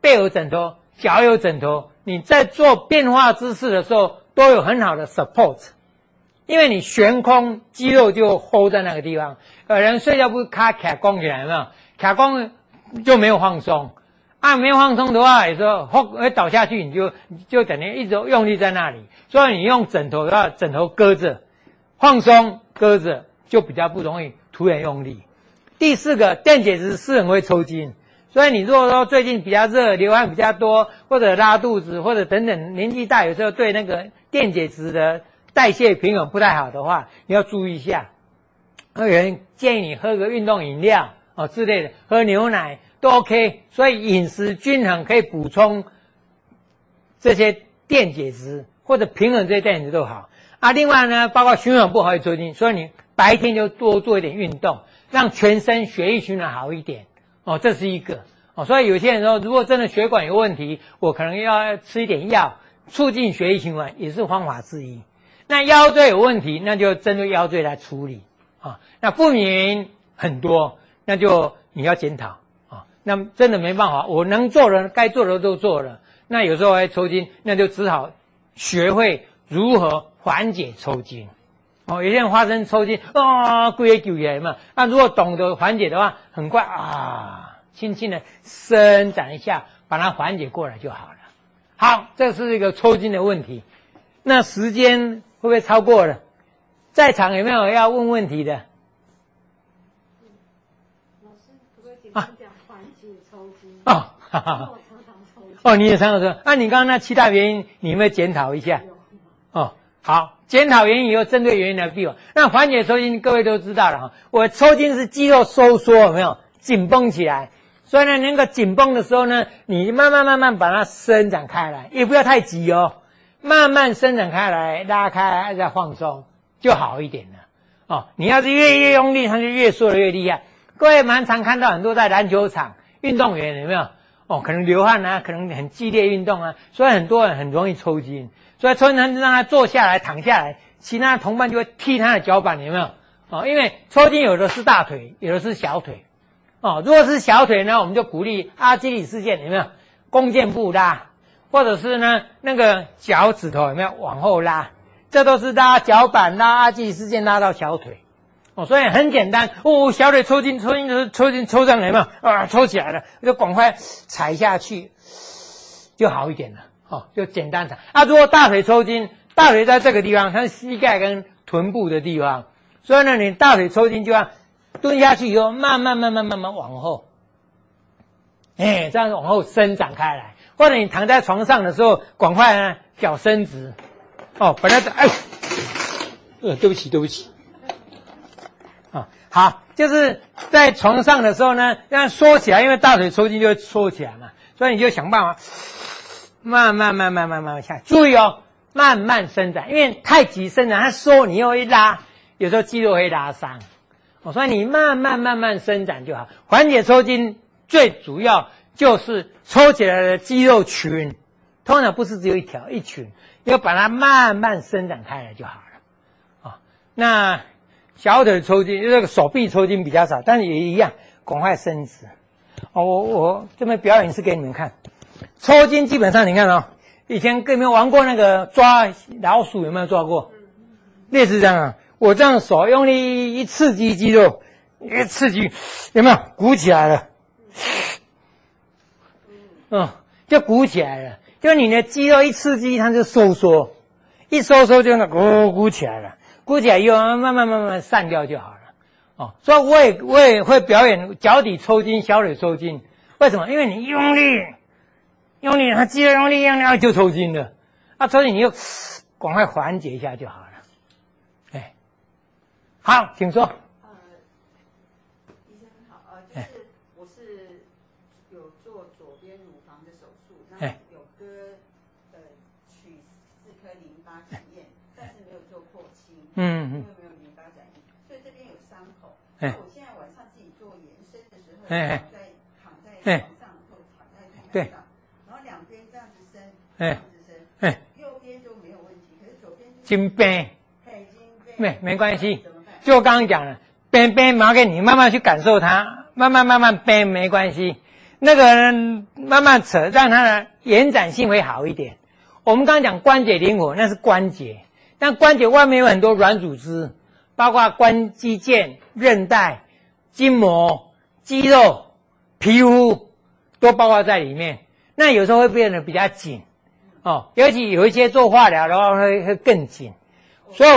[0.00, 5.70] 背有枕头，脚有枕头，你在做变化姿势的时候都有很好的 support。
[6.46, 9.36] 因为你悬空，肌肉就 hold 在那个地方。
[9.68, 11.66] 有人睡觉不是卡卡弓起来，有没有？
[11.96, 12.50] 卡弓
[13.04, 13.92] 就没有放松。
[14.40, 17.12] 啊，没有放松的话，有时候会倒下去，你就
[17.48, 19.04] 就等于一直用力在那里。
[19.28, 21.40] 所以你用枕头的话，枕头搁着，
[21.98, 25.22] 放松搁着，就比较不容易突然用力。
[25.78, 27.92] 第四个，电解质是很会抽筋，
[28.30, 35.22] 所以你如果说最近比较热，流汗比较多，或者拉肚子，或者等等，年纪大有时候对那个电解质的
[35.52, 38.10] 代谢平衡不太好的话，你要注意一下。
[38.96, 43.62] 有人建议你喝个运动饮料哦之类的，喝牛奶都 OK。
[43.70, 45.84] 所以饮食均衡可以补充
[47.20, 47.56] 这些
[47.88, 50.28] 电解质，或者平衡这些电解质都好。
[50.58, 52.90] 啊，另外呢，包括循环不好也抽筋，所以你
[53.20, 54.78] 白天就多做一点运动，
[55.10, 57.04] 让全身血液循环好一点。
[57.44, 58.24] 哦，这是一个
[58.54, 62.56] 哦，所以有些人说，如果真的血管有问题，我可能要吃一点药，
[62.88, 65.02] 促进血液循环，也是方法之一。
[65.46, 68.22] 那腰椎有问题，那就针对腰椎来处理
[68.58, 68.76] 啊、哦。
[69.00, 72.38] 那不明很多，那就你要检讨
[72.70, 76.00] 啊、那真的没办法，我能做的、该做的都做了。
[76.26, 78.12] 那有时候还抽筋，那就只好
[78.54, 81.28] 学会如何缓解抽筋。
[81.90, 84.56] 哦，有些人发生抽筋，啊，故意救人嘛。
[84.76, 91.16] 那如果懂得缓解的话，很快啊，轻轻的伸展一下，把它缓解过来就好了。
[91.76, 93.64] 好，这是一个抽筋的问题。
[94.22, 96.20] 那时间会不会超过了？
[96.92, 98.62] 在场有没有要问问题的？
[100.20, 100.28] 嗯、
[101.24, 103.80] 老师，可不可以简单讲缓解抽筋？
[103.84, 104.70] 哦，哈哈。
[105.62, 106.40] 哦，你也常常说。
[106.44, 108.80] 那、啊、你刚刚那七大原因，你有没有检讨一下？
[110.02, 110.36] 好。
[110.46, 112.16] 检讨原因以后，针对原因来避免。
[112.34, 114.12] 那缓解抽筋，各位都知道了哈。
[114.32, 117.50] 我抽筋是肌肉收缩，有没有紧绷起来？
[117.84, 122.94] 所以呢，那个紧绷的时候呢，你慢慢慢慢把它伸展开来，也不要太急哦，
[123.40, 126.24] 慢慢伸展开来，拉开再放松，
[126.58, 127.38] 就好一点了。
[127.86, 130.42] 哦，你要是越越用力，它就越缩得越厉害。
[130.76, 133.86] 各位蛮常看到很多在篮球场运动员有没有？
[134.26, 138.30] 哦，可能流汗啊，可能很激烈运动啊，所以很多人很容易抽筋。
[138.60, 142.90] 所以抽筋让他坐下来、躺下来，其他的同伴就会踢他的脚板，有没有？
[143.30, 146.04] 哦，因为抽筋有的是大腿，有的是小腿。
[146.60, 149.64] 哦，如果是小腿呢，我们就鼓励阿基里斯腱有没有？
[150.10, 151.06] 弓箭步拉，
[151.50, 154.70] 或者是呢那个脚趾头有没有往后拉？
[155.10, 158.00] 这都是拉脚板、拉阿基里斯腱拉到小腿。
[158.56, 164.90] 哦，所以很简单哦，小腿抽筋，抽筋就是抽筋抽上来嘛，啊，抽起来了，就赶快踩下去，
[165.96, 166.60] 就好一点了。
[166.90, 168.04] 哦，就简单的啊。
[168.04, 172.48] 如果大腿抽筋，大腿在这个地方，它是膝盖跟臀部的地方，
[172.82, 174.28] 所以呢，你大腿抽筋就要
[174.82, 177.06] 蹲下去以后，慢慢慢慢慢慢往后，
[178.58, 180.34] 哎，这样往后伸展开来。
[180.58, 183.72] 或者你躺在床上的时候，赶快呢脚伸直。
[184.38, 185.08] 哦，本来的哎，
[186.42, 187.30] 呃，对不起，对不起。
[188.90, 195.36] 啊、好，就是在床上的时候呢，这样缩起来，因为大腿抽筋就会缩起来嘛，所以你就想办法。
[196.42, 198.38] 慢慢慢慢慢慢下，注意哦，
[198.72, 202.00] 慢慢伸展，因为太急伸展，它缩你又一拉，
[202.38, 203.60] 有时候肌肉会拉伤。
[204.22, 207.38] 我说你慢慢慢慢伸展就好，缓解抽筋
[207.68, 211.14] 最主要就是抽起来的肌肉群，
[211.64, 213.10] 通常不是只有一条一群，
[213.44, 216.50] 要把它慢慢伸展开来就好了。
[216.50, 216.58] 啊，
[216.94, 217.42] 那
[217.96, 220.92] 小腿抽筋，这个手臂抽筋比较少，但是也一样，
[221.24, 222.06] 赶快伸直。
[222.72, 224.72] 哦，我我这边表演是给你们看。
[225.38, 226.64] 抽筋基本上你看哦，
[227.06, 228.86] 以前有没有玩过那个抓
[229.20, 229.64] 老鼠？
[229.64, 230.32] 有没有抓过？
[231.10, 234.42] 类似这样啊，我这样手用力一刺激肌肉，
[234.80, 235.50] 一刺激
[235.92, 237.08] 有没有鼓起来了？
[239.70, 239.88] 嗯，
[240.28, 241.18] 就鼓起来了。
[241.40, 243.72] 就你的肌肉一刺激，它就收缩，
[244.28, 248.56] 一收缩就那鼓鼓起来了，鼓起来以后慢慢慢慢散掉就好了。
[249.16, 252.82] 哦，所以我也我也会表演脚底抽筋、小腿抽筋。
[253.18, 253.50] 为什么？
[253.50, 254.20] 因为你用力。
[255.40, 257.52] 用力，他肌肉用力，用力就抽筋了。
[257.96, 258.50] 啊，所以你就
[259.18, 260.46] 赶快缓解一下就好了。
[261.52, 261.74] 哎，
[262.82, 263.42] 好，请说。
[263.82, 263.88] 呃，
[265.48, 266.00] 医生好，
[266.34, 267.62] 呃，就是我是
[268.30, 271.56] 有做左边乳房的手术，那有割
[272.12, 272.18] 呃
[272.68, 273.00] 取
[273.42, 274.64] 四颗淋巴体液，
[274.96, 279.16] 但是没有做扩清，嗯嗯，因为没有淋巴转移，所以这边有伤口。
[279.40, 282.18] 哎，我现在晚上自己做延伸的时候，哎在
[282.62, 284.48] 躺在床上或躺在地上。
[284.52, 284.72] 对。
[286.80, 286.98] 哎，
[287.60, 288.42] 哎，右边。
[288.42, 289.68] 就没有问题，可是左边。
[289.84, 290.46] 筋病，
[291.58, 292.42] 没没关系，
[292.82, 293.58] 就我刚刚讲了，
[293.90, 297.76] 边边麻给你慢慢去感受它，慢慢慢慢病没关系，
[298.18, 301.98] 那个人慢慢扯，让它的延展性会好一点。
[302.44, 304.62] 我们刚刚讲关节灵活，那是关节，
[304.98, 306.92] 但关节外面有很多软组织，
[307.36, 309.64] 包括关肌腱、韧带、
[310.12, 311.90] 筋膜、肌肉、
[312.38, 313.10] 皮肤，
[313.58, 314.60] 都包括在里面。
[314.94, 316.40] 那有时候会变得比较紧。
[317.02, 319.92] 哦，尤其有一些做化疗的话会会更紧，
[320.52, 320.70] 所以，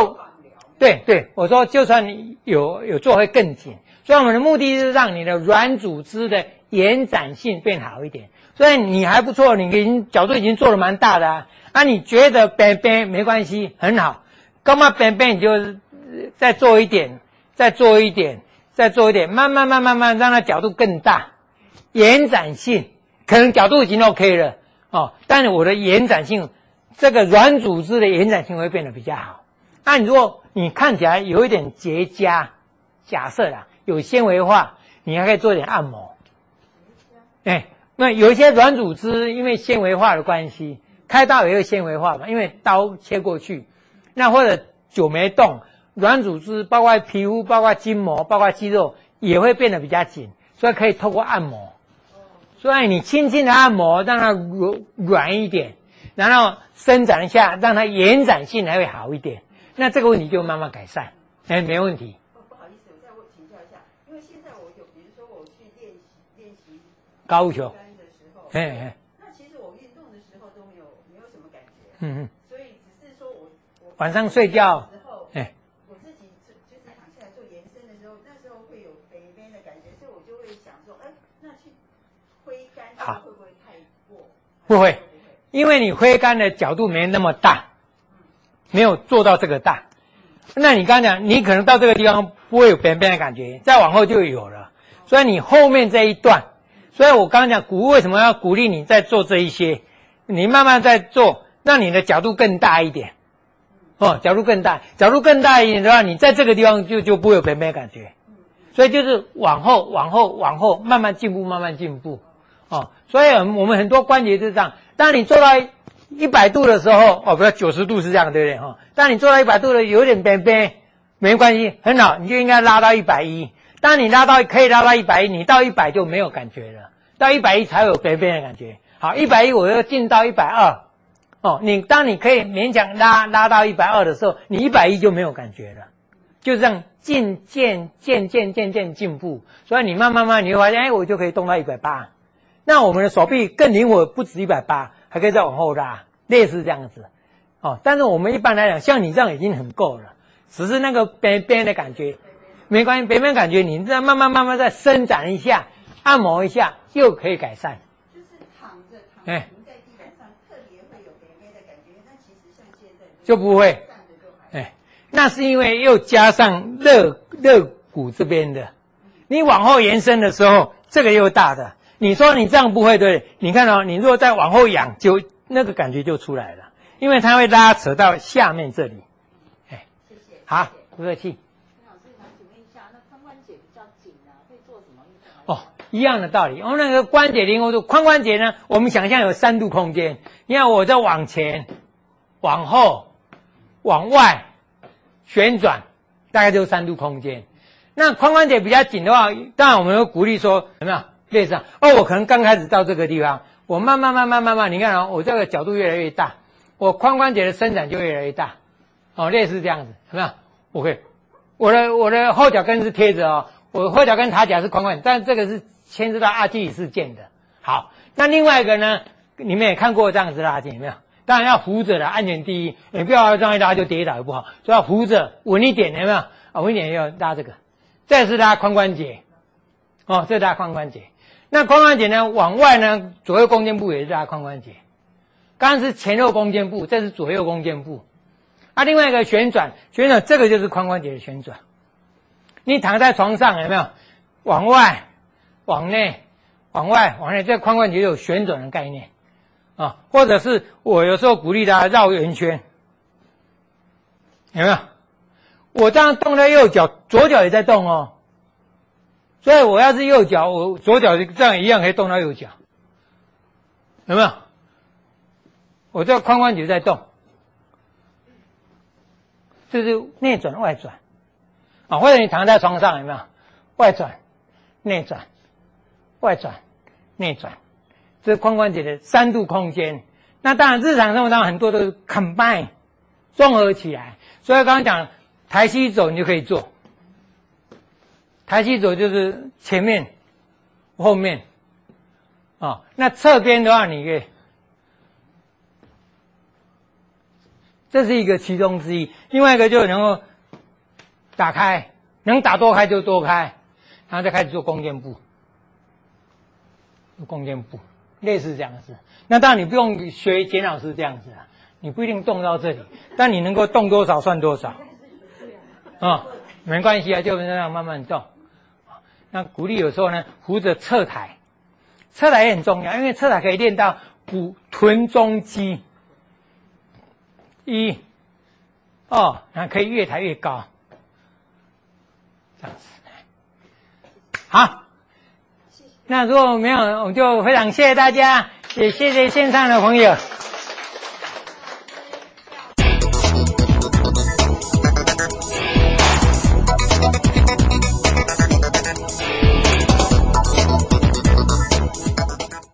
[0.80, 3.76] 对对，我说就算你有有做会更紧，
[4.06, 8.30] 所以我们的目的是让你的软组织的延展性变好一点。
[8.56, 11.48] 所以你还不错，你已经角度已经做的蛮大的啊。
[11.72, 14.24] 啊，你觉得边边没关系，很好。
[14.62, 15.50] 干嘛边边你就
[16.38, 17.20] 再做一点，
[17.56, 18.42] 再做一点，
[18.72, 21.32] 再做一点，慢慢慢慢慢，让它角度更大，
[21.92, 22.92] 延展性
[23.26, 24.56] 可能角度已经 OK 了
[24.94, 26.52] 哦，但是我的延展性，
[26.98, 29.44] 这个软组织的延展性会变得比较好。
[29.84, 32.50] 那你如果你看起来有一点结痂，
[33.04, 36.16] 假设啦，有纤维化，你还可以做点按摩。
[37.44, 37.66] 哎，
[37.96, 43.66] 那有一些软组织因为纤维化的关系，开刀也会纤维化嘛，因为刀切过去。
[44.14, 45.62] 那或者久没动，
[45.96, 51.73] 软组织包括皮肤、包括筋膜、包括肌肉也会变得比较紧，所以可以透过按摩。
[52.64, 55.76] 所以你轻轻的按摩，让它软软一点，
[56.16, 59.44] 然后伸展一下，让它延展性还会好一点。
[59.76, 61.12] 那这个问题就慢慢改善，
[61.50, 62.16] 哎，没问题。
[62.48, 66.00] 不好意思，我再问请教一下，因为现在我有，比如说我去练习
[66.38, 66.80] 练习
[67.28, 72.30] 高球的时候，哎哎，那其实我运动的时候都没有没有什么感觉，嗯嗯。
[72.48, 74.88] 所以只是说我晚上睡觉，
[75.34, 75.52] 哎，
[75.90, 81.12] 我自己就是躺下来做延伸的时候，那时候会有北边的感觉，所以我就会想说，哎，
[81.42, 81.76] 那去
[82.46, 83.74] 挥杆会不会太
[84.08, 84.30] 过？
[84.68, 85.02] 不会，
[85.52, 87.66] 因为你挥杆的角度没那么大，
[88.72, 89.84] 没有做到这个大。
[90.56, 94.72] 那你刚刚讲，你可能到这个地方不会有边边的感觉，再往后就有了。
[95.06, 96.46] 所以你后面这一段，
[96.92, 99.82] 所以我刚刚讲鼓为什么要鼓励你再做这一些，
[100.26, 103.14] 你慢慢再做，让你的角度更大一点。
[104.00, 108.14] 哦，角度更大，角度更大一点的话，你在这个地方就就不会有边边的感觉，
[108.74, 112.20] 所以就是往后、往后、往后，慢慢进步，慢慢进步。
[112.70, 114.74] 哦，所以我们很多关节是这样。
[114.96, 115.48] 当你做到
[116.10, 118.58] 一百度的时候，哦，不要九十度是这样，对不对？
[118.60, 120.74] 哈、哦，当你做到一百度的有点边边，
[121.20, 123.52] 没关系，很好，你就应该拉到一百一。
[123.82, 128.78] 当你拉到可以拉到一百一，你到一百就没有感觉了，到一百一才有边边的感觉。
[129.00, 130.84] 好，一百一我要进到一百二。
[131.42, 135.88] 哦，你当你可以勉强拉拉到一百二的时候，你一百一就没有感觉了，
[136.42, 142.12] 就这样渐渐渐渐渐渐进步，所以你慢慢慢你会发现，哎，我就可以动到一百八，
[142.66, 147.06] 那我们的手臂更灵活，不止一百八，还可以再往后拉，类似这样子。
[147.62, 150.14] 哦，但是我们一般来讲，像你这样已经很够了，
[150.50, 152.18] 只是那个边边的感觉
[152.68, 155.68] 没关系，边边感觉你这样慢慢慢慢再伸展一下，
[156.04, 157.80] 按摩一下，又可以改善。
[158.14, 158.28] 就是
[158.60, 159.32] 躺着躺着。
[159.32, 159.48] 哎。
[163.26, 163.88] 就不会，
[164.52, 164.74] 哎，
[165.10, 168.72] 那是因为又加上肋肋骨这边的，
[169.30, 171.72] 你往后延伸的时候，这个又大的。
[172.04, 173.28] 你说你这样不会对？
[173.40, 176.66] 你看哦，你如果再往后仰，就那个感觉就出来了，
[177.00, 179.04] 因为它会拉扯到下面这里。
[179.70, 180.68] 哎，谢谢，好，
[180.98, 181.30] 不客气。
[181.30, 181.38] 林
[181.88, 185.56] 老师，想请问一下，那髋关节比较紧啊，会做什么运动？
[185.56, 185.60] 哦，
[185.92, 186.62] 一样的道理。
[186.62, 190.18] 我们那个关节灵活度，髋关节呢，我们想象有三度空间。
[190.46, 191.68] 你看我在往前，
[192.42, 193.08] 往后。
[193.82, 194.46] 往外
[195.26, 195.84] 旋转，
[196.32, 197.44] 大概就是三度空间。
[197.96, 199.28] 那髋关节比较紧的话，
[199.58, 201.04] 当然我们会鼓励说，有没有
[201.34, 201.56] 类似？
[201.82, 206.36] 哦，我可能刚开始到这个地方，我慢慢慢慢慢慢，你看啊、哦，我这个角度越来越大，
[206.78, 208.54] 我髋关节的伸展就越来越大。
[209.16, 210.30] 哦，类似这样子，有没有
[210.72, 211.02] ？OK，
[211.58, 217.24] 我的我的后脚跟是贴着哦，我的后脚跟塔甲是髋关节，但这个是牵涉到阿基里斯腱的。
[217.62, 219.02] 好，那另外一个呢，
[219.38, 220.94] 你们也看过这样子拉筋，有没有？
[221.26, 222.76] 当然要扶着的，安全第一。
[222.92, 224.46] 你不要这样一拉就跌倒，也不好。
[224.66, 226.18] 所以要扶着，稳一点，有没有？
[226.18, 227.54] 啊，稳一点要拉这个。
[228.08, 229.22] 再是拉髋关节，
[230.06, 231.04] 哦，这是拉髋关节。
[231.54, 234.72] 那髋关节呢，往外呢，左右弓箭步也是在髋关节。
[235.60, 238.04] 刚刚是前后弓箭步，这是左右弓箭步。
[238.74, 241.60] 啊，另外一个旋转，旋转这个就是髋关节的旋转。
[242.64, 243.86] 你躺在床上有没有？
[244.42, 245.10] 往外、
[245.66, 246.24] 往内、
[246.72, 249.10] 往外、往内，这髋关节有旋转的概念。
[249.76, 252.62] 啊，或者是我有时候鼓励他绕圆圈，
[254.54, 254.78] 有没有？
[255.74, 258.13] 我这样动在右脚，左脚也在动哦。
[259.44, 262.48] 所以我要是右脚，我左脚这样一样可以动到右脚，
[264.06, 264.32] 有没有？
[265.92, 267.02] 我这髋关节在动，
[269.70, 270.96] 这是内转外转
[271.88, 272.00] 啊。
[272.00, 273.20] 或者你躺在床上，有没有？
[273.76, 274.20] 外转
[274.82, 275.28] 内转，
[276.22, 276.62] 外转
[277.18, 277.58] 内转。
[278.24, 280.04] 这是髋关节的三度空间，
[280.42, 282.70] 那当然日常生活当中很多都是 combine
[283.34, 285.10] 综合起来，所以刚刚讲
[285.50, 286.70] 抬膝走你就可以做，
[288.54, 290.14] 抬起走就是前面、
[290.96, 291.40] 后面，
[292.60, 294.24] 啊、哦，那侧边的话你可以，
[297.90, 300.22] 这是一个其中之一，另外一个就能够
[301.36, 301.90] 打开，
[302.22, 303.56] 能打多开就多开，
[304.08, 305.16] 然后再开始做弓箭步。
[307.26, 307.80] 弓箭步，
[308.20, 308.96] 类似这样子。
[309.26, 311.48] 那当然你不用学简老师这样子啊，
[311.80, 312.84] 你不一定动到这里，
[313.18, 314.70] 但你能够动多少算多少。
[314.70, 314.78] 啊、
[316.00, 316.26] 哦，
[316.66, 318.24] 没关系啊，就这样慢慢动。
[319.36, 321.38] 那鼓励有时候呢，扶着侧台，
[322.14, 323.98] 侧台也很重要，因为侧台可以练到
[324.28, 325.82] 骨臀中肌。
[327.66, 327.98] 一，
[329.10, 330.66] 哦，那可以越抬越高。
[332.62, 332.84] 这样子，
[334.50, 334.84] 好。
[336.06, 340.16] 那如果没有，我就非常谢谢大家，也谢谢线上的朋友。